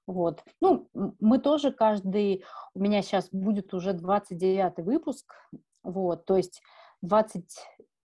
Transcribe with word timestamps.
вот. 0.06 0.44
Ну, 0.60 0.88
мы 1.20 1.38
тоже 1.38 1.72
каждый, 1.72 2.44
у 2.74 2.80
меня 2.80 3.02
сейчас 3.02 3.28
будет 3.30 3.72
уже 3.74 3.92
29 3.92 4.84
выпуск, 4.84 5.34
вот, 5.82 6.24
то 6.26 6.36
есть 6.36 6.62
20 7.02 7.58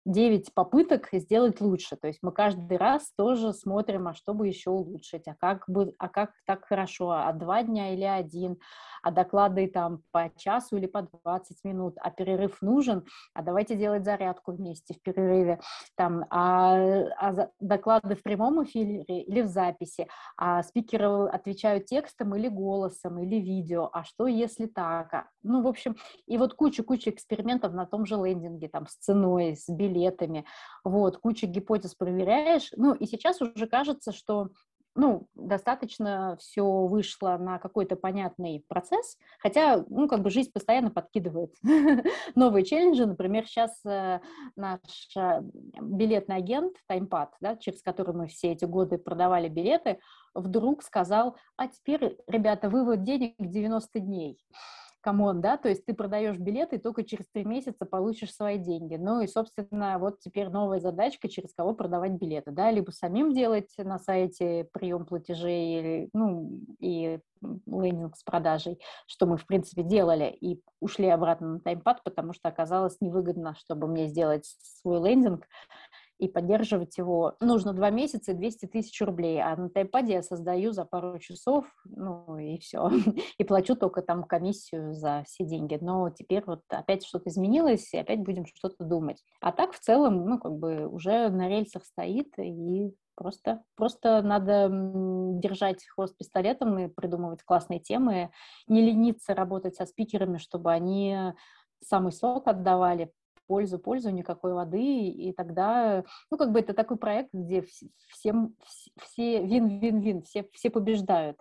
9 0.06 0.54
попыток 0.54 1.08
сделать 1.12 1.60
лучше. 1.60 1.96
То 1.96 2.06
есть 2.06 2.20
мы 2.22 2.30
каждый 2.30 2.78
раз 2.78 3.12
тоже 3.16 3.52
смотрим, 3.52 4.06
а 4.06 4.14
что 4.14 4.34
бы 4.34 4.46
еще 4.46 4.70
улучшить, 4.70 5.26
а 5.26 5.34
как, 5.34 5.64
бы, 5.68 5.94
а 5.98 6.08
как 6.08 6.30
так 6.46 6.64
хорошо, 6.64 7.10
а 7.10 7.32
два 7.32 7.64
дня 7.64 7.92
или 7.92 8.04
один, 8.04 8.58
а 9.02 9.10
доклады 9.10 9.66
там 9.66 10.02
по 10.12 10.30
часу 10.36 10.76
или 10.76 10.86
по 10.86 11.02
20 11.24 11.64
минут, 11.64 11.96
а 12.00 12.10
перерыв 12.10 12.62
нужен, 12.62 13.04
а 13.34 13.42
давайте 13.42 13.74
делать 13.74 14.04
зарядку 14.04 14.52
вместе 14.52 14.94
в 14.94 15.02
перерыве, 15.02 15.58
там, 15.96 16.24
а, 16.30 16.76
а 17.18 17.48
доклады 17.58 18.14
в 18.14 18.22
прямом 18.22 18.62
эфире 18.64 19.02
или 19.02 19.42
в 19.42 19.48
записи, 19.48 20.06
а 20.36 20.62
спикеры 20.62 21.28
отвечают 21.28 21.86
текстом 21.86 22.34
или 22.36 22.48
голосом, 22.48 23.18
или 23.18 23.36
видео, 23.36 23.90
а 23.92 24.04
что 24.04 24.28
если 24.28 24.66
так? 24.66 25.12
А, 25.12 25.28
ну, 25.42 25.62
в 25.62 25.66
общем, 25.66 25.96
и 26.26 26.38
вот 26.38 26.54
куча-куча 26.54 27.10
экспериментов 27.10 27.72
на 27.72 27.86
том 27.86 28.06
же 28.06 28.14
лендинге, 28.14 28.68
там, 28.68 28.86
с 28.86 28.96
ценой, 28.96 29.56
с 29.56 29.68
билетом, 29.68 29.95
билетами, 29.96 30.44
вот, 30.84 31.18
куча 31.18 31.46
гипотез 31.46 31.94
проверяешь, 31.94 32.70
ну, 32.76 32.94
и 32.94 33.06
сейчас 33.06 33.40
уже 33.40 33.66
кажется, 33.66 34.12
что 34.12 34.50
ну, 34.96 35.28
достаточно 35.34 36.36
все 36.40 36.64
вышло 36.64 37.36
на 37.38 37.58
какой-то 37.58 37.96
понятный 37.96 38.64
процесс, 38.66 39.18
хотя, 39.40 39.84
ну, 39.90 40.08
как 40.08 40.22
бы 40.22 40.30
жизнь 40.30 40.50
постоянно 40.52 40.90
подкидывает 40.90 41.54
новые 42.34 42.64
челленджи. 42.64 43.04
Например, 43.04 43.46
сейчас 43.46 43.78
э, 43.84 44.20
наш 44.56 44.80
э, 45.14 45.42
билетный 45.82 46.36
агент 46.36 46.76
Timepad, 46.86 47.34
да, 47.42 47.56
через 47.56 47.82
который 47.82 48.14
мы 48.14 48.26
все 48.26 48.52
эти 48.52 48.64
годы 48.64 48.96
продавали 48.96 49.48
билеты, 49.48 50.00
вдруг 50.34 50.82
сказал, 50.82 51.36
а 51.56 51.68
теперь, 51.68 52.16
ребята, 52.26 52.70
вывод 52.70 53.02
денег 53.02 53.34
90 53.38 54.00
дней 54.00 54.38
come 55.06 55.26
on, 55.26 55.40
да, 55.40 55.56
то 55.56 55.68
есть 55.68 55.86
ты 55.86 55.94
продаешь 55.94 56.36
билеты 56.36 56.76
и 56.76 56.78
только 56.80 57.04
через 57.04 57.28
три 57.32 57.44
месяца 57.44 57.86
получишь 57.86 58.34
свои 58.34 58.58
деньги. 58.58 58.96
Ну 58.96 59.20
и, 59.20 59.28
собственно, 59.28 60.00
вот 60.00 60.18
теперь 60.18 60.48
новая 60.48 60.80
задачка, 60.80 61.28
через 61.28 61.54
кого 61.54 61.74
продавать 61.74 62.14
билеты, 62.14 62.50
да, 62.50 62.72
либо 62.72 62.90
самим 62.90 63.32
делать 63.32 63.70
на 63.78 64.00
сайте 64.00 64.68
прием 64.72 65.06
платежей, 65.06 66.10
ну, 66.12 66.50
и 66.80 67.20
лендинг 67.40 68.16
с 68.16 68.24
продажей, 68.24 68.80
что 69.06 69.26
мы, 69.26 69.36
в 69.36 69.46
принципе, 69.46 69.84
делали, 69.84 70.36
и 70.40 70.60
ушли 70.80 71.06
обратно 71.06 71.52
на 71.52 71.60
Timepad, 71.60 72.02
потому 72.02 72.32
что 72.32 72.48
оказалось 72.48 72.96
невыгодно, 73.00 73.54
чтобы 73.54 73.86
мне 73.86 74.08
сделать 74.08 74.56
свой 74.60 75.00
лендинг, 75.08 75.46
и 76.18 76.28
поддерживать 76.28 76.96
его 76.98 77.34
нужно 77.40 77.72
два 77.72 77.90
месяца 77.90 78.32
и 78.32 78.34
200 78.34 78.66
тысяч 78.66 79.00
рублей, 79.02 79.40
а 79.42 79.56
на 79.56 79.68
тайпаде 79.68 80.14
я 80.14 80.22
создаю 80.22 80.72
за 80.72 80.84
пару 80.84 81.18
часов, 81.18 81.66
ну 81.84 82.38
и 82.38 82.58
все, 82.58 82.90
и 83.38 83.44
плачу 83.44 83.76
только 83.76 84.02
там 84.02 84.24
комиссию 84.24 84.94
за 84.94 85.24
все 85.26 85.44
деньги, 85.44 85.78
но 85.80 86.10
теперь 86.10 86.42
вот 86.46 86.62
опять 86.68 87.04
что-то 87.04 87.30
изменилось, 87.30 87.92
и 87.92 87.98
опять 87.98 88.20
будем 88.20 88.46
что-то 88.46 88.84
думать. 88.84 89.22
А 89.40 89.52
так 89.52 89.72
в 89.72 89.80
целом, 89.80 90.24
ну 90.24 90.38
как 90.38 90.56
бы 90.56 90.88
уже 90.88 91.28
на 91.28 91.48
рельсах 91.48 91.84
стоит, 91.84 92.38
и 92.38 92.90
Просто, 93.16 93.62
просто 93.76 94.20
надо 94.20 94.68
держать 94.70 95.86
хвост 95.86 96.14
пистолетом 96.18 96.78
и 96.78 96.88
придумывать 96.88 97.42
классные 97.42 97.80
темы, 97.80 98.30
не 98.68 98.82
лениться 98.82 99.34
работать 99.34 99.74
со 99.74 99.86
спикерами, 99.86 100.36
чтобы 100.36 100.70
они 100.70 101.32
самый 101.82 102.12
сок 102.12 102.46
отдавали, 102.46 103.10
пользу, 103.46 103.78
пользу, 103.78 104.10
никакой 104.10 104.52
воды, 104.52 105.08
и 105.08 105.32
тогда, 105.32 106.04
ну, 106.30 106.36
как 106.36 106.52
бы 106.52 106.60
это 106.60 106.74
такой 106.74 106.96
проект, 106.96 107.30
где 107.32 107.64
всем, 108.08 108.54
все 109.00 109.44
вин-вин-вин, 109.44 110.22
все, 110.22 110.48
все 110.52 110.70
побеждают. 110.70 111.38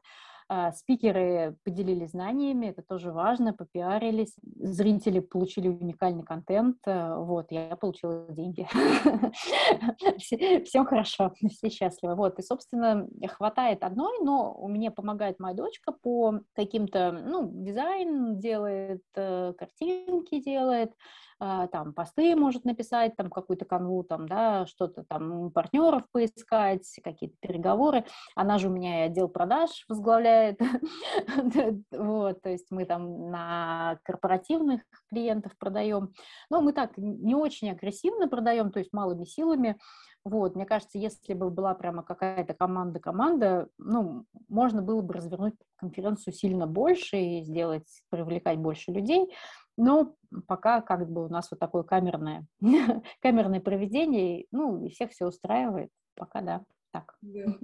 А, 0.47 0.71
спикеры 0.73 1.57
поделились 1.63 2.11
знаниями, 2.11 2.67
это 2.67 2.83
тоже 2.83 3.11
важно, 3.11 3.51
попиарились, 3.51 4.35
зрители 4.43 5.19
получили 5.19 5.67
уникальный 5.67 6.23
контент, 6.23 6.77
э, 6.85 7.15
вот, 7.17 7.47
я 7.49 7.75
получила 7.75 8.27
деньги. 8.29 8.67
Всем 10.65 10.85
хорошо, 10.85 11.33
все 11.49 11.69
счастливы. 11.71 12.13
Вот, 12.13 12.37
и, 12.37 12.43
собственно, 12.43 13.07
хватает 13.27 13.83
одной, 13.83 14.19
но 14.23 14.55
меня 14.67 14.91
помогает 14.91 15.39
моя 15.39 15.55
дочка 15.55 15.91
по 15.91 16.41
каким-то, 16.53 17.11
ну, 17.11 17.49
дизайн 17.51 18.37
делает, 18.37 19.01
э, 19.15 19.53
картинки 19.57 20.43
делает, 20.43 20.93
там 21.39 21.93
посты 21.93 22.35
может 22.35 22.65
написать, 22.65 23.15
там 23.15 23.29
какую-то 23.29 23.65
канву, 23.65 24.03
там, 24.03 24.27
да, 24.27 24.65
что-то 24.67 25.03
там 25.03 25.51
партнеров 25.51 26.03
поискать, 26.11 26.87
какие-то 27.03 27.35
переговоры. 27.39 28.05
Она 28.35 28.57
же 28.57 28.69
у 28.69 28.71
меня 28.71 29.03
и 29.03 29.07
отдел 29.07 29.27
продаж 29.27 29.85
возглавляет, 29.89 30.59
вот, 31.91 32.41
то 32.41 32.49
есть 32.49 32.67
мы 32.71 32.85
там 32.85 33.29
на 33.31 33.99
корпоративных 34.03 34.81
клиентов 35.09 35.53
продаем, 35.57 36.13
но 36.49 36.61
мы 36.61 36.73
так 36.73 36.97
не 36.97 37.35
очень 37.35 37.71
агрессивно 37.71 38.27
продаем, 38.27 38.71
то 38.71 38.79
есть 38.79 38.93
малыми 38.93 39.25
силами, 39.25 39.77
вот, 40.25 40.55
мне 40.55 40.65
кажется, 40.65 40.97
если 40.97 41.35
бы 41.35 41.51
была 41.51 41.75
прямо 41.75 42.01
какая-то 42.01 42.55
команда-команда, 42.55 43.67
ну, 43.77 44.25
можно 44.49 44.81
было 44.81 45.01
бы 45.01 45.13
развернуть 45.13 45.53
конференцию 45.75 46.33
сильно 46.33 46.65
больше 46.65 47.17
и 47.17 47.43
сделать, 47.43 48.01
привлекать 48.09 48.57
больше 48.57 48.91
людей, 48.91 49.31
но 49.77 50.15
пока 50.47 50.81
как 50.81 51.09
бы 51.09 51.25
у 51.25 51.29
нас 51.29 51.49
вот 51.51 51.59
такое 51.59 51.83
камерное, 51.83 52.47
камерное 53.21 53.61
проведение, 53.61 54.45
ну, 54.51 54.83
и 54.83 54.89
всех 54.89 55.11
все 55.11 55.25
устраивает, 55.25 55.89
пока 56.15 56.41
да, 56.41 56.63
так. 56.91 57.17
Да. 57.21 57.57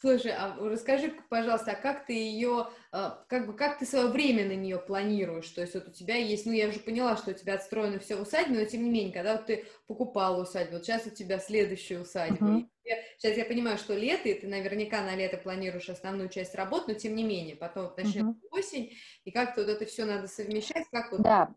Слушай, 0.00 0.32
а 0.32 0.56
расскажи, 0.58 1.14
пожалуйста, 1.30 1.72
а 1.72 1.74
как 1.74 2.06
ты 2.06 2.12
ее, 2.12 2.68
а, 2.92 3.24
как 3.28 3.46
бы, 3.46 3.56
как 3.56 3.78
ты 3.78 3.86
свое 3.86 4.08
время 4.08 4.46
на 4.46 4.54
нее 4.54 4.78
планируешь? 4.78 5.48
То 5.48 5.62
есть 5.62 5.74
вот 5.74 5.88
у 5.88 5.92
тебя 5.92 6.16
есть, 6.16 6.46
ну, 6.46 6.52
я 6.52 6.68
уже 6.68 6.78
поняла, 6.80 7.16
что 7.16 7.30
у 7.30 7.34
тебя 7.34 7.54
отстроено 7.54 7.98
все 7.98 8.16
в 8.16 8.22
усадьбе, 8.22 8.58
но 8.58 8.64
тем 8.64 8.84
не 8.84 8.90
менее, 8.90 9.12
когда 9.12 9.36
вот 9.36 9.46
ты 9.46 9.66
покупала 9.86 10.42
усадьбу, 10.42 10.74
вот 10.74 10.84
сейчас 10.84 11.06
у 11.06 11.10
тебя 11.10 11.38
следующая 11.38 12.00
усадьба. 12.00 12.46
Uh-huh. 12.46 12.68
сейчас 13.16 13.36
я 13.36 13.44
понимаю, 13.44 13.78
что 13.78 13.94
лето, 13.94 14.28
и 14.28 14.34
ты 14.34 14.46
наверняка 14.46 15.02
на 15.02 15.16
лето 15.16 15.38
планируешь 15.38 15.88
основную 15.88 16.28
часть 16.28 16.54
работ, 16.54 16.86
но 16.88 16.94
тем 16.94 17.14
не 17.14 17.24
менее, 17.24 17.56
потом 17.56 17.84
вот 17.84 17.96
начнется 17.96 18.46
uh-huh. 18.46 18.58
осень, 18.58 18.92
и 19.24 19.30
как-то 19.30 19.62
вот 19.62 19.70
это 19.70 19.86
все 19.86 20.04
надо 20.04 20.28
совмещать, 20.28 20.86
как 20.90 21.12
вот... 21.12 21.22
Да, 21.22 21.54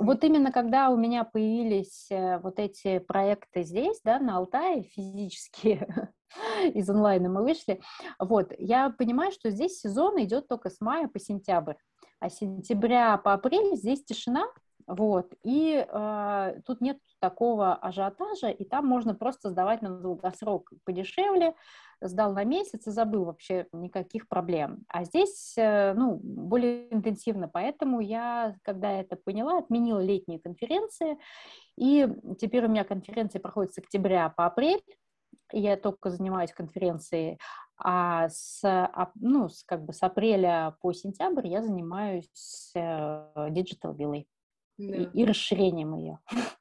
вот 0.00 0.24
именно 0.24 0.50
когда 0.52 0.90
у 0.90 0.96
меня 0.96 1.24
появились 1.24 2.10
э, 2.10 2.38
вот 2.38 2.58
эти 2.58 2.98
проекты 2.98 3.62
здесь, 3.62 4.00
да, 4.04 4.18
на 4.18 4.38
Алтае, 4.38 4.82
физические, 4.82 6.12
из 6.74 6.88
онлайна 6.88 7.28
мы 7.28 7.42
вышли, 7.42 7.80
вот, 8.18 8.52
я 8.58 8.90
понимаю, 8.90 9.32
что 9.32 9.50
здесь 9.50 9.80
сезон 9.80 10.20
идет 10.22 10.48
только 10.48 10.70
с 10.70 10.80
мая 10.80 11.08
по 11.08 11.18
сентябрь, 11.18 11.74
а 12.18 12.30
с 12.30 12.38
сентября 12.38 13.16
по 13.18 13.32
апрель 13.32 13.76
здесь 13.76 14.04
тишина, 14.04 14.46
вот, 14.90 15.32
и 15.44 15.86
э, 15.88 16.60
тут 16.66 16.80
нет 16.80 16.98
такого 17.20 17.74
ажиотажа, 17.74 18.48
и 18.48 18.64
там 18.64 18.86
можно 18.86 19.14
просто 19.14 19.50
сдавать 19.50 19.82
на 19.82 20.00
долгосрок 20.00 20.72
подешевле, 20.84 21.54
сдал 22.00 22.32
на 22.32 22.42
месяц 22.42 22.88
и 22.88 22.90
забыл 22.90 23.24
вообще 23.24 23.68
никаких 23.72 24.26
проблем. 24.26 24.84
А 24.88 25.04
здесь, 25.04 25.54
э, 25.56 25.94
ну, 25.94 26.18
более 26.20 26.92
интенсивно, 26.92 27.46
поэтому 27.46 28.00
я, 28.00 28.56
когда 28.62 28.90
это 28.90 29.14
поняла, 29.14 29.58
отменила 29.58 30.00
летние 30.00 30.40
конференции, 30.40 31.18
и 31.76 32.08
теперь 32.40 32.64
у 32.66 32.68
меня 32.68 32.82
конференции 32.82 33.38
проходят 33.38 33.72
с 33.72 33.78
октября 33.78 34.28
по 34.30 34.46
апрель, 34.46 34.82
я 35.52 35.76
только 35.76 36.10
занимаюсь 36.10 36.52
конференцией, 36.52 37.38
а 37.76 38.28
с, 38.28 38.60
ну, 39.14 39.48
с, 39.48 39.62
как 39.62 39.84
бы 39.84 39.92
с 39.92 40.02
апреля 40.02 40.76
по 40.80 40.92
сентябрь 40.92 41.46
я 41.46 41.62
занимаюсь 41.62 42.72
digital 42.74 43.94
виллой 43.94 44.26
да. 44.88 44.96
и, 44.96 45.04
и 45.04 45.24
расширением 45.24 45.94
ее. 45.96 46.18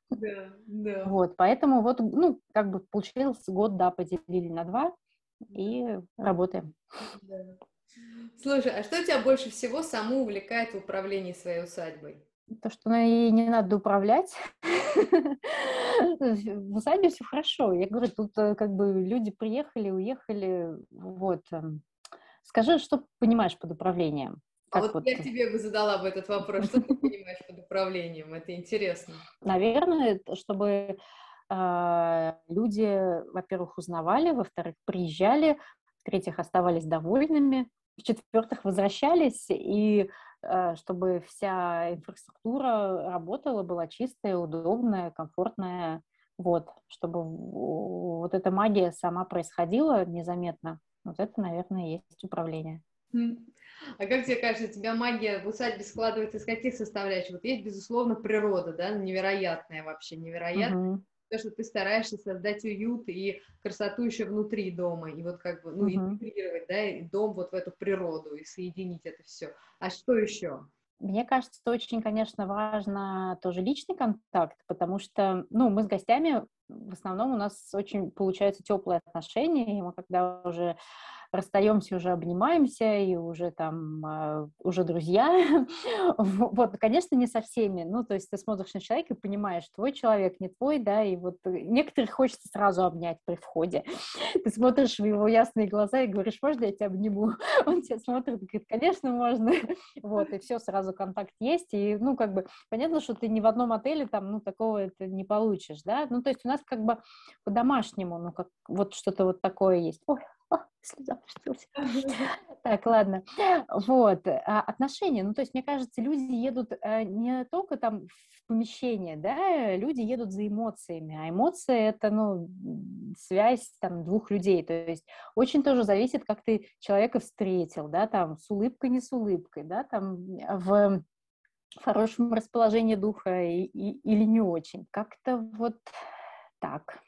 Да, 0.09 0.49
да. 0.65 1.05
Вот, 1.05 1.38
поэтому 1.38 1.82
вот, 1.82 1.99
ну, 1.99 2.41
как 2.53 2.72
бы 2.72 2.80
получился 2.80 3.51
год, 3.51 3.78
да, 3.78 3.91
поделили 3.91 4.49
на 4.49 4.63
два 4.65 4.95
и 5.49 5.86
работаем. 6.17 6.74
Да. 7.22 7.45
Слушай, 8.41 8.80
а 8.80 8.84
что 8.84 9.03
тебя 9.03 9.22
больше 9.22 9.49
всего 9.49 9.82
саму 9.84 10.22
увлекает 10.22 10.74
в 10.74 10.78
управлении 10.78 11.34
своей 11.34 11.63
усадьбой? 11.63 12.24
То, 12.61 12.70
что 12.70 12.91
ей 12.93 13.32
не 13.32 13.49
надо 13.49 13.76
управлять. 13.76 14.36
В 15.99 16.76
усадьбе 16.76 17.09
все 17.09 17.24
хорошо. 17.24 17.74
Я 17.74 17.88
говорю, 17.88 18.07
тут 18.07 18.38
э, 18.38 18.55
как 18.55 18.72
бы 18.72 19.03
люди 19.05 19.32
приехали, 19.32 19.89
уехали, 19.91 20.70
вот. 20.91 21.43
Эм. 21.51 21.82
Скажи, 22.41 22.80
что 22.80 23.05
понимаешь 23.20 23.57
под 23.57 23.72
управлением? 23.72 24.41
А 24.72 24.82
вот, 24.82 24.93
вот 24.93 25.07
я 25.07 25.17
тебе 25.17 25.49
бы 25.49 25.57
задала 25.57 25.97
бы 25.97 26.07
этот 26.07 26.28
вопрос, 26.30 26.65
что 26.65 26.82
ты 26.82 26.95
понимаешь 26.95 27.39
под 27.47 27.59
управлением, 27.59 28.34
это 28.34 28.55
интересно. 28.55 29.13
Наверное, 29.41 30.20
чтобы 30.34 30.97
э, 31.49 32.34
люди, 32.47 33.32
во-первых, 33.34 33.78
узнавали, 33.78 34.32
во-вторых, 34.32 34.76
приезжали, 34.86 35.57
в-третьих, 35.99 36.39
оставались 36.39 36.86
довольными, 36.86 37.70
в-четвертых, 37.97 38.63
возвращались, 38.63 39.47
и 39.49 40.09
э, 40.41 40.76
чтобы 40.76 41.24
вся 41.28 41.93
инфраструктура 41.93 43.11
работала, 43.11 43.63
была 43.63 43.88
чистая, 43.88 44.38
удобная, 44.38 45.11
комфортная, 45.11 46.01
вот, 46.38 46.70
чтобы 46.88 47.24
вот 47.24 48.34
эта 48.34 48.49
магия 48.49 48.91
сама 48.91 49.26
происходила 49.26 50.05
незаметно. 50.05 50.80
Вот 51.03 51.20
это, 51.20 51.41
наверное, 51.41 51.88
есть 51.88 52.24
управление. 52.24 52.82
А 53.97 54.05
как 54.05 54.25
тебе 54.25 54.36
кажется, 54.38 54.67
у 54.67 54.71
тебя 54.71 54.95
магия 54.95 55.39
в 55.39 55.47
усадьбе 55.47 55.84
складывается 55.84 56.38
из 56.38 56.45
каких 56.45 56.75
составляющих? 56.75 57.32
Вот 57.32 57.43
есть, 57.43 57.63
безусловно, 57.63 58.15
природа, 58.15 58.73
да, 58.73 58.91
невероятная 58.91 59.84
вообще, 59.84 60.17
невероятная. 60.17 60.95
Uh-huh. 60.95 61.01
То, 61.30 61.38
что 61.38 61.51
ты 61.51 61.63
стараешься 61.63 62.17
создать 62.17 62.63
уют 62.63 63.07
и 63.07 63.41
красоту 63.61 64.03
еще 64.03 64.25
внутри 64.25 64.71
дома, 64.71 65.11
и 65.11 65.21
вот 65.21 65.38
как 65.38 65.63
бы, 65.63 65.71
ну, 65.71 65.88
uh-huh. 65.88 66.11
интегрировать, 66.13 66.65
да, 66.67 66.84
и 66.86 67.01
дом 67.03 67.34
вот 67.34 67.51
в 67.51 67.55
эту 67.55 67.71
природу, 67.71 68.36
и 68.36 68.43
соединить 68.43 69.05
это 69.05 69.23
все. 69.23 69.53
А 69.80 69.89
что 69.89 70.17
еще? 70.17 70.65
Мне 70.99 71.23
кажется, 71.23 71.61
очень, 71.65 72.01
конечно, 72.01 72.45
важно 72.45 73.39
тоже 73.41 73.61
личный 73.61 73.95
контакт, 73.95 74.57
потому 74.67 74.99
что, 74.99 75.45
ну, 75.49 75.69
мы 75.69 75.84
с 75.84 75.88
гостями 75.88 76.43
в 76.69 76.93
основном 76.93 77.34
у 77.34 77.38
нас 77.38 77.73
очень 77.73 78.11
получаются 78.11 78.63
теплые 78.63 79.01
отношения, 79.03 79.77
и 79.77 79.82
мы 79.82 79.91
когда 79.91 80.41
уже 80.41 80.77
расстаемся, 81.32 81.95
уже 81.95 82.11
обнимаемся, 82.11 82.97
и 82.97 83.15
уже 83.15 83.51
там, 83.51 84.05
а, 84.05 84.49
уже 84.63 84.84
друзья. 84.84 85.67
вот, 86.17 86.77
конечно, 86.77 87.15
не 87.15 87.27
со 87.27 87.41
всеми. 87.41 87.84
Ну, 87.84 88.03
то 88.03 88.15
есть 88.15 88.30
ты 88.30 88.38
смотришь 88.38 88.73
на 88.73 88.82
человека 88.82 89.13
и 89.13 89.17
понимаешь, 89.17 89.69
твой 89.75 89.93
человек, 89.93 90.39
не 90.39 90.49
твой, 90.49 90.80
да, 90.80 91.03
и 91.03 91.15
вот 91.15 91.38
некоторых 91.45 92.11
хочется 92.11 92.47
сразу 92.51 92.84
обнять 92.84 93.17
при 93.25 93.36
входе. 93.36 93.84
ты 94.43 94.49
смотришь 94.49 94.99
в 94.99 95.05
его 95.05 95.27
ясные 95.27 95.67
глаза 95.67 96.01
и 96.01 96.07
говоришь, 96.07 96.39
можно 96.41 96.65
я 96.65 96.71
тебя 96.71 96.88
обниму? 96.88 97.32
Он 97.65 97.82
тебя 97.82 97.99
смотрит 97.99 98.41
и 98.41 98.45
говорит, 98.45 98.67
конечно, 98.67 99.11
можно. 99.11 99.51
вот, 100.01 100.30
и 100.30 100.39
все, 100.39 100.59
сразу 100.59 100.93
контакт 100.93 101.34
есть, 101.39 101.73
и, 101.73 101.97
ну, 101.97 102.15
как 102.15 102.34
бы, 102.34 102.45
понятно, 102.69 103.01
что 103.01 103.13
ты 103.13 103.27
ни 103.27 103.39
в 103.39 103.45
одном 103.45 103.71
отеле 103.71 104.07
там, 104.07 104.32
ну, 104.32 104.39
такого 104.39 104.77
это 104.80 105.07
не 105.07 105.23
получишь, 105.23 105.82
да, 105.84 106.07
ну, 106.09 106.21
то 106.21 106.30
есть 106.30 106.41
у 106.43 106.47
нас 106.47 106.61
как 106.65 106.84
бы 106.84 106.97
по-домашнему, 107.43 108.17
ну, 108.17 108.32
как 108.32 108.47
вот 108.67 108.93
что-то 108.93 109.25
вот 109.25 109.41
такое 109.41 109.77
есть. 109.77 110.01
Ой, 110.07 110.19
слеза. 110.81 111.19
Так, 112.63 112.85
ладно. 112.85 113.23
Вот, 113.69 114.27
а, 114.27 114.61
отношения. 114.61 115.23
Ну, 115.23 115.33
то 115.33 115.41
есть, 115.41 115.53
мне 115.53 115.63
кажется, 115.63 116.01
люди 116.01 116.33
едут 116.33 116.73
э, 116.81 117.03
не 117.03 117.45
только 117.45 117.77
там 117.77 118.07
в 118.07 118.47
помещение, 118.47 119.15
да, 119.15 119.75
люди 119.75 120.01
едут 120.01 120.31
за 120.31 120.47
эмоциями, 120.47 121.15
а 121.15 121.29
эмоции— 121.29 121.79
это, 121.89 122.09
ну, 122.09 122.49
связь 123.17 123.71
там 123.79 124.03
двух 124.03 124.31
людей, 124.31 124.63
то 124.63 124.73
есть 124.73 125.05
очень 125.35 125.61
тоже 125.61 125.83
зависит, 125.83 126.25
как 126.25 126.43
ты 126.43 126.67
человека 126.79 127.19
встретил, 127.19 127.87
да, 127.87 128.07
там, 128.07 128.37
с 128.37 128.49
улыбкой, 128.49 128.89
не 128.89 129.01
с 129.01 129.11
улыбкой, 129.11 129.63
да, 129.63 129.83
там, 129.83 130.17
в 130.25 131.03
хорошем 131.77 132.33
расположении 132.33 132.95
духа 132.95 133.43
и, 133.43 133.63
и, 133.65 133.99
или 133.99 134.23
не 134.23 134.41
очень. 134.41 134.87
Как-то 134.91 135.37
вот 135.37 135.77
так. 136.59 136.99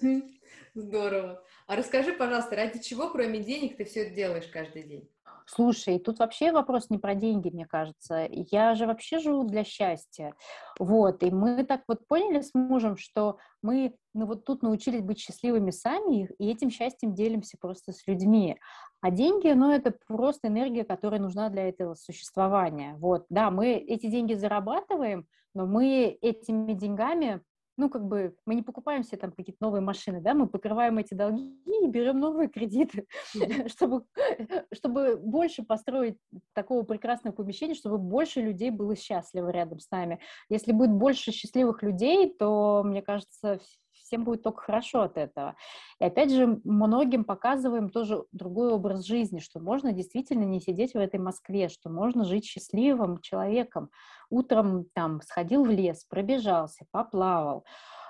Здорово. 0.74 1.42
А 1.72 1.76
расскажи, 1.76 2.12
пожалуйста, 2.12 2.54
ради 2.54 2.80
чего, 2.80 3.08
кроме 3.08 3.40
денег, 3.40 3.78
ты 3.78 3.86
все 3.86 4.00
это 4.02 4.14
делаешь 4.14 4.46
каждый 4.52 4.82
день? 4.82 5.08
Слушай, 5.46 5.98
тут 5.98 6.18
вообще 6.18 6.52
вопрос 6.52 6.90
не 6.90 6.98
про 6.98 7.14
деньги, 7.14 7.48
мне 7.48 7.64
кажется. 7.64 8.28
Я 8.30 8.74
же 8.74 8.86
вообще 8.86 9.20
живу 9.20 9.44
для 9.44 9.64
счастья. 9.64 10.34
Вот, 10.78 11.22
и 11.22 11.30
мы 11.30 11.64
так 11.64 11.84
вот 11.88 12.06
поняли 12.06 12.42
с 12.42 12.52
мужем, 12.52 12.98
что 12.98 13.38
мы 13.62 13.94
ну, 14.12 14.26
вот 14.26 14.44
тут 14.44 14.62
научились 14.62 15.00
быть 15.00 15.18
счастливыми 15.18 15.70
сами, 15.70 16.28
и 16.38 16.50
этим 16.50 16.68
счастьем 16.68 17.14
делимся 17.14 17.56
просто 17.58 17.92
с 17.92 18.06
людьми. 18.06 18.58
А 19.00 19.10
деньги, 19.10 19.48
ну, 19.48 19.72
это 19.72 19.94
просто 20.06 20.48
энергия, 20.48 20.84
которая 20.84 21.22
нужна 21.22 21.48
для 21.48 21.70
этого 21.70 21.94
существования. 21.94 22.96
Вот, 22.98 23.24
да, 23.30 23.50
мы 23.50 23.76
эти 23.76 24.08
деньги 24.08 24.34
зарабатываем, 24.34 25.26
но 25.54 25.64
мы 25.64 26.18
этими 26.20 26.74
деньгами 26.74 27.40
ну, 27.76 27.88
как 27.88 28.04
бы, 28.06 28.34
мы 28.46 28.54
не 28.54 28.62
покупаем 28.62 29.02
себе 29.02 29.18
там 29.18 29.32
какие-то 29.32 29.62
новые 29.62 29.80
машины, 29.80 30.20
да, 30.20 30.34
мы 30.34 30.46
покрываем 30.46 30.98
эти 30.98 31.14
долги 31.14 31.54
и 31.66 31.86
берем 31.88 32.20
новые 32.20 32.48
кредиты, 32.48 33.06
чтобы, 33.66 34.04
чтобы 34.72 35.16
больше 35.16 35.62
построить 35.62 36.16
такого 36.54 36.82
прекрасного 36.82 37.34
помещения, 37.34 37.74
чтобы 37.74 37.98
больше 37.98 38.40
людей 38.40 38.70
было 38.70 38.96
счастливо 38.96 39.48
рядом 39.50 39.78
с 39.80 39.90
нами. 39.90 40.20
Если 40.48 40.72
будет 40.72 40.92
больше 40.92 41.32
счастливых 41.32 41.82
людей, 41.82 42.32
то, 42.32 42.82
мне 42.84 43.02
кажется, 43.02 43.60
всем 44.12 44.24
будет 44.24 44.42
только 44.42 44.62
хорошо 44.62 45.02
от 45.02 45.16
этого. 45.16 45.56
И 45.98 46.04
опять 46.04 46.30
же, 46.30 46.60
многим 46.64 47.24
показываем 47.24 47.88
тоже 47.88 48.24
другой 48.32 48.72
образ 48.72 49.04
жизни, 49.04 49.38
что 49.38 49.60
можно 49.60 49.92
действительно 49.92 50.44
не 50.44 50.60
сидеть 50.60 50.92
в 50.92 50.98
этой 50.98 51.18
Москве, 51.18 51.68
что 51.68 51.88
можно 51.88 52.24
жить 52.24 52.44
счастливым 52.44 53.20
человеком. 53.20 53.90
Утром 54.32 54.86
там 54.94 55.20
сходил 55.20 55.62
в 55.62 55.68
лес, 55.68 56.06
пробежался, 56.08 56.86
поплавал, 56.90 57.66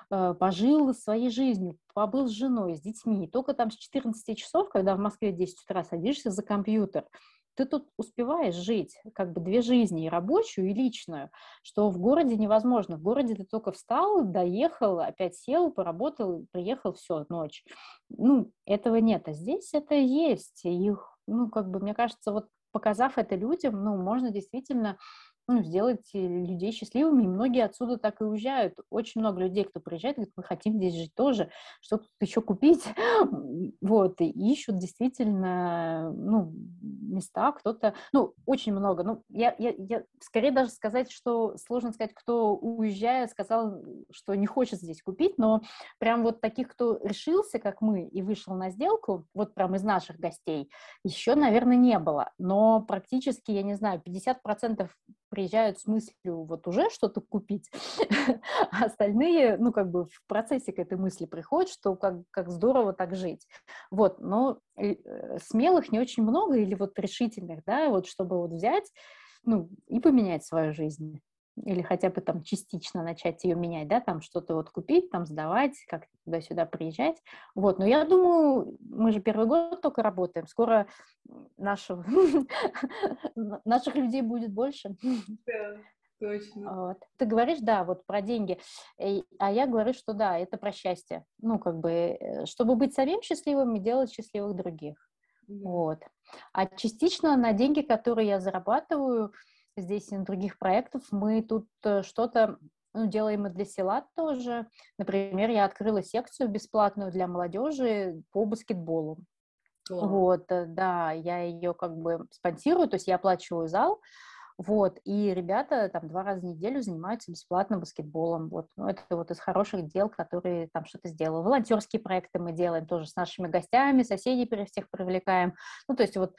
э, 0.09 0.35
пожил 0.39 0.95
своей 0.95 1.31
жизнью, 1.31 1.79
побыл 1.95 2.29
с 2.29 2.31
женой, 2.31 2.77
с 2.77 2.81
детьми. 2.81 3.27
Только 3.27 3.55
там 3.55 3.73
с 3.73 3.77
14 3.77 4.39
часов, 4.39 4.69
когда 4.69 4.95
в 4.95 5.01
Москве 5.01 5.33
в 5.33 5.37
10 5.37 5.65
утра 5.65 5.83
садишься 5.83 6.31
за 6.31 6.45
компьютер, 6.45 7.07
ты 7.55 7.65
тут 7.65 7.89
успеваешь 7.97 8.55
жить, 8.55 8.97
как 9.15 9.33
бы 9.33 9.41
две 9.41 9.63
жизни, 9.63 10.07
и 10.07 10.09
рабочую, 10.09 10.71
и 10.71 10.75
личную, 10.75 11.31
что 11.65 11.91
в 11.91 11.99
городе 11.99 12.37
невозможно. 12.37 12.99
В 12.99 13.03
городе 13.03 13.35
ты 13.35 13.45
только 13.45 13.73
встал, 13.73 14.23
доехал, 14.23 15.01
опять 15.01 15.35
сел, 15.35 15.73
поработал, 15.73 16.47
приехал, 16.53 16.93
все, 16.93 17.27
ночь. 17.29 17.65
Ну, 18.11 18.53
этого 18.65 18.95
нет, 18.97 19.27
а 19.27 19.33
здесь 19.33 19.75
это 19.75 19.97
есть. 19.97 20.65
И, 20.65 20.93
ну, 21.27 21.51
как 21.51 21.69
бы, 21.69 21.81
мне 21.81 21.95
кажется, 21.95 22.31
вот 22.31 22.47
показав 22.71 23.19
это 23.19 23.37
людям, 23.37 23.85
ну, 23.85 23.97
можно 23.97 24.31
действительно 24.31 24.99
ну, 25.53 25.63
сделать 25.63 26.09
людей 26.13 26.73
счастливыми, 26.73 27.25
и 27.25 27.29
многие 27.29 27.65
отсюда 27.65 27.99
так 27.99 28.21
и 28.21 28.25
уезжают. 28.25 28.75
Очень 28.91 29.21
много 29.21 29.41
людей, 29.41 29.65
кто 29.65 29.81
приезжает, 29.81 30.17
говорит, 30.17 30.33
мы 30.37 30.43
хотим 30.43 30.77
здесь 30.77 30.95
жить 30.95 31.15
тоже, 31.15 31.51
что 31.81 31.99
тут 31.99 32.11
еще 32.21 32.41
купить, 32.41 32.85
вот, 33.81 34.21
и 34.21 34.31
ищут 34.53 34.79
действительно, 34.79 36.13
ну, 36.13 36.53
места, 36.83 37.53
кто-то, 37.53 37.95
ну, 38.13 38.35
очень 38.47 38.73
много, 38.73 39.03
ну, 39.03 39.23
я, 39.29 39.55
я, 39.59 39.75
я 39.77 40.05
скорее 40.21 40.51
даже 40.51 40.71
сказать, 40.71 41.11
что 41.11 41.57
сложно 41.57 41.93
сказать, 41.93 42.15
кто 42.15 42.57
уезжая, 42.57 43.29
сказал, 43.29 43.83
что 44.11 44.35
не 44.35 44.47
хочет 44.47 44.81
здесь 44.81 45.03
купить, 45.03 45.39
но 45.39 45.61
прям 45.99 46.23
вот 46.23 46.41
таких, 46.41 46.69
кто 46.69 46.99
решился, 47.03 47.59
как 47.59 47.81
мы, 47.81 48.07
и 48.07 48.23
вышел 48.23 48.55
на 48.55 48.71
сделку, 48.71 49.27
вот 49.35 49.55
прям 49.55 49.75
из 49.75 49.83
наших 49.83 50.19
гостей, 50.19 50.71
еще, 51.05 51.35
наверное, 51.35 51.77
не 51.77 51.99
было, 51.99 52.31
но 52.39 52.81
практически, 52.81 53.51
я 53.51 53.63
не 53.63 53.75
знаю, 53.75 54.03
50% 54.05 54.89
приезжают 55.33 55.79
с 55.79 55.87
мыслью 55.87 56.45
вот 56.45 56.69
уже 56.69 56.91
что-то 56.91 57.23
купить, 57.23 57.71
а 58.71 58.85
остальные, 58.85 59.57
ну, 59.57 59.73
как 59.73 59.91
бы 59.91 60.05
в 60.05 60.23
процессе 60.27 60.75
к 60.75 60.79
этой 60.79 60.99
мысли 60.99 61.25
приходят, 61.25 61.71
что 61.71 61.97
как, 61.97 62.17
как 62.31 62.51
здорово 62.51 62.93
так 62.93 63.17
жить. 63.17 63.47
Вот, 63.91 64.21
но 64.21 64.59
э, 64.77 64.95
смелых 65.39 65.91
не 65.91 66.01
очень 66.01 66.23
много 66.23 66.57
или 66.57 66.75
вот 66.75 66.99
решительных, 66.99 67.65
да, 67.65 67.89
вот 67.89 68.07
чтобы 68.07 68.37
вот 68.37 68.51
взять, 68.51 68.93
ну, 69.45 69.71
и 69.87 70.01
поменять 70.01 70.45
свою 70.45 70.75
жизнь 70.75 71.19
или 71.57 71.83
хотя 71.83 72.11
бы 72.11 72.21
там 72.21 72.43
частично 72.43 73.03
начать 73.03 73.45
ее 73.45 73.55
менять, 73.55 73.89
да, 73.89 74.01
там 74.01 74.21
что-то 74.21 74.55
вот 74.55 74.71
купить, 74.71 75.11
там 75.11 75.27
сдавать, 75.27 75.75
как 75.89 76.07
туда-сюда 76.25 76.67
приезжать. 76.67 77.23
Вот, 77.55 77.79
но 77.79 77.87
я 77.87 78.05
думаю, 78.05 78.79
мы 78.81 79.13
же 79.13 79.21
первый 79.21 79.47
год 79.47 79.81
только 79.83 80.03
работаем, 80.03 80.47
скоро 80.47 80.87
нашего, 81.57 82.05
наших 83.65 83.95
людей 83.95 84.23
будет 84.23 84.53
больше. 84.53 84.97
Да. 85.47 85.77
Точно. 86.21 86.87
Вот. 86.87 86.99
Ты 87.17 87.25
говоришь, 87.27 87.59
да, 87.61 87.83
вот 87.83 88.07
про 88.07 88.23
деньги, 88.23 88.57
а 89.41 89.53
я 89.53 89.67
говорю, 89.67 89.93
что 89.93 90.13
да, 90.13 90.39
это 90.39 90.57
про 90.57 90.71
счастье. 90.71 91.25
Ну, 91.41 91.59
как 91.59 91.81
бы, 91.81 91.91
э, 91.91 92.47
чтобы 92.47 92.77
быть 92.77 92.95
самим 92.95 93.23
счастливым 93.23 93.75
и 93.75 93.81
делать 93.81 94.13
счастливых 94.13 94.55
других. 94.55 95.11
Да. 95.49 95.69
Вот. 95.69 95.99
А 96.53 96.67
частично 96.67 97.37
на 97.37 97.53
деньги, 97.53 97.81
которые 97.81 98.29
я 98.29 98.39
зарабатываю, 98.39 99.33
здесь 99.77 100.13
и 100.13 100.17
на 100.17 100.25
других 100.25 100.59
проектов. 100.59 101.03
Мы 101.11 101.43
тут 101.43 101.69
э, 101.85 102.03
что-то 102.03 102.59
ну, 102.95 103.07
делаем 103.07 103.47
и 103.47 103.51
для 103.51 103.65
села 103.65 104.07
тоже. 104.15 104.67
Например, 104.99 105.51
я 105.51 105.65
открыла 105.65 106.03
секцию 106.03 106.49
бесплатную 106.49 107.11
для 107.11 107.27
молодежи 107.27 108.23
по 108.33 108.45
баскетболу. 108.45 109.19
Wow. 109.91 110.07
Вот, 110.07 110.53
э, 110.53 110.67
да, 110.67 111.13
я 111.13 111.41
ее 111.41 111.75
как 111.75 111.97
бы 111.97 112.27
спонсирую, 112.31 112.89
то 112.89 112.97
есть 112.97 113.09
я 113.09 113.17
оплачиваю 113.17 113.69
зал, 113.69 114.01
вот, 114.59 115.01
и 115.05 115.33
ребята 115.35 115.89
там 115.89 116.09
два 116.09 116.23
раза 116.23 116.41
в 116.41 116.45
неделю 116.45 116.83
занимаются 116.83 117.33
бесплатно 117.33 117.79
баскетболом. 117.79 118.49
Вот, 118.49 118.69
ну, 118.77 118.87
это 118.87 119.03
вот 119.11 119.31
из 119.31 119.41
хороших 119.41 119.87
дел, 119.89 120.09
которые 120.09 120.69
там 120.73 120.85
что-то 120.85 121.09
сделали. 121.09 121.43
Волонтерские 121.43 122.01
проекты 122.01 122.39
мы 122.39 122.53
делаем 122.53 122.87
тоже 122.87 123.07
с 123.07 123.17
нашими 123.17 123.49
гостями, 123.49 124.03
соседей 124.03 124.49
всех 124.67 124.89
привлекаем. 124.91 125.55
Ну, 125.89 125.97
то 125.97 126.03
есть 126.03 126.17
вот 126.17 126.37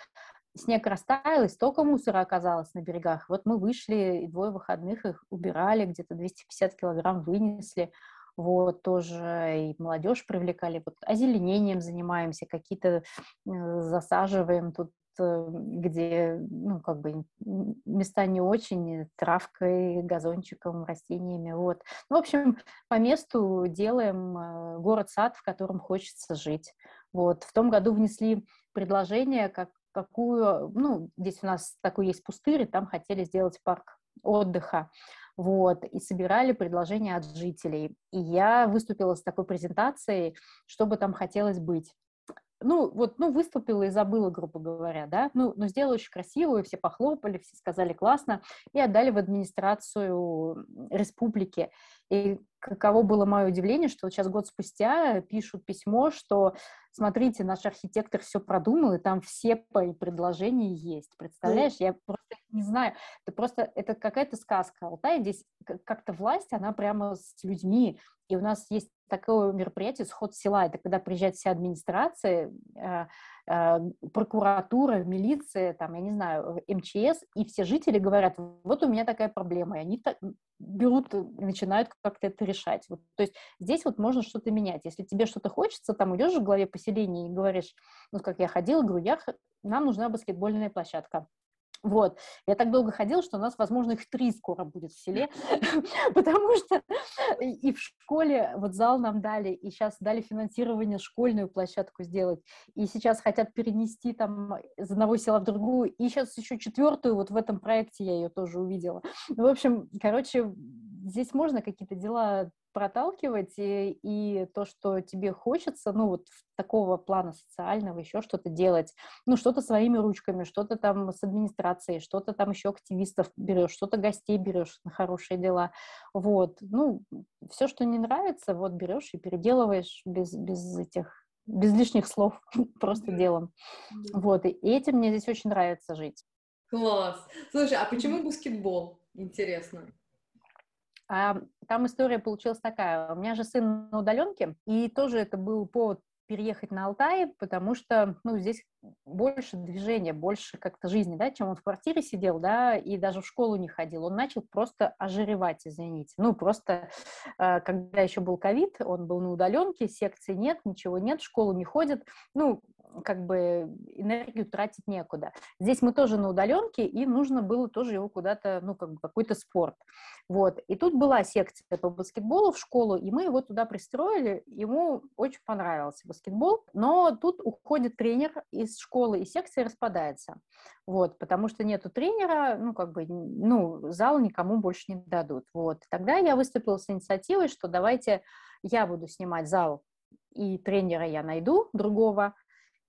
снег 0.56 0.86
растаял, 0.88 1.44
и 1.44 1.50
столько 1.50 1.84
мусора 1.84 2.20
оказалось 2.20 2.74
на 2.74 2.82
берегах. 2.82 3.30
Вот 3.30 3.46
мы 3.46 3.58
вышли, 3.58 4.24
и 4.24 4.28
двое 4.28 4.52
выходных 4.52 5.06
их 5.06 5.24
убирали, 5.30 5.86
где-то 5.86 6.16
250 6.16 6.76
килограмм 6.76 7.24
вынесли. 7.24 7.92
вот, 8.36 8.82
тоже 8.82 9.70
и 9.72 9.76
молодежь 9.78 10.26
привлекали, 10.26 10.82
вот, 10.86 10.96
озеленением 11.02 11.82
занимаемся, 11.82 12.48
какие-то 12.48 13.04
засаживаем 13.46 14.72
тут 14.72 14.92
Э, 15.20 15.46
где, 15.50 16.38
ну, 16.50 16.80
как 16.80 17.00
бы 17.02 17.24
места 17.86 18.26
не 18.26 18.42
очень, 18.42 19.08
травкой, 19.16 20.02
газончиком, 20.02 20.86
растениями, 20.86 21.52
вот. 21.52 21.82
Ну, 22.10 22.18
в 22.18 22.20
общем, 22.20 22.58
по 22.88 22.96
месту 22.96 23.66
делаем 23.68 24.38
э, 24.38 24.80
город-сад, 24.80 25.36
в 25.36 25.44
котором 25.44 25.80
хочется 25.80 26.36
жить. 26.36 26.74
Вот. 27.12 27.44
В 27.44 27.54
том 27.54 27.70
году 27.70 27.94
внесли 27.94 28.46
предложение, 28.74 29.50
как, 29.50 29.70
какую, 29.94 30.72
ну, 30.76 31.10
здесь 31.18 31.40
у 31.42 31.46
нас 31.46 31.78
такой 31.82 32.08
есть 32.08 32.24
пустырь, 32.24 32.64
и 32.64 32.66
там 32.66 32.88
хотели 32.88 33.24
сделать 33.24 33.60
парк 33.64 34.00
отдыха 34.22 34.90
вот, 35.38 35.84
и 35.86 36.00
собирали 36.00 36.52
предложения 36.52 37.16
от 37.16 37.26
жителей. 37.26 37.96
И 38.12 38.20
я 38.20 38.68
выступила 38.68 39.16
с 39.16 39.24
такой 39.24 39.46
презентацией, 39.46 40.36
что 40.66 40.86
бы 40.86 40.98
там 40.98 41.14
хотелось 41.14 41.60
быть 41.60 41.92
ну, 42.64 42.90
вот, 42.90 43.20
ну, 43.20 43.32
выступила 43.32 43.84
и 43.84 43.90
забыла, 43.90 44.30
грубо 44.30 44.60
говоря, 44.60 45.08
да, 45.08 45.30
ну, 45.34 45.54
но 45.56 45.68
сделала 45.68 45.96
очень 45.96 46.12
красивую, 46.12 46.64
все 46.64 46.78
похлопали, 46.78 47.38
все 47.38 47.56
сказали 47.56 47.94
классно, 47.94 48.42
и 48.74 48.80
отдали 48.80 49.10
в 49.10 49.18
администрацию 49.18 50.66
республики. 50.90 51.72
И 52.10 52.40
каково 52.60 53.04
было 53.04 53.26
мое 53.26 53.48
удивление, 53.48 53.90
что 53.90 54.08
вот 54.08 54.14
сейчас 54.14 54.28
год 54.30 54.48
спустя 54.48 55.22
пишут 55.22 55.66
письмо, 55.66 56.12
что 56.12 56.56
смотрите, 56.92 57.44
наш 57.44 57.66
архитектор 57.66 58.22
все 58.22 58.40
продумал, 58.40 58.94
и 58.94 59.00
там 59.00 59.22
все 59.22 59.56
предложения 60.00 60.74
есть. 60.74 61.12
Представляешь, 61.18 61.76
я 61.80 61.96
просто 62.06 62.36
не 62.52 62.62
знаю, 62.62 62.94
это 63.26 63.36
просто, 63.36 63.72
это 63.76 63.96
какая-то 63.96 64.38
сказка. 64.38 64.88
Алтай 64.88 65.22
здесь 65.22 65.44
как-то 65.86 66.14
власть, 66.14 66.54
она 66.54 66.72
прямо 66.72 67.16
с 67.16 67.44
людьми, 67.44 68.00
и 68.30 68.36
у 68.36 68.42
нас 68.42 68.68
есть 68.70 68.90
такое 69.18 69.52
мероприятие 69.52 70.06
«Сход 70.06 70.36
села». 70.36 70.66
Это 70.66 70.80
когда 70.80 70.98
приезжает 70.98 71.36
вся 71.36 71.52
администрация, 71.52 72.52
э, 72.76 73.06
э, 73.48 73.80
прокуратура, 74.12 75.04
милиция, 75.04 75.74
там, 75.74 75.94
я 75.94 76.02
не 76.02 76.12
знаю, 76.12 76.64
МЧС, 76.68 77.24
и 77.36 77.46
все 77.46 77.64
жители 77.64 78.00
говорят, 78.00 78.36
вот 78.38 78.82
у 78.82 78.88
меня 78.88 79.06
такая 79.06 79.30
проблема, 79.30 79.78
и 79.78 79.82
они 79.82 80.00
так 80.00 80.18
берут, 80.60 81.14
начинают 81.14 81.90
как-то 82.02 82.28
это 82.28 82.44
решать. 82.44 82.86
Вот, 82.90 83.02
то 83.16 83.24
есть 83.24 83.36
здесь 83.60 83.86
вот 83.86 84.00
можно 84.00 84.24
что-то 84.24 84.50
менять. 84.50 84.82
Если 84.84 85.04
тебе 85.04 85.28
что-то 85.28 85.50
хочется, 85.50 85.94
там 85.94 86.16
идешь 86.16 86.34
в 86.34 86.44
главе 86.44 86.66
поселения 86.66 87.28
и 87.28 87.34
говоришь, 87.34 87.76
ну, 88.12 88.20
как 88.20 88.40
я 88.40 88.48
ходила, 88.48 88.82
говорю, 88.82 89.06
я, 89.06 89.20
нам 89.62 89.86
нужна 89.86 90.10
баскетбольная 90.10 90.70
площадка. 90.72 91.28
Вот. 91.84 92.18
Я 92.48 92.56
так 92.56 92.72
долго 92.72 92.92
ходила, 92.92 93.22
что 93.22 93.38
у 93.38 93.42
нас, 93.42 93.56
возможно, 93.58 93.92
их 93.92 94.10
три 94.10 94.32
скоро 94.32 94.64
будет 94.64 94.92
в 94.92 95.00
селе, 95.00 95.30
потому 96.16 96.56
что 96.56 96.82
и 97.42 97.74
в 97.74 97.80
школе 97.80 98.54
вот 98.56 98.74
зал 98.74 99.00
нам 99.00 99.22
дали, 99.22 99.50
и 99.50 99.70
сейчас 99.70 99.98
дали 100.00 100.22
финансирование 100.22 100.98
школьную 100.98 101.50
площадку 101.50 102.04
сделать, 102.04 102.40
и 102.76 102.86
сейчас 102.86 103.20
хотят 103.20 103.54
перенести 103.54 104.14
там 104.14 104.56
из 104.78 104.92
одного 104.92 105.18
села 105.18 105.40
в 105.40 105.44
другую, 105.44 105.92
и 105.92 106.08
сейчас 106.08 106.38
еще 106.38 106.58
четвертую, 106.58 107.16
вот 107.16 107.32
в 107.32 107.36
этом 107.36 107.60
проекте 107.60 108.06
я 108.06 108.14
ее 108.14 108.30
тоже 108.30 108.62
увидела. 108.62 109.02
В 109.28 109.46
общем, 109.46 109.90
короче, 110.02 110.54
здесь 111.06 111.34
можно 111.34 111.62
какие-то 111.62 111.96
дела 111.96 112.50
проталкивать, 112.74 113.54
и, 113.58 113.98
и 114.02 114.46
то, 114.54 114.66
что 114.66 115.00
тебе 115.02 115.32
хочется, 115.32 115.94
ну, 115.94 116.08
вот 116.08 116.28
такого 116.56 116.98
плана 116.98 117.34
социального, 117.34 118.00
еще 118.00 118.22
что-то 118.22 118.50
делать, 118.50 118.94
ну, 119.26 119.38
что-то 119.38 119.62
своими 119.62 119.98
ручками, 119.98 120.44
что-то 120.44 120.76
там 120.76 121.12
с 121.12 121.24
администрацией, 121.24 122.00
что-то 122.00 122.34
там 122.34 122.52
еще 122.52 122.70
активистов 122.70 123.32
берешь, 123.38 123.72
что-то 123.72 123.98
гостей 123.98 124.38
берешь 124.38 124.80
на 124.84 124.92
хорошие 124.92 125.38
дела, 125.38 125.72
вот, 126.14 126.58
ну, 126.62 127.04
все, 127.50 127.68
что 127.68 127.86
не 127.86 128.00
нравится, 128.00 128.54
вот 128.54 128.74
берешь 128.74 129.14
и 129.14 129.18
переделываешь 129.18 130.02
без, 130.06 130.34
без 130.34 130.78
этих 130.78 131.24
без 131.46 131.74
лишних 131.74 132.08
слов, 132.08 132.40
просто 132.80 133.12
делом. 133.12 133.52
Вот, 134.14 134.46
и 134.46 134.50
этим 134.50 134.98
мне 134.98 135.10
здесь 135.10 135.28
очень 135.28 135.50
нравится 135.50 135.94
жить. 135.96 136.24
Класс. 136.70 137.28
Слушай, 137.52 137.78
а 137.78 137.86
почему 137.86 138.24
баскетбол? 138.24 139.00
Интересно. 139.14 139.92
А 141.08 141.38
там 141.68 141.86
история 141.86 142.20
получилась 142.20 142.60
такая. 142.60 143.14
У 143.14 143.16
меня 143.16 143.36
же 143.36 143.44
сын 143.44 143.90
на 143.90 144.00
удаленке, 144.00 144.56
и 144.66 144.90
тоже 144.90 145.20
это 145.20 145.38
был 145.38 145.66
повод 145.66 146.00
переехать 146.26 146.72
на 146.72 146.86
Алтай, 146.86 147.28
потому 147.38 147.76
что, 147.76 148.18
ну, 148.24 148.38
здесь 148.38 148.64
больше 149.06 149.58
движения, 149.58 150.14
больше 150.14 150.58
как-то 150.58 150.88
жизни, 150.88 151.16
да, 151.16 151.32
чем 151.32 151.50
он 151.50 151.56
в 151.56 151.64
квартире 151.64 152.02
сидел, 152.02 152.40
да, 152.40 152.76
и 152.76 152.98
даже 152.98 153.22
в 153.22 153.28
школу 153.28 153.56
не 153.56 153.68
ходил. 153.68 154.06
Он 154.06 154.16
начал 154.16 154.42
просто 154.42 154.96
ожиревать, 154.98 155.62
извините. 155.66 156.14
Ну, 156.18 156.34
просто, 156.34 156.90
э, 157.38 157.60
когда 157.62 158.02
еще 158.02 158.22
был 158.22 158.38
ковид, 158.38 158.78
он 158.80 159.06
был 159.06 159.20
на 159.20 159.32
удаленке, 159.32 159.88
секции 159.88 160.34
нет, 160.34 160.60
ничего 160.66 160.98
нет, 160.98 161.22
в 161.22 161.26
школу 161.26 161.54
не 161.54 161.66
ходит. 161.66 162.06
Ну, 162.34 162.62
как 163.04 163.26
бы 163.26 163.76
энергию 163.96 164.46
тратить 164.46 164.88
некуда. 164.88 165.32
Здесь 165.60 165.82
мы 165.82 165.94
тоже 165.94 166.18
на 166.18 166.30
удаленке, 166.30 166.86
и 166.86 167.06
нужно 167.06 167.42
было 167.42 167.68
тоже 167.68 167.94
его 167.94 168.10
куда-то, 168.10 168.60
ну, 168.62 168.76
как 168.76 168.94
бы 168.94 169.00
какой-то 169.00 169.36
спорт. 169.36 169.76
Вот. 170.30 170.60
И 170.68 170.76
тут 170.76 170.94
была 170.94 171.24
секция 171.24 171.78
по 171.78 171.90
баскетболу 171.90 172.52
в 172.52 172.60
школу, 172.60 172.96
и 172.96 173.12
мы 173.12 173.24
его 173.24 173.42
туда 173.42 173.66
пристроили. 173.66 174.44
Ему 174.46 175.04
очень 175.16 175.42
понравился 175.46 176.08
баскетбол, 176.08 176.66
но 176.74 177.16
тут 177.16 177.40
уходит 177.44 177.98
тренер 177.98 178.44
из 178.52 178.78
школы, 178.78 179.20
и 179.20 179.26
секция 179.26 179.66
распадается. 179.66 180.40
Вот, 180.86 181.18
потому 181.18 181.48
что 181.48 181.64
нету 181.64 181.90
тренера, 181.90 182.58
ну, 182.58 182.74
как 182.74 182.92
бы, 182.92 183.06
ну, 183.08 183.92
зал 183.92 184.20
никому 184.20 184.58
больше 184.58 184.86
не 184.90 184.96
дадут. 184.96 185.46
Вот. 185.54 185.80
Тогда 185.90 186.18
я 186.18 186.36
выступила 186.36 186.78
с 186.78 186.90
инициативой, 186.90 187.48
что 187.48 187.68
давайте 187.68 188.22
я 188.64 188.86
буду 188.86 189.08
снимать 189.08 189.48
зал, 189.48 189.84
и 190.34 190.58
тренера 190.58 191.06
я 191.06 191.24
найду 191.24 191.70
другого, 191.74 192.34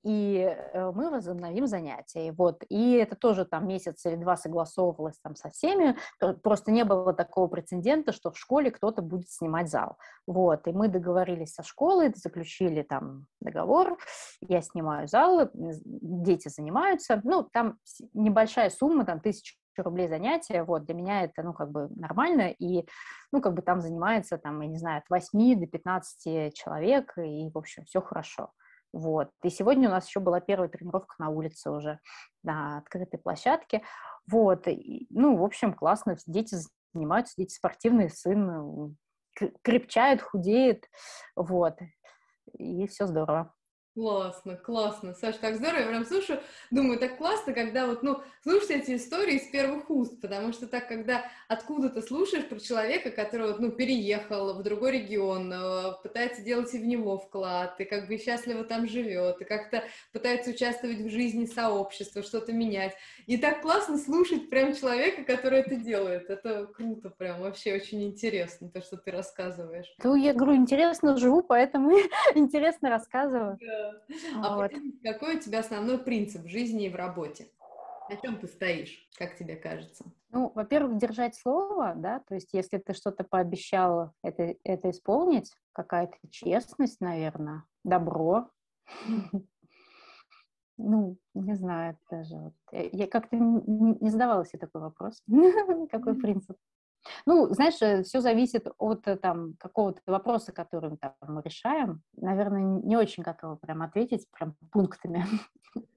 и 0.05 0.39
э, 0.39 0.93
мы 0.95 1.11
возобновим 1.11 1.67
занятия. 1.67 2.33
Вот. 2.33 2.63
И 2.69 2.93
это 2.93 3.17
тоже 3.17 3.47
там 3.47 3.67
месяц 3.67 4.05
или 4.05 4.17
два 4.17 4.37
согласовывалось 4.37 5.19
там 5.23 5.35
со 5.35 5.51
всеми, 5.51 5.97
просто 6.43 6.71
не 6.71 6.85
было 6.85 7.15
такого 7.15 7.49
прецедента, 7.49 8.13
что 8.13 8.31
в 8.31 8.39
школе 8.39 8.71
кто-то 8.71 9.01
будет 9.03 9.31
снимать 9.31 9.71
зал. 9.71 9.97
Вот. 10.27 10.67
И 10.69 10.73
мы 10.73 10.89
договорились 10.89 11.55
со 11.55 11.63
школой, 11.63 12.13
заключили 12.15 12.83
там 12.83 13.27
договор, 13.41 13.99
я 14.43 14.61
снимаю 14.61 15.09
зал, 15.09 15.51
дети 15.55 16.49
занимаются, 16.49 17.21
ну, 17.25 17.43
там 17.43 17.79
небольшая 18.13 18.69
сумма, 18.69 19.07
там 19.07 19.21
тысяча 19.21 19.55
рублей 19.77 20.09
занятия, 20.09 20.63
вот, 20.63 20.85
для 20.85 20.95
меня 20.95 21.23
это, 21.23 21.43
ну, 21.43 21.53
как 21.53 21.71
бы 21.71 21.89
нормально, 21.97 22.51
и, 22.51 22.87
ну, 23.33 23.41
как 23.41 23.55
бы 23.55 23.63
там 23.63 23.81
занимается, 23.81 24.39
там, 24.39 24.61
я 24.61 24.69
не 24.69 24.79
знаю, 24.79 24.99
от 24.99 25.11
8 25.11 25.59
до 25.59 25.67
15 25.67 26.55
человек, 26.55 27.15
и, 27.19 27.51
в 27.51 27.59
общем, 27.59 27.85
все 27.85 28.01
хорошо. 28.01 28.51
Вот. 28.95 29.31
И 29.43 29.51
сегодня 29.51 29.89
у 29.89 29.91
нас 29.91 30.07
еще 30.07 30.21
была 30.21 30.39
первая 30.39 30.69
тренировка 30.69 31.17
на 31.19 31.29
улице 31.29 31.69
уже, 31.71 31.99
на 32.45 32.79
открытой 32.79 33.19
площадке. 33.19 33.83
Вот. 34.31 34.69
И, 34.69 35.09
ну, 35.11 35.37
в 35.37 35.43
общем, 35.43 35.75
классно. 35.75 36.17
Дети 36.27 36.57
занимаются, 36.93 37.35
дети 37.37 37.55
спортивные, 37.55 38.09
сын 38.09 38.97
крепчает, 39.63 40.23
худеет. 40.23 40.89
Вот. 41.35 41.77
И 42.53 42.87
все 42.87 43.07
здорово. 43.07 43.53
Классно, 43.95 44.57
классно. 44.57 45.15
Саш, 45.15 45.37
так 45.37 45.55
здорово. 45.55 45.79
Я 45.79 45.87
прям 45.87 46.05
слушаю, 46.05 46.41
думаю, 46.73 46.99
так 46.99 47.17
классно, 47.17 47.53
когда 47.53 47.87
вот, 47.87 48.03
ну, 48.03 48.21
слушать 48.43 48.71
эти 48.71 48.97
истории 48.97 49.37
из 49.37 49.49
первых 49.53 49.89
уст, 49.89 50.21
потому 50.21 50.53
что 50.53 50.67
так, 50.67 50.89
когда 50.89 51.25
откуда-то 51.47 52.03
слушаешь 52.03 52.49
про 52.49 52.59
человека, 52.59 53.13
который, 53.13 53.47
вот, 53.47 53.61
ну, 53.61 53.71
переехал 53.71 54.53
в 54.55 54.65
другой 54.65 54.99
регион, 54.99 55.53
э, 55.53 55.93
пытается 56.03 56.43
делать 56.43 56.75
и 56.75 56.79
в 56.79 56.85
него 56.85 57.19
вклад, 57.19 57.81
и 57.81 57.85
как 57.85 58.09
бы 58.09 58.19
счастливо 58.19 58.65
там 58.65 58.89
живет, 58.89 59.41
и 59.41 59.45
как-то 59.45 59.85
пытается 60.13 60.51
участвовать 60.51 60.99
в 60.99 61.11
жизни 61.11 61.47
сообщества, 61.47 62.25
что-то 62.25 62.53
менять. 62.53 62.95
И 63.27 63.37
так 63.37 63.63
классно 63.63 63.97
слушать 63.97 64.51
прям 64.51 64.75
человека, 64.75 65.23
который 65.23 65.61
это 65.61 65.77
делает. 65.77 66.31
Это 66.31 66.67
круто 66.67 67.11
прям, 67.11 67.43
вообще 67.43 67.75
очень 67.75 68.03
интересно, 68.03 68.69
то, 68.69 68.83
что 68.83 68.97
ты 68.97 69.13
рассказываешь. 69.13 69.87
Ну, 70.03 70.17
я 70.17 70.35
говорю, 70.35 70.57
интересно 70.57 71.17
живу, 71.17 71.45
поэтому 71.45 71.97
интересно 72.35 72.91
рассказываю. 72.91 73.57
Да. 73.61 73.84
А 74.37 74.57
вот. 74.57 74.73
какой 75.03 75.37
у 75.37 75.41
тебя 75.41 75.61
основной 75.61 75.99
принцип 75.99 76.43
в 76.43 76.49
жизни 76.49 76.87
и 76.87 76.91
в 76.91 76.97
работе? 76.97 77.49
На 78.09 78.17
чем 78.17 78.39
ты 78.39 78.47
стоишь, 78.47 79.09
как 79.17 79.37
тебе 79.37 79.57
кажется? 79.57 80.05
Ну, 80.31 80.53
во-первых, 80.55 80.99
держать 80.99 81.37
слово, 81.37 81.95
да, 81.97 82.21
то 82.21 82.35
есть 82.35 82.53
если 82.53 82.79
ты 82.79 82.93
что-то 82.93 83.25
пообещал, 83.25 84.13
это, 84.23 84.57
это 84.63 84.91
исполнить, 84.91 85.51
какая-то 85.73 86.17
честность, 86.31 87.01
наверное, 87.01 87.65
добро. 87.85 88.51
Ну, 90.77 91.17
не 91.35 91.55
знаю 91.55 91.97
даже. 92.11 92.35
Вот. 92.37 92.55
Я 92.73 93.07
как-то 93.07 93.37
не 93.37 94.11
задавала 94.11 94.45
себе 94.45 94.59
такой 94.59 94.81
вопрос. 94.81 95.23
Какой 95.91 96.17
принцип? 96.17 96.57
Ну, 97.27 97.53
знаешь, 97.53 97.81
э, 97.81 98.03
все 98.03 98.21
зависит 98.21 98.67
от 98.79 99.07
э, 99.07 99.17
там 99.17 99.55
какого-то 99.59 100.01
вопроса, 100.07 100.53
который 100.53 100.97
там, 100.97 101.15
мы 101.27 101.43
решаем. 101.43 102.03
Наверное, 102.17 102.81
не 102.83 102.97
очень 102.97 103.23
готова 103.23 103.57
прям 103.57 103.83
ответить 103.83 104.27
прям 104.31 104.57
пунктами. 104.73 105.25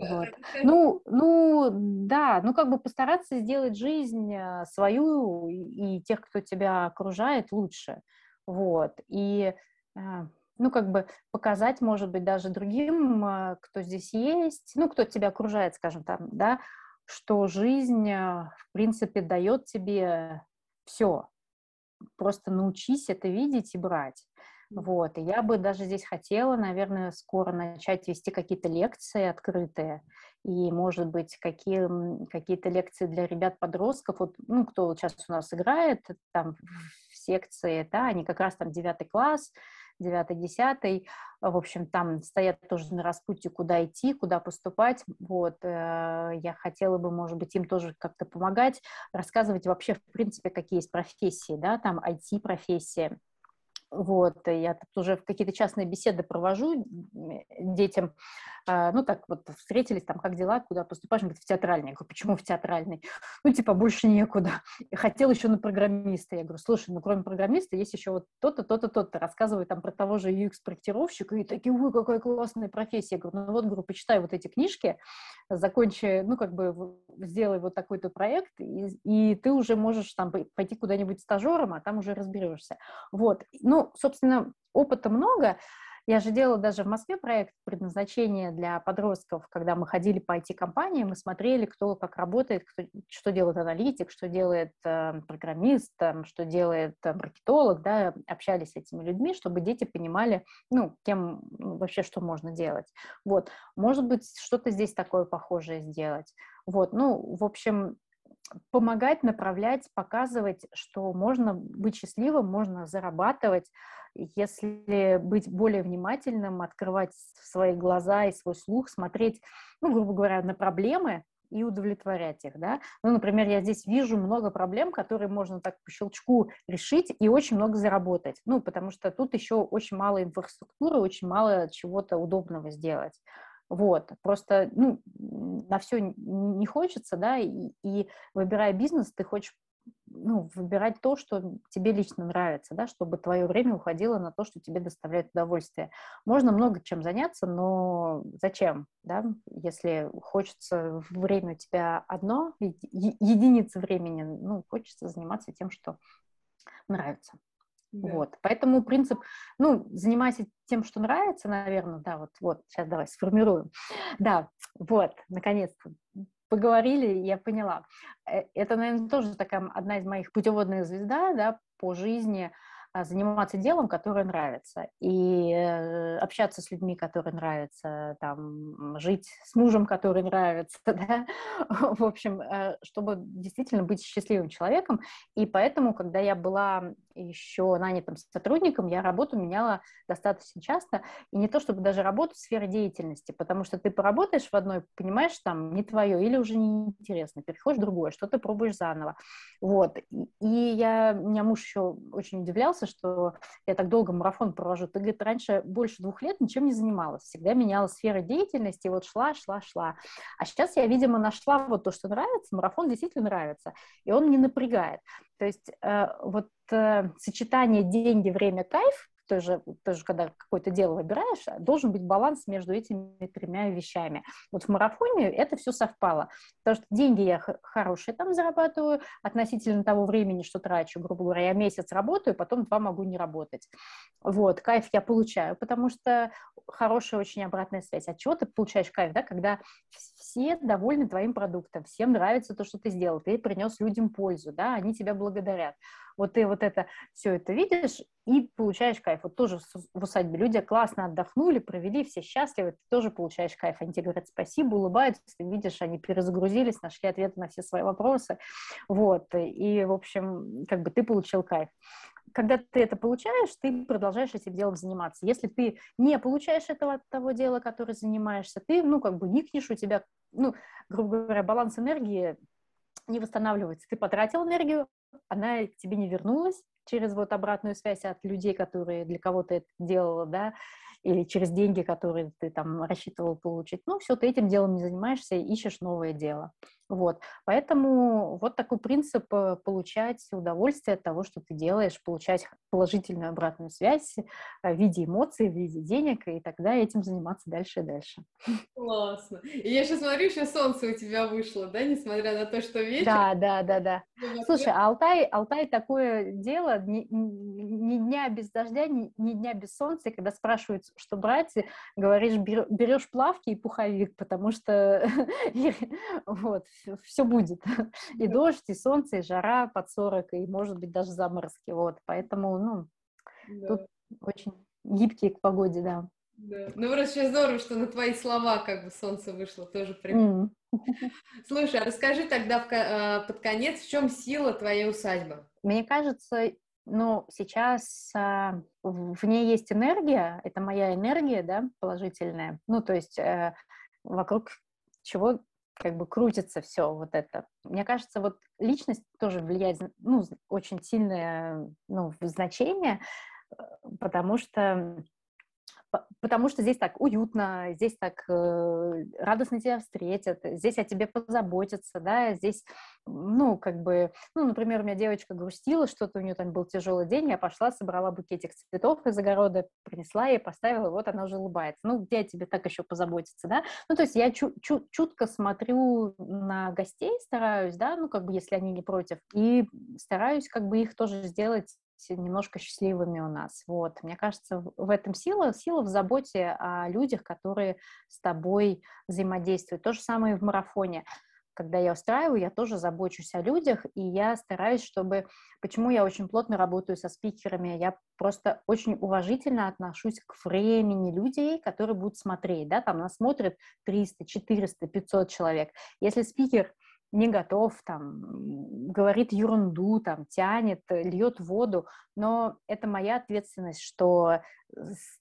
Вот. 0.00 0.28
Ну, 0.64 1.02
ну, 1.06 1.68
да, 1.70 2.40
ну 2.42 2.54
как 2.54 2.70
бы 2.70 2.78
постараться 2.78 3.38
сделать 3.38 3.76
жизнь 3.76 4.34
э, 4.34 4.64
свою 4.66 5.48
и 5.48 6.00
тех, 6.00 6.22
кто 6.22 6.40
тебя 6.40 6.86
окружает, 6.86 7.52
лучше. 7.52 8.00
Вот. 8.46 8.94
И 9.08 9.54
ну, 9.94 10.70
как 10.72 10.90
бы 10.90 11.06
показать, 11.30 11.80
может 11.80 12.10
быть, 12.10 12.24
даже 12.24 12.48
другим, 12.48 13.24
кто 13.60 13.82
здесь 13.82 14.12
есть, 14.12 14.72
ну, 14.74 14.88
кто 14.88 15.04
тебя 15.04 15.28
окружает, 15.28 15.74
скажем 15.74 16.02
там, 16.02 16.28
да, 16.32 16.58
что 17.12 17.46
жизнь, 17.46 18.10
а, 18.10 18.54
в 18.58 18.72
принципе, 18.72 19.20
дает 19.20 19.66
тебе 19.66 20.42
все. 20.84 21.28
Просто 22.16 22.50
научись 22.50 23.08
это 23.08 23.28
видеть 23.28 23.74
и 23.74 23.78
брать. 23.78 24.24
Вот, 24.74 25.18
и 25.18 25.20
я 25.20 25.42
бы 25.42 25.58
даже 25.58 25.84
здесь 25.84 26.04
хотела, 26.04 26.56
наверное, 26.56 27.10
скоро 27.10 27.52
начать 27.52 28.08
вести 28.08 28.30
какие-то 28.30 28.68
лекции 28.70 29.24
открытые, 29.24 30.02
и, 30.44 30.72
может 30.72 31.08
быть, 31.08 31.36
какие, 31.36 31.86
какие-то 32.28 32.70
лекции 32.70 33.06
для 33.06 33.26
ребят-подростков, 33.26 34.18
вот, 34.18 34.34
ну, 34.48 34.64
кто 34.64 34.86
вот 34.86 34.98
сейчас 34.98 35.14
у 35.28 35.32
нас 35.32 35.52
играет 35.52 36.00
там 36.32 36.56
в 37.10 37.16
секции, 37.16 37.86
да, 37.92 38.06
они 38.06 38.24
как 38.24 38.40
раз 38.40 38.56
там 38.56 38.72
девятый 38.72 39.06
класс, 39.06 39.52
девятый, 40.02 40.36
десятый, 40.36 41.08
в 41.40 41.56
общем, 41.56 41.86
там 41.86 42.22
стоят 42.22 42.58
тоже 42.68 42.94
на 42.94 43.02
распутье, 43.02 43.50
куда 43.50 43.84
идти, 43.84 44.12
куда 44.14 44.38
поступать, 44.40 45.04
вот, 45.18 45.56
э, 45.62 46.32
я 46.42 46.54
хотела 46.58 46.98
бы, 46.98 47.10
может 47.10 47.36
быть, 47.38 47.54
им 47.54 47.64
тоже 47.64 47.94
как-то 47.98 48.24
помогать, 48.24 48.80
рассказывать 49.12 49.66
вообще, 49.66 49.94
в 49.94 50.02
принципе, 50.12 50.50
какие 50.50 50.78
есть 50.78 50.90
профессии, 50.90 51.56
да, 51.56 51.78
там 51.78 51.98
IT-профессии, 51.98 53.18
вот, 53.92 54.46
я 54.46 54.74
тут 54.74 54.96
уже 54.96 55.16
какие-то 55.16 55.52
частные 55.52 55.86
беседы 55.86 56.22
провожу 56.22 56.84
детям, 57.58 58.14
а, 58.66 58.92
ну, 58.92 59.04
так 59.04 59.24
вот, 59.28 59.48
встретились, 59.56 60.04
там, 60.04 60.18
как 60.18 60.36
дела, 60.36 60.60
куда 60.60 60.84
поступаешь, 60.84 61.22
он 61.22 61.28
говорит, 61.28 61.42
в 61.42 61.46
театральный. 61.46 61.90
Я 61.90 61.94
говорю, 61.94 62.08
почему 62.08 62.36
в 62.36 62.42
театральный? 62.42 63.02
Ну, 63.44 63.52
типа, 63.52 63.74
больше 63.74 64.06
некуда. 64.06 64.62
И 64.90 64.94
хотел 64.94 65.30
еще 65.30 65.48
на 65.48 65.58
программиста. 65.58 66.36
Я 66.36 66.44
говорю, 66.44 66.58
слушай, 66.58 66.90
ну, 66.90 67.00
кроме 67.00 67.22
программиста 67.22 67.76
есть 67.76 67.92
еще 67.92 68.12
вот 68.12 68.26
то-то, 68.40 68.62
то-то, 68.62 68.88
то-то. 68.88 69.18
Рассказываю 69.18 69.66
там 69.66 69.82
про 69.82 69.90
того 69.90 70.18
же 70.18 70.30
UX-проектировщика, 70.30 71.36
и 71.36 71.44
такие, 71.44 71.72
ой, 71.72 71.92
какая 71.92 72.20
классная 72.20 72.68
профессия. 72.68 73.16
Я 73.16 73.20
говорю, 73.20 73.46
ну, 73.46 73.52
вот, 73.52 73.64
говорю, 73.64 73.82
почитай 73.82 74.20
вот 74.20 74.32
эти 74.32 74.46
книжки, 74.46 74.96
закончи, 75.50 76.22
ну, 76.22 76.36
как 76.36 76.54
бы, 76.54 76.96
сделай 77.18 77.58
вот 77.58 77.74
такой-то 77.74 78.10
проект, 78.10 78.52
и, 78.60 78.86
и 79.04 79.34
ты 79.34 79.50
уже 79.50 79.74
можешь 79.74 80.12
там 80.14 80.32
пойти 80.54 80.76
куда-нибудь 80.76 81.20
стажером, 81.20 81.74
а 81.74 81.80
там 81.80 81.98
уже 81.98 82.14
разберешься. 82.14 82.76
Вот. 83.10 83.44
Ну, 83.60 83.81
собственно, 83.96 84.52
опыта 84.72 85.10
много. 85.10 85.58
Я 86.06 86.18
же 86.18 86.32
делала 86.32 86.58
даже 86.58 86.82
в 86.82 86.88
Москве 86.88 87.16
проект 87.16 87.54
предназначения 87.64 88.50
для 88.50 88.80
подростков, 88.80 89.46
когда 89.48 89.76
мы 89.76 89.86
ходили 89.86 90.18
по 90.18 90.36
IT-компаниям, 90.36 91.10
мы 91.10 91.16
смотрели, 91.16 91.64
кто 91.64 91.94
как 91.94 92.16
работает, 92.16 92.64
кто, 92.64 92.88
что 93.08 93.30
делает 93.30 93.56
аналитик, 93.56 94.10
что 94.10 94.26
делает 94.26 94.72
э, 94.84 95.20
программист, 95.28 95.92
э, 96.00 96.24
что 96.24 96.44
делает 96.44 96.96
э, 97.04 97.14
маркетолог, 97.14 97.82
да, 97.82 98.14
общались 98.26 98.72
с 98.72 98.76
этими 98.76 99.04
людьми, 99.04 99.32
чтобы 99.32 99.60
дети 99.60 99.84
понимали, 99.84 100.44
ну, 100.70 100.96
кем 101.04 101.40
ну, 101.56 101.76
вообще 101.76 102.02
что 102.02 102.20
можно 102.20 102.50
делать. 102.50 102.86
Вот, 103.24 103.52
может 103.76 104.04
быть, 104.04 104.28
что-то 104.36 104.70
здесь 104.72 104.94
такое 104.94 105.24
похожее 105.24 105.82
сделать. 105.82 106.34
Вот, 106.66 106.92
ну, 106.92 107.36
в 107.36 107.44
общем, 107.44 107.96
помогать, 108.70 109.22
направлять, 109.22 109.88
показывать, 109.94 110.66
что 110.74 111.12
можно 111.12 111.54
быть 111.54 111.96
счастливым, 111.96 112.46
можно 112.46 112.86
зарабатывать, 112.86 113.70
если 114.14 115.18
быть 115.18 115.50
более 115.50 115.82
внимательным, 115.82 116.62
открывать 116.62 117.12
свои 117.42 117.72
глаза 117.72 118.26
и 118.26 118.32
свой 118.32 118.54
слух, 118.54 118.88
смотреть, 118.88 119.40
ну, 119.80 119.92
грубо 119.92 120.12
говоря, 120.12 120.42
на 120.42 120.54
проблемы 120.54 121.24
и 121.50 121.64
удовлетворять 121.64 122.44
их, 122.44 122.58
да. 122.58 122.80
Ну, 123.02 123.10
например, 123.10 123.48
я 123.48 123.60
здесь 123.60 123.86
вижу 123.86 124.16
много 124.16 124.50
проблем, 124.50 124.90
которые 124.90 125.28
можно 125.28 125.60
так 125.60 125.76
по 125.84 125.90
щелчку 125.90 126.50
решить 126.66 127.14
и 127.18 127.28
очень 127.28 127.56
много 127.56 127.76
заработать, 127.76 128.40
ну, 128.46 128.60
потому 128.60 128.90
что 128.90 129.10
тут 129.10 129.34
еще 129.34 129.56
очень 129.56 129.96
мало 129.96 130.22
инфраструктуры, 130.22 130.98
очень 130.98 131.28
мало 131.28 131.68
чего-то 131.70 132.16
удобного 132.16 132.70
сделать. 132.70 133.12
Вот, 133.72 134.12
просто, 134.20 134.68
ну, 134.74 135.00
на 135.06 135.78
все 135.78 135.98
не 135.98 136.66
хочется, 136.66 137.16
да, 137.16 137.38
и, 137.38 137.70
и 137.82 138.06
выбирая 138.34 138.74
бизнес, 138.74 139.10
ты 139.14 139.24
хочешь 139.24 139.56
ну, 140.08 140.50
выбирать 140.54 141.00
то, 141.00 141.16
что 141.16 141.56
тебе 141.70 141.92
лично 141.92 142.26
нравится, 142.26 142.74
да, 142.74 142.86
чтобы 142.86 143.16
твое 143.16 143.46
время 143.46 143.76
уходило 143.76 144.18
на 144.18 144.30
то, 144.30 144.44
что 144.44 144.60
тебе 144.60 144.78
доставляет 144.78 145.30
удовольствие. 145.32 145.90
Можно 146.26 146.52
много 146.52 146.82
чем 146.82 147.02
заняться, 147.02 147.46
но 147.46 148.22
зачем, 148.42 148.88
да, 149.04 149.24
если 149.46 150.10
хочется 150.20 151.02
время 151.08 151.54
у 151.54 151.56
тебя 151.56 152.04
одно, 152.08 152.52
единица 152.60 153.80
времени, 153.80 154.22
ну, 154.22 154.66
хочется 154.68 155.08
заниматься 155.08 155.50
тем, 155.50 155.70
что 155.70 155.96
нравится. 156.88 157.38
Да. 157.92 158.12
Вот, 158.12 158.38
поэтому 158.42 158.82
принцип, 158.82 159.20
ну, 159.58 159.86
занимайся 159.90 160.46
тем, 160.64 160.82
что 160.82 161.00
нравится, 161.00 161.48
наверное, 161.48 161.98
да, 161.98 162.16
вот, 162.16 162.30
вот, 162.40 162.62
сейчас 162.68 162.88
давай 162.88 163.06
сформируем. 163.06 163.70
Да, 164.18 164.48
вот, 164.78 165.12
наконец-то 165.28 165.92
поговорили, 166.48 167.18
я 167.20 167.38
поняла. 167.38 167.86
Э, 168.26 168.44
это, 168.54 168.76
наверное, 168.76 169.08
тоже 169.08 169.36
такая 169.36 169.70
одна 169.74 169.98
из 169.98 170.06
моих 170.06 170.32
путеводных 170.32 170.86
звезда, 170.86 171.34
да, 171.34 171.58
по 171.78 171.94
жизни, 171.94 172.50
а, 172.94 173.04
заниматься 173.04 173.56
делом, 173.56 173.88
которое 173.88 174.24
нравится, 174.24 174.88
и 175.00 175.50
э, 175.50 176.18
общаться 176.18 176.60
с 176.60 176.70
людьми, 176.70 176.94
которые 176.94 177.34
нравятся, 177.34 178.18
там, 178.20 178.98
жить 178.98 179.30
с 179.46 179.54
мужем, 179.54 179.86
который 179.86 180.22
нравится, 180.22 180.78
да, 180.86 181.26
в 181.70 182.04
общем, 182.04 182.42
э, 182.42 182.76
чтобы 182.82 183.14
действительно 183.18 183.82
быть 183.82 184.04
счастливым 184.04 184.50
человеком, 184.50 185.00
и 185.34 185.46
поэтому, 185.46 185.94
когда 185.94 186.18
я 186.18 186.34
была 186.34 186.92
еще 187.14 187.76
нанятым 187.78 188.16
сотрудником, 188.16 188.86
я 188.88 189.02
работу 189.02 189.36
меняла 189.36 189.82
достаточно 190.08 190.60
часто, 190.60 191.02
и 191.32 191.38
не 191.38 191.48
то 191.48 191.60
чтобы 191.60 191.80
даже 191.80 192.02
работу, 192.02 192.34
сферы 192.34 192.66
деятельности, 192.66 193.32
потому 193.32 193.64
что 193.64 193.78
ты 193.78 193.90
поработаешь 193.90 194.48
в 194.50 194.54
одной, 194.54 194.82
понимаешь, 194.94 195.38
там, 195.44 195.74
не 195.74 195.82
твое, 195.82 196.24
или 196.24 196.36
уже 196.36 196.56
неинтересно, 196.56 197.42
переходишь 197.42 197.78
в 197.78 197.82
другое, 197.82 198.10
что-то 198.10 198.38
пробуешь 198.38 198.76
заново, 198.76 199.16
вот, 199.60 199.98
и 200.40 200.46
я, 200.46 201.12
меня 201.12 201.44
муж 201.44 201.60
еще 201.60 201.96
очень 202.12 202.42
удивлялся, 202.42 202.86
что 202.86 203.34
я 203.66 203.74
так 203.74 203.88
долго 203.88 204.12
марафон 204.12 204.52
провожу. 204.52 204.86
Ты, 204.86 204.98
говорит, 204.98 205.22
раньше 205.22 205.62
больше 205.64 206.02
двух 206.02 206.22
лет 206.22 206.40
ничем 206.40 206.66
не 206.66 206.72
занималась, 206.72 207.22
всегда 207.22 207.54
меняла 207.54 207.86
сферы 207.86 208.22
деятельности, 208.22 208.88
вот 208.88 209.04
шла, 209.04 209.34
шла, 209.34 209.60
шла. 209.60 209.96
А 210.38 210.44
сейчас 210.44 210.76
я, 210.76 210.86
видимо, 210.86 211.18
нашла 211.18 211.66
вот 211.66 211.84
то, 211.84 211.90
что 211.90 212.08
нравится, 212.08 212.54
марафон 212.56 212.88
действительно 212.88 213.24
нравится, 213.24 213.72
и 214.04 214.12
он 214.12 214.30
не 214.30 214.38
напрягает. 214.38 215.00
То 215.42 215.46
есть 215.46 215.72
э, 215.82 216.06
вот 216.22 216.50
э, 216.70 217.10
сочетание 217.18 217.82
деньги, 217.82 218.30
время, 218.30 218.62
кайф, 218.62 219.10
тоже, 219.32 219.62
тоже 219.82 220.04
когда 220.04 220.28
какое-то 220.36 220.70
дело 220.70 220.96
выбираешь, 220.96 221.44
должен 221.58 221.90
быть 221.90 222.02
баланс 222.02 222.46
между 222.46 222.72
этими 222.72 223.26
тремя 223.26 223.70
вещами. 223.70 224.22
Вот 224.50 224.64
в 224.64 224.68
марафоне 224.68 225.30
это 225.30 225.56
все 225.56 225.72
совпало, 225.72 226.28
потому 226.62 226.76
что 226.76 226.86
деньги 226.94 227.22
я 227.22 227.42
хорошие 227.62 228.14
там 228.14 228.34
зарабатываю 228.34 229.00
относительно 229.22 229.84
того 229.84 230.04
времени, 230.04 230.42
что 230.42 230.58
трачу, 230.58 231.00
грубо 231.00 231.24
говоря, 231.24 231.46
я 231.46 231.52
месяц 231.54 231.92
работаю, 231.92 232.34
потом 232.34 232.64
два 232.64 232.78
могу 232.78 233.04
не 233.04 233.16
работать. 233.16 233.68
Вот, 234.22 234.60
кайф 234.60 234.88
я 234.92 235.00
получаю, 235.00 235.56
потому 235.56 235.88
что 235.88 236.30
хорошая 236.66 237.20
очень 237.20 237.42
обратная 237.42 237.80
связь. 237.80 238.08
От 238.08 238.18
чего 238.18 238.34
ты 238.34 238.44
получаешь 238.44 238.90
кайф, 238.90 239.14
да, 239.14 239.22
когда 239.22 239.60
все 239.90 240.58
довольны 240.60 241.08
твоим 241.08 241.32
продуктом, 241.32 241.84
всем 241.84 242.12
нравится 242.12 242.54
то, 242.54 242.64
что 242.64 242.78
ты 242.78 242.90
сделал, 242.90 243.20
ты 243.20 243.38
принес 243.38 243.80
людям 243.80 244.10
пользу, 244.10 244.52
да, 244.52 244.74
они 244.74 244.94
тебя 244.94 245.14
благодарят 245.14 245.74
вот 246.16 246.34
ты 246.34 246.46
вот 246.46 246.62
это 246.62 246.86
все 247.12 247.34
это 247.34 247.52
видишь 247.52 248.00
и 248.26 248.50
получаешь 248.56 249.00
кайф. 249.00 249.20
Вот 249.24 249.34
тоже 249.34 249.58
в 249.94 250.02
усадьбе 250.02 250.38
люди 250.38 250.60
классно 250.60 251.06
отдохнули, 251.06 251.58
провели, 251.58 252.04
все 252.04 252.22
счастливы, 252.22 252.72
ты 252.72 252.78
тоже 252.90 253.10
получаешь 253.10 253.56
кайф. 253.56 253.76
Они 253.80 253.92
тебе 253.92 254.04
говорят 254.04 254.28
спасибо, 254.28 254.76
улыбаются, 254.76 255.22
ты 255.36 255.44
видишь, 255.44 255.82
они 255.82 255.98
перезагрузились, 255.98 256.80
нашли 256.82 257.08
ответы 257.08 257.40
на 257.40 257.48
все 257.48 257.62
свои 257.62 257.82
вопросы. 257.82 258.38
Вот, 258.88 259.26
и, 259.34 259.84
в 259.84 259.92
общем, 259.92 260.66
как 260.68 260.82
бы 260.82 260.90
ты 260.90 261.02
получил 261.02 261.42
кайф 261.42 261.68
когда 262.32 262.58
ты 262.58 262.80
это 262.80 262.96
получаешь, 262.96 263.50
ты 263.60 263.84
продолжаешь 263.84 264.34
этим 264.34 264.54
делом 264.56 264.76
заниматься. 264.76 265.26
Если 265.26 265.48
ты 265.48 265.78
не 265.98 266.18
получаешь 266.18 266.68
этого 266.68 266.94
от 266.94 267.08
того 267.08 267.32
дела, 267.32 267.60
которым 267.60 267.94
занимаешься, 267.94 268.62
ты, 268.66 268.82
ну, 268.82 269.00
как 269.00 269.18
бы 269.18 269.28
никнешь, 269.28 269.70
у 269.70 269.74
тебя, 269.74 270.04
ну, 270.32 270.54
грубо 270.88 271.24
говоря, 271.24 271.42
баланс 271.42 271.78
энергии 271.78 272.36
не 273.06 273.20
восстанавливается. 273.20 273.86
Ты 273.88 273.96
потратил 273.96 274.44
энергию, 274.44 274.88
она 275.28 275.66
к 275.66 275.76
тебе 275.76 275.96
не 275.96 276.08
вернулась 276.08 276.62
через 276.86 277.14
вот 277.14 277.32
обратную 277.32 277.74
связь 277.74 278.04
от 278.04 278.18
людей, 278.24 278.54
которые 278.54 279.04
для 279.04 279.18
кого-то 279.18 279.54
это 279.54 279.66
делала, 279.78 280.26
да, 280.26 280.54
или 281.02 281.24
через 281.24 281.50
деньги, 281.50 281.82
которые 281.82 282.32
ты 282.38 282.50
там 282.50 282.82
рассчитывал 282.82 283.36
получить. 283.36 283.82
Ну, 283.86 283.98
все, 283.98 284.16
ты 284.16 284.28
этим 284.28 284.48
делом 284.48 284.74
не 284.74 284.82
занимаешься, 284.82 285.34
ищешь 285.34 285.80
новое 285.80 286.12
дело. 286.12 286.52
Вот. 286.92 287.20
Поэтому 287.46 288.36
вот 288.36 288.54
такой 288.54 288.76
принцип 288.76 289.24
э, 289.32 289.56
получать 289.64 290.18
удовольствие 290.30 290.96
от 290.96 291.02
того, 291.02 291.24
что 291.24 291.40
ты 291.40 291.54
делаешь, 291.54 291.98
получать 292.04 292.46
положительную 292.68 293.30
обратную 293.30 293.70
связь 293.70 294.14
э, 294.62 294.74
в 294.74 294.76
виде 294.76 295.04
эмоций, 295.04 295.48
в 295.48 295.54
виде 295.54 295.80
денег, 295.80 296.28
и 296.28 296.38
тогда 296.38 296.74
этим 296.74 297.02
заниматься 297.02 297.48
дальше 297.48 297.80
и 297.80 297.82
дальше. 297.82 298.22
Классно. 298.74 299.40
И 299.42 299.72
я 299.72 299.84
сейчас 299.86 300.00
смотрю, 300.00 300.26
еще 300.26 300.44
солнце 300.44 300.88
у 300.88 300.92
тебя 300.92 301.28
вышло, 301.28 301.66
да, 301.66 301.82
несмотря 301.82 302.38
на 302.38 302.44
то, 302.44 302.60
что 302.60 302.82
вечер. 302.82 303.06
Да, 303.06 303.34
да, 303.36 303.62
да, 303.62 303.80
да. 303.80 304.02
Слушай, 304.44 304.74
а 304.74 304.88
Алтай, 304.88 305.24
Алтай 305.24 305.66
такое 305.66 306.32
дело, 306.32 306.78
не, 306.78 307.06
ни 307.08 307.96
дня 307.96 308.28
без 308.28 308.50
дождя, 308.50 308.86
ни, 308.86 309.14
ни 309.16 309.32
дня 309.32 309.54
без 309.54 309.74
солнца, 309.74 310.10
и 310.10 310.12
когда 310.12 310.30
спрашивают, 310.30 310.84
что 310.96 311.16
брать, 311.16 311.54
говоришь, 311.96 312.36
берешь 312.36 313.08
плавки 313.08 313.48
и 313.48 313.56
пуховик, 313.56 314.14
потому 314.16 314.52
что 314.52 315.08
вот, 316.26 316.66
все 317.02 317.24
будет. 317.24 317.62
И 318.18 318.26
дождь, 318.26 318.68
и 318.68 318.74
солнце, 318.74 319.18
и 319.18 319.22
жара 319.22 319.68
под 319.68 319.90
40, 319.90 320.32
и, 320.32 320.46
может 320.46 320.78
быть, 320.78 320.92
даже 320.92 321.12
заморозки, 321.12 321.70
вот, 321.70 321.98
поэтому, 322.06 322.58
ну, 322.58 323.66
тут 323.66 323.86
очень 324.20 324.52
гибкие 324.84 325.32
к 325.32 325.40
погоде, 325.40 325.82
да. 325.82 326.08
Да. 326.36 326.68
Ну, 326.74 326.92
просто 326.92 327.14
сейчас 327.14 327.30
здорово, 327.30 327.58
что 327.58 327.76
на 327.76 327.86
твои 327.86 328.14
слова 328.14 328.58
как 328.58 328.84
бы 328.84 328.90
солнце 328.90 329.32
вышло, 329.32 329.66
тоже 329.66 329.94
прикольно. 329.94 330.50
Mm. 330.72 330.78
Слушай, 331.46 331.80
а 331.80 331.84
расскажи 331.84 332.26
тогда 332.26 332.60
в, 332.60 332.72
э, 332.72 333.26
под 333.26 333.38
конец, 333.40 333.80
в 333.80 333.88
чем 333.88 334.08
сила 334.08 334.52
твоей 334.52 334.88
усадьбы? 334.88 335.46
Мне 335.62 335.84
кажется, 335.84 336.52
ну, 336.86 337.26
сейчас 337.30 338.10
а, 338.16 338.60
в 338.82 339.24
ней 339.24 339.46
есть 339.46 339.70
энергия, 339.70 340.40
это 340.42 340.60
моя 340.60 340.94
энергия, 340.94 341.42
да, 341.42 341.68
положительная. 341.78 342.58
Ну, 342.66 342.82
то 342.82 342.92
есть 342.92 343.18
э, 343.18 343.54
вокруг 344.02 344.50
чего 345.02 345.40
как 345.82 345.96
бы 345.96 346.06
крутится 346.06 346.60
все 346.60 346.94
вот 346.94 347.10
это. 347.12 347.46
Мне 347.64 347.84
кажется, 347.84 348.20
вот 348.20 348.38
личность 348.60 349.02
тоже 349.18 349.40
влияет, 349.40 349.78
ну, 349.98 350.22
очень 350.48 350.80
сильное, 350.80 351.68
ну, 351.88 352.12
значение, 352.20 353.00
э, 353.50 353.62
потому 353.98 354.38
что 354.38 355.02
потому 356.20 356.48
что 356.48 356.62
здесь 356.62 356.78
так 356.78 357.00
уютно, 357.00 357.68
здесь 357.74 357.96
так 357.98 358.24
э, 358.28 359.04
радостно 359.18 359.60
тебя 359.60 359.78
встретят, 359.78 360.40
здесь 360.42 360.78
о 360.78 360.84
тебе 360.84 361.06
позаботятся, 361.06 362.00
да, 362.00 362.34
здесь, 362.34 362.64
ну, 363.06 363.58
как 363.58 363.82
бы, 363.82 364.12
ну, 364.34 364.46
например, 364.46 364.80
у 364.80 364.84
меня 364.84 364.94
девочка 364.94 365.34
грустила, 365.34 365.86
что-то 365.86 366.18
у 366.18 366.22
нее 366.22 366.34
там 366.34 366.52
был 366.52 366.64
тяжелый 366.64 367.06
день, 367.06 367.28
я 367.28 367.38
пошла, 367.38 367.72
собрала 367.72 368.10
букетик 368.10 368.52
цветов 368.70 369.06
из 369.06 369.18
огорода, 369.18 369.66
принесла 369.84 370.28
ей, 370.28 370.38
поставила, 370.38 370.90
вот 370.90 371.08
она 371.08 371.24
уже 371.24 371.36
улыбается. 371.36 371.80
Ну, 371.84 371.98
где 371.98 372.20
о 372.20 372.24
тебе 372.24 372.46
так 372.46 372.64
еще 372.64 372.82
позаботиться, 372.82 373.48
да? 373.48 373.62
Ну, 373.88 373.96
то 373.96 374.02
есть 374.02 374.14
я 374.14 374.30
чу- 374.30 374.54
чу- 374.62 374.86
чутко 374.90 375.26
смотрю 375.26 376.14
на 376.18 376.72
гостей, 376.72 377.12
стараюсь, 377.20 377.76
да, 377.76 377.96
ну, 377.96 378.08
как 378.08 378.24
бы, 378.24 378.32
если 378.32 378.54
они 378.54 378.72
не 378.72 378.82
против, 378.82 379.18
и 379.34 379.68
стараюсь 379.98 380.48
как 380.48 380.68
бы 380.68 380.80
их 380.80 380.94
тоже 380.94 381.24
сделать 381.24 381.76
немножко 382.08 382.58
счастливыми 382.58 383.20
у 383.20 383.28
нас. 383.28 383.62
Вот. 383.66 384.02
Мне 384.02 384.16
кажется, 384.16 384.64
в 384.76 384.90
этом 384.90 385.14
сила, 385.14 385.52
сила 385.52 385.82
в 385.82 385.88
заботе 385.88 386.56
о 386.58 386.88
людях, 386.88 387.22
которые 387.22 387.76
с 388.08 388.20
тобой 388.20 388.82
взаимодействуют. 389.08 389.82
То 389.82 389.92
же 389.92 390.00
самое 390.00 390.34
и 390.34 390.38
в 390.38 390.42
марафоне. 390.42 391.04
Когда 391.54 391.78
я 391.78 391.92
устраиваю, 391.92 392.40
я 392.40 392.50
тоже 392.50 392.78
забочусь 392.78 393.34
о 393.34 393.42
людях, 393.42 393.84
и 393.94 394.00
я 394.00 394.36
стараюсь, 394.36 394.82
чтобы... 394.82 395.26
Почему 395.60 395.90
я 395.90 396.02
очень 396.02 396.26
плотно 396.28 396.56
работаю 396.56 396.96
со 396.96 397.10
спикерами? 397.10 397.76
Я 397.76 397.98
просто 398.16 398.62
очень 398.66 398.96
уважительно 398.98 399.68
отношусь 399.68 400.20
к 400.26 400.34
времени 400.46 401.14
людей, 401.14 401.60
которые 401.60 401.94
будут 401.94 402.16
смотреть. 402.16 402.68
Да? 402.68 402.80
Там 402.80 402.98
нас 402.98 403.16
смотрят 403.16 403.56
300, 403.84 404.24
400, 404.24 404.86
500 404.86 405.28
человек. 405.28 405.70
Если 406.00 406.22
спикер 406.22 406.72
не 407.12 407.28
готов, 407.28 407.80
там, 407.84 408.90
говорит 408.90 409.32
ерунду, 409.32 410.00
там, 410.00 410.24
тянет, 410.26 410.80
льет 410.88 411.38
воду, 411.40 411.86
но 412.16 412.56
это 412.66 412.86
моя 412.86 413.16
ответственность, 413.16 413.82
что 413.82 414.40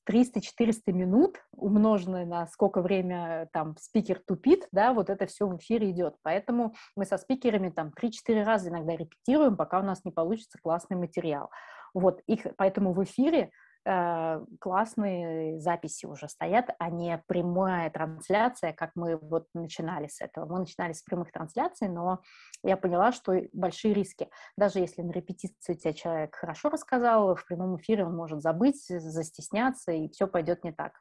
300-400 0.09 0.91
минут, 0.93 1.37
умноженное 1.51 2.25
на 2.25 2.47
сколько 2.47 2.81
время 2.81 3.49
там 3.51 3.75
спикер 3.77 4.21
тупит, 4.25 4.67
да, 4.71 4.93
вот 4.93 5.09
это 5.09 5.25
все 5.25 5.45
в 5.45 5.57
эфире 5.57 5.91
идет. 5.91 6.15
Поэтому 6.23 6.73
мы 6.95 7.05
со 7.05 7.17
спикерами 7.17 7.69
там 7.69 7.91
3-4 8.01 8.43
раза 8.43 8.69
иногда 8.69 8.95
репетируем, 8.95 9.57
пока 9.57 9.79
у 9.79 9.83
нас 9.83 10.05
не 10.05 10.11
получится 10.11 10.57
классный 10.63 10.95
материал. 10.95 11.49
Вот, 11.93 12.21
их, 12.25 12.47
поэтому 12.55 12.93
в 12.93 13.03
эфире 13.03 13.51
классные 13.84 15.59
записи 15.59 16.05
уже 16.05 16.27
стоят, 16.29 16.69
а 16.77 16.89
не 16.89 17.17
прямая 17.27 17.89
трансляция, 17.89 18.73
как 18.73 18.91
мы 18.95 19.17
вот 19.17 19.47
начинали 19.53 20.07
с 20.07 20.21
этого. 20.21 20.45
Мы 20.45 20.59
начинали 20.59 20.93
с 20.93 21.01
прямых 21.01 21.32
трансляций, 21.32 21.88
но 21.88 22.21
я 22.63 22.77
поняла, 22.77 23.11
что 23.11 23.41
большие 23.53 23.93
риски. 23.93 24.29
Даже 24.55 24.79
если 24.79 25.01
на 25.01 25.11
репетиции 25.11 25.73
тебе 25.73 25.93
человек 25.93 26.36
хорошо 26.36 26.69
рассказал, 26.69 27.36
в 27.36 27.45
прямом 27.45 27.77
эфире 27.77 28.05
он 28.05 28.15
может 28.15 28.41
забыть, 28.41 28.86
застесняться, 28.88 29.91
и 29.91 30.09
все 30.09 30.27
пойдет 30.27 30.63
не 30.63 30.71
так. 30.71 30.93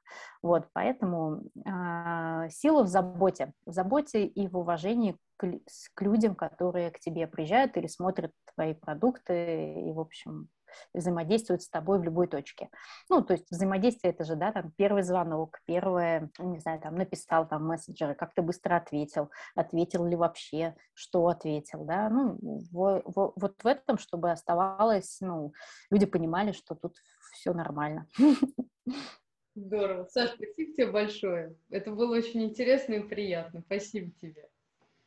Вот, 0.43 0.69
поэтому 0.73 1.43
э, 1.67 2.49
сила 2.51 2.83
в 2.83 2.89
заботе, 2.89 3.53
в 3.67 3.73
заботе 3.73 4.25
и 4.25 4.49
в 4.49 4.57
уважении 4.57 5.19
к, 5.37 5.47
к 5.95 6.03
людям, 6.03 6.35
которые 6.35 6.91
к 6.91 6.99
тебе 6.99 7.27
приезжают 7.27 7.77
или 7.77 7.87
смотрят 7.87 8.33
твои 8.55 8.75
продукты, 8.75 9.75
и, 9.89 9.93
в 9.93 10.01
общем, 10.01 10.49
взаимодействуют 10.95 11.63
с 11.63 11.69
тобой 11.69 11.99
в 11.99 12.03
любой 12.03 12.27
точке. 12.27 12.69
Ну, 13.09 13.23
то 13.23 13.35
есть 13.35 13.51
взаимодействие 13.51 14.13
это 14.13 14.25
же, 14.25 14.37
да, 14.37 14.53
там 14.53 14.73
первый 14.77 15.03
звонок, 15.03 15.61
первое, 15.67 16.31
не 16.39 16.59
знаю, 16.59 16.81
там 16.81 16.97
написал 16.97 17.49
там 17.49 17.67
мессенджеры, 17.67 18.15
как 18.15 18.35
ты 18.35 18.43
быстро 18.43 18.77
ответил, 18.77 19.31
ответил 19.55 20.05
ли 20.07 20.17
вообще, 20.17 20.75
что 20.95 21.29
ответил, 21.29 21.85
да, 21.85 22.09
ну, 22.09 22.39
в, 22.41 23.03
в, 23.05 23.33
вот 23.37 23.63
в 23.63 23.67
этом, 23.67 23.99
чтобы 23.99 24.31
оставалось, 24.31 25.19
ну, 25.21 25.53
люди 25.91 26.07
понимали, 26.07 26.53
что 26.53 26.75
тут 26.75 26.97
все 27.33 27.53
нормально. 27.53 28.07
Здорово. 29.55 30.05
Саш, 30.07 30.31
спасибо 30.31 30.73
тебе 30.73 30.91
большое. 30.91 31.57
Это 31.71 31.91
было 31.91 32.17
очень 32.17 32.43
интересно 32.45 32.95
и 32.95 33.09
приятно. 33.09 33.63
Спасибо 33.67 34.11
тебе. 34.21 34.49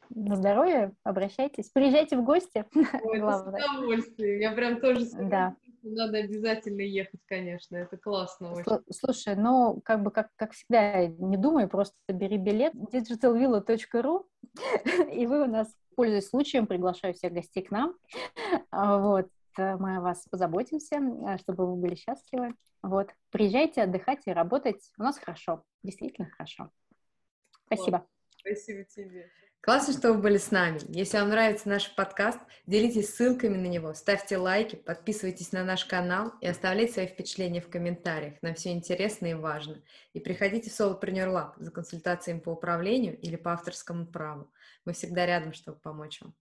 На 0.10 0.36
здоровье, 0.36 0.93
обращайтесь. 1.04 1.70
Приезжайте 1.70 2.18
в 2.18 2.24
гости. 2.24 2.66
Ой, 3.04 3.18
это 3.18 3.38
с 3.38 3.47
удовольствием. 3.47 4.41
Я 4.41 4.51
прям 4.51 4.80
тоже 4.80 5.06
да. 5.14 5.56
надо 5.82 6.20
обязательно 6.20 6.82
ехать, 6.82 7.22
конечно. 7.26 7.78
Это 7.78 7.97
классно 7.97 8.54
очень. 8.54 8.84
Слушай, 8.91 9.36
ну, 9.36 9.82
как 9.84 10.04
бы, 10.04 10.12
как, 10.12 10.30
как 10.36 10.54
всегда, 10.54 11.08
не 11.08 11.38
думай, 11.38 11.68
просто 11.68 11.95
бери 12.08 12.38
билет 12.38 12.74
digitalvilla.ru, 12.76 14.26
и 15.12 15.26
вы 15.26 15.43
у 15.43 15.47
нас, 15.47 15.76
пользуясь 15.95 16.30
случаем, 16.30 16.68
приглашаю 16.68 17.14
всех 17.14 17.34
гостей 17.34 17.64
к 17.64 17.72
нам. 17.72 17.95
А, 18.72 18.97
вот, 18.97 19.30
мы 19.58 19.97
о 19.97 20.01
вас 20.01 20.26
позаботимся, 20.30 20.99
а, 21.26 21.38
чтобы 21.38 21.68
вы 21.68 21.76
были 21.76 21.95
счастливы. 21.95 22.56
Вот, 22.82 23.10
приезжайте, 23.32 23.84
отдыхайте, 23.84 24.34
работать. 24.34 24.91
У 24.97 25.04
нас 25.04 25.18
хорошо, 25.18 25.64
действительно 25.84 26.30
хорошо. 26.30 26.70
Спасибо. 27.66 28.06
Спасибо 28.38 28.84
тебе. 28.84 29.32
Классно, 29.64 29.93
что 29.93 30.11
вы 30.11 30.20
были 30.20 30.38
с 30.38 30.51
нами. 30.51 30.82
Если 30.89 31.18
вам 31.18 31.30
нравится 31.30 31.70
наш 31.70 31.95
подкаст, 31.95 32.38
делитесь 32.68 33.16
ссылками 33.16 33.55
на 33.55 33.68
него, 33.68 33.93
ставьте 33.93 34.36
лайки, 34.36 34.76
подписывайтесь 34.76 35.53
на 35.53 35.64
наш 35.64 35.86
канал 35.86 36.34
и 36.41 36.47
оставляйте 36.47 36.91
свои 36.91 37.07
впечатления 37.07 37.61
в 37.61 37.70
комментариях. 37.70 38.34
Нам 38.41 38.55
все 38.55 38.74
интересно 38.74 39.28
и 39.28 39.34
важно. 39.34 39.82
И 40.11 40.20
приходите 40.20 40.70
в 40.70 40.78
Solopreneur 40.78 41.32
Lab 41.32 41.53
за 41.55 41.72
консультациями 41.72 42.39
по 42.39 42.49
управлению 42.49 43.18
или 43.22 43.38
по 43.38 43.53
авторскому 43.53 44.05
праву. 44.05 44.51
Мы 44.84 44.91
всегда 44.91 45.26
рядом, 45.26 45.53
чтобы 45.53 45.80
помочь 45.80 46.20
вам. 46.22 46.36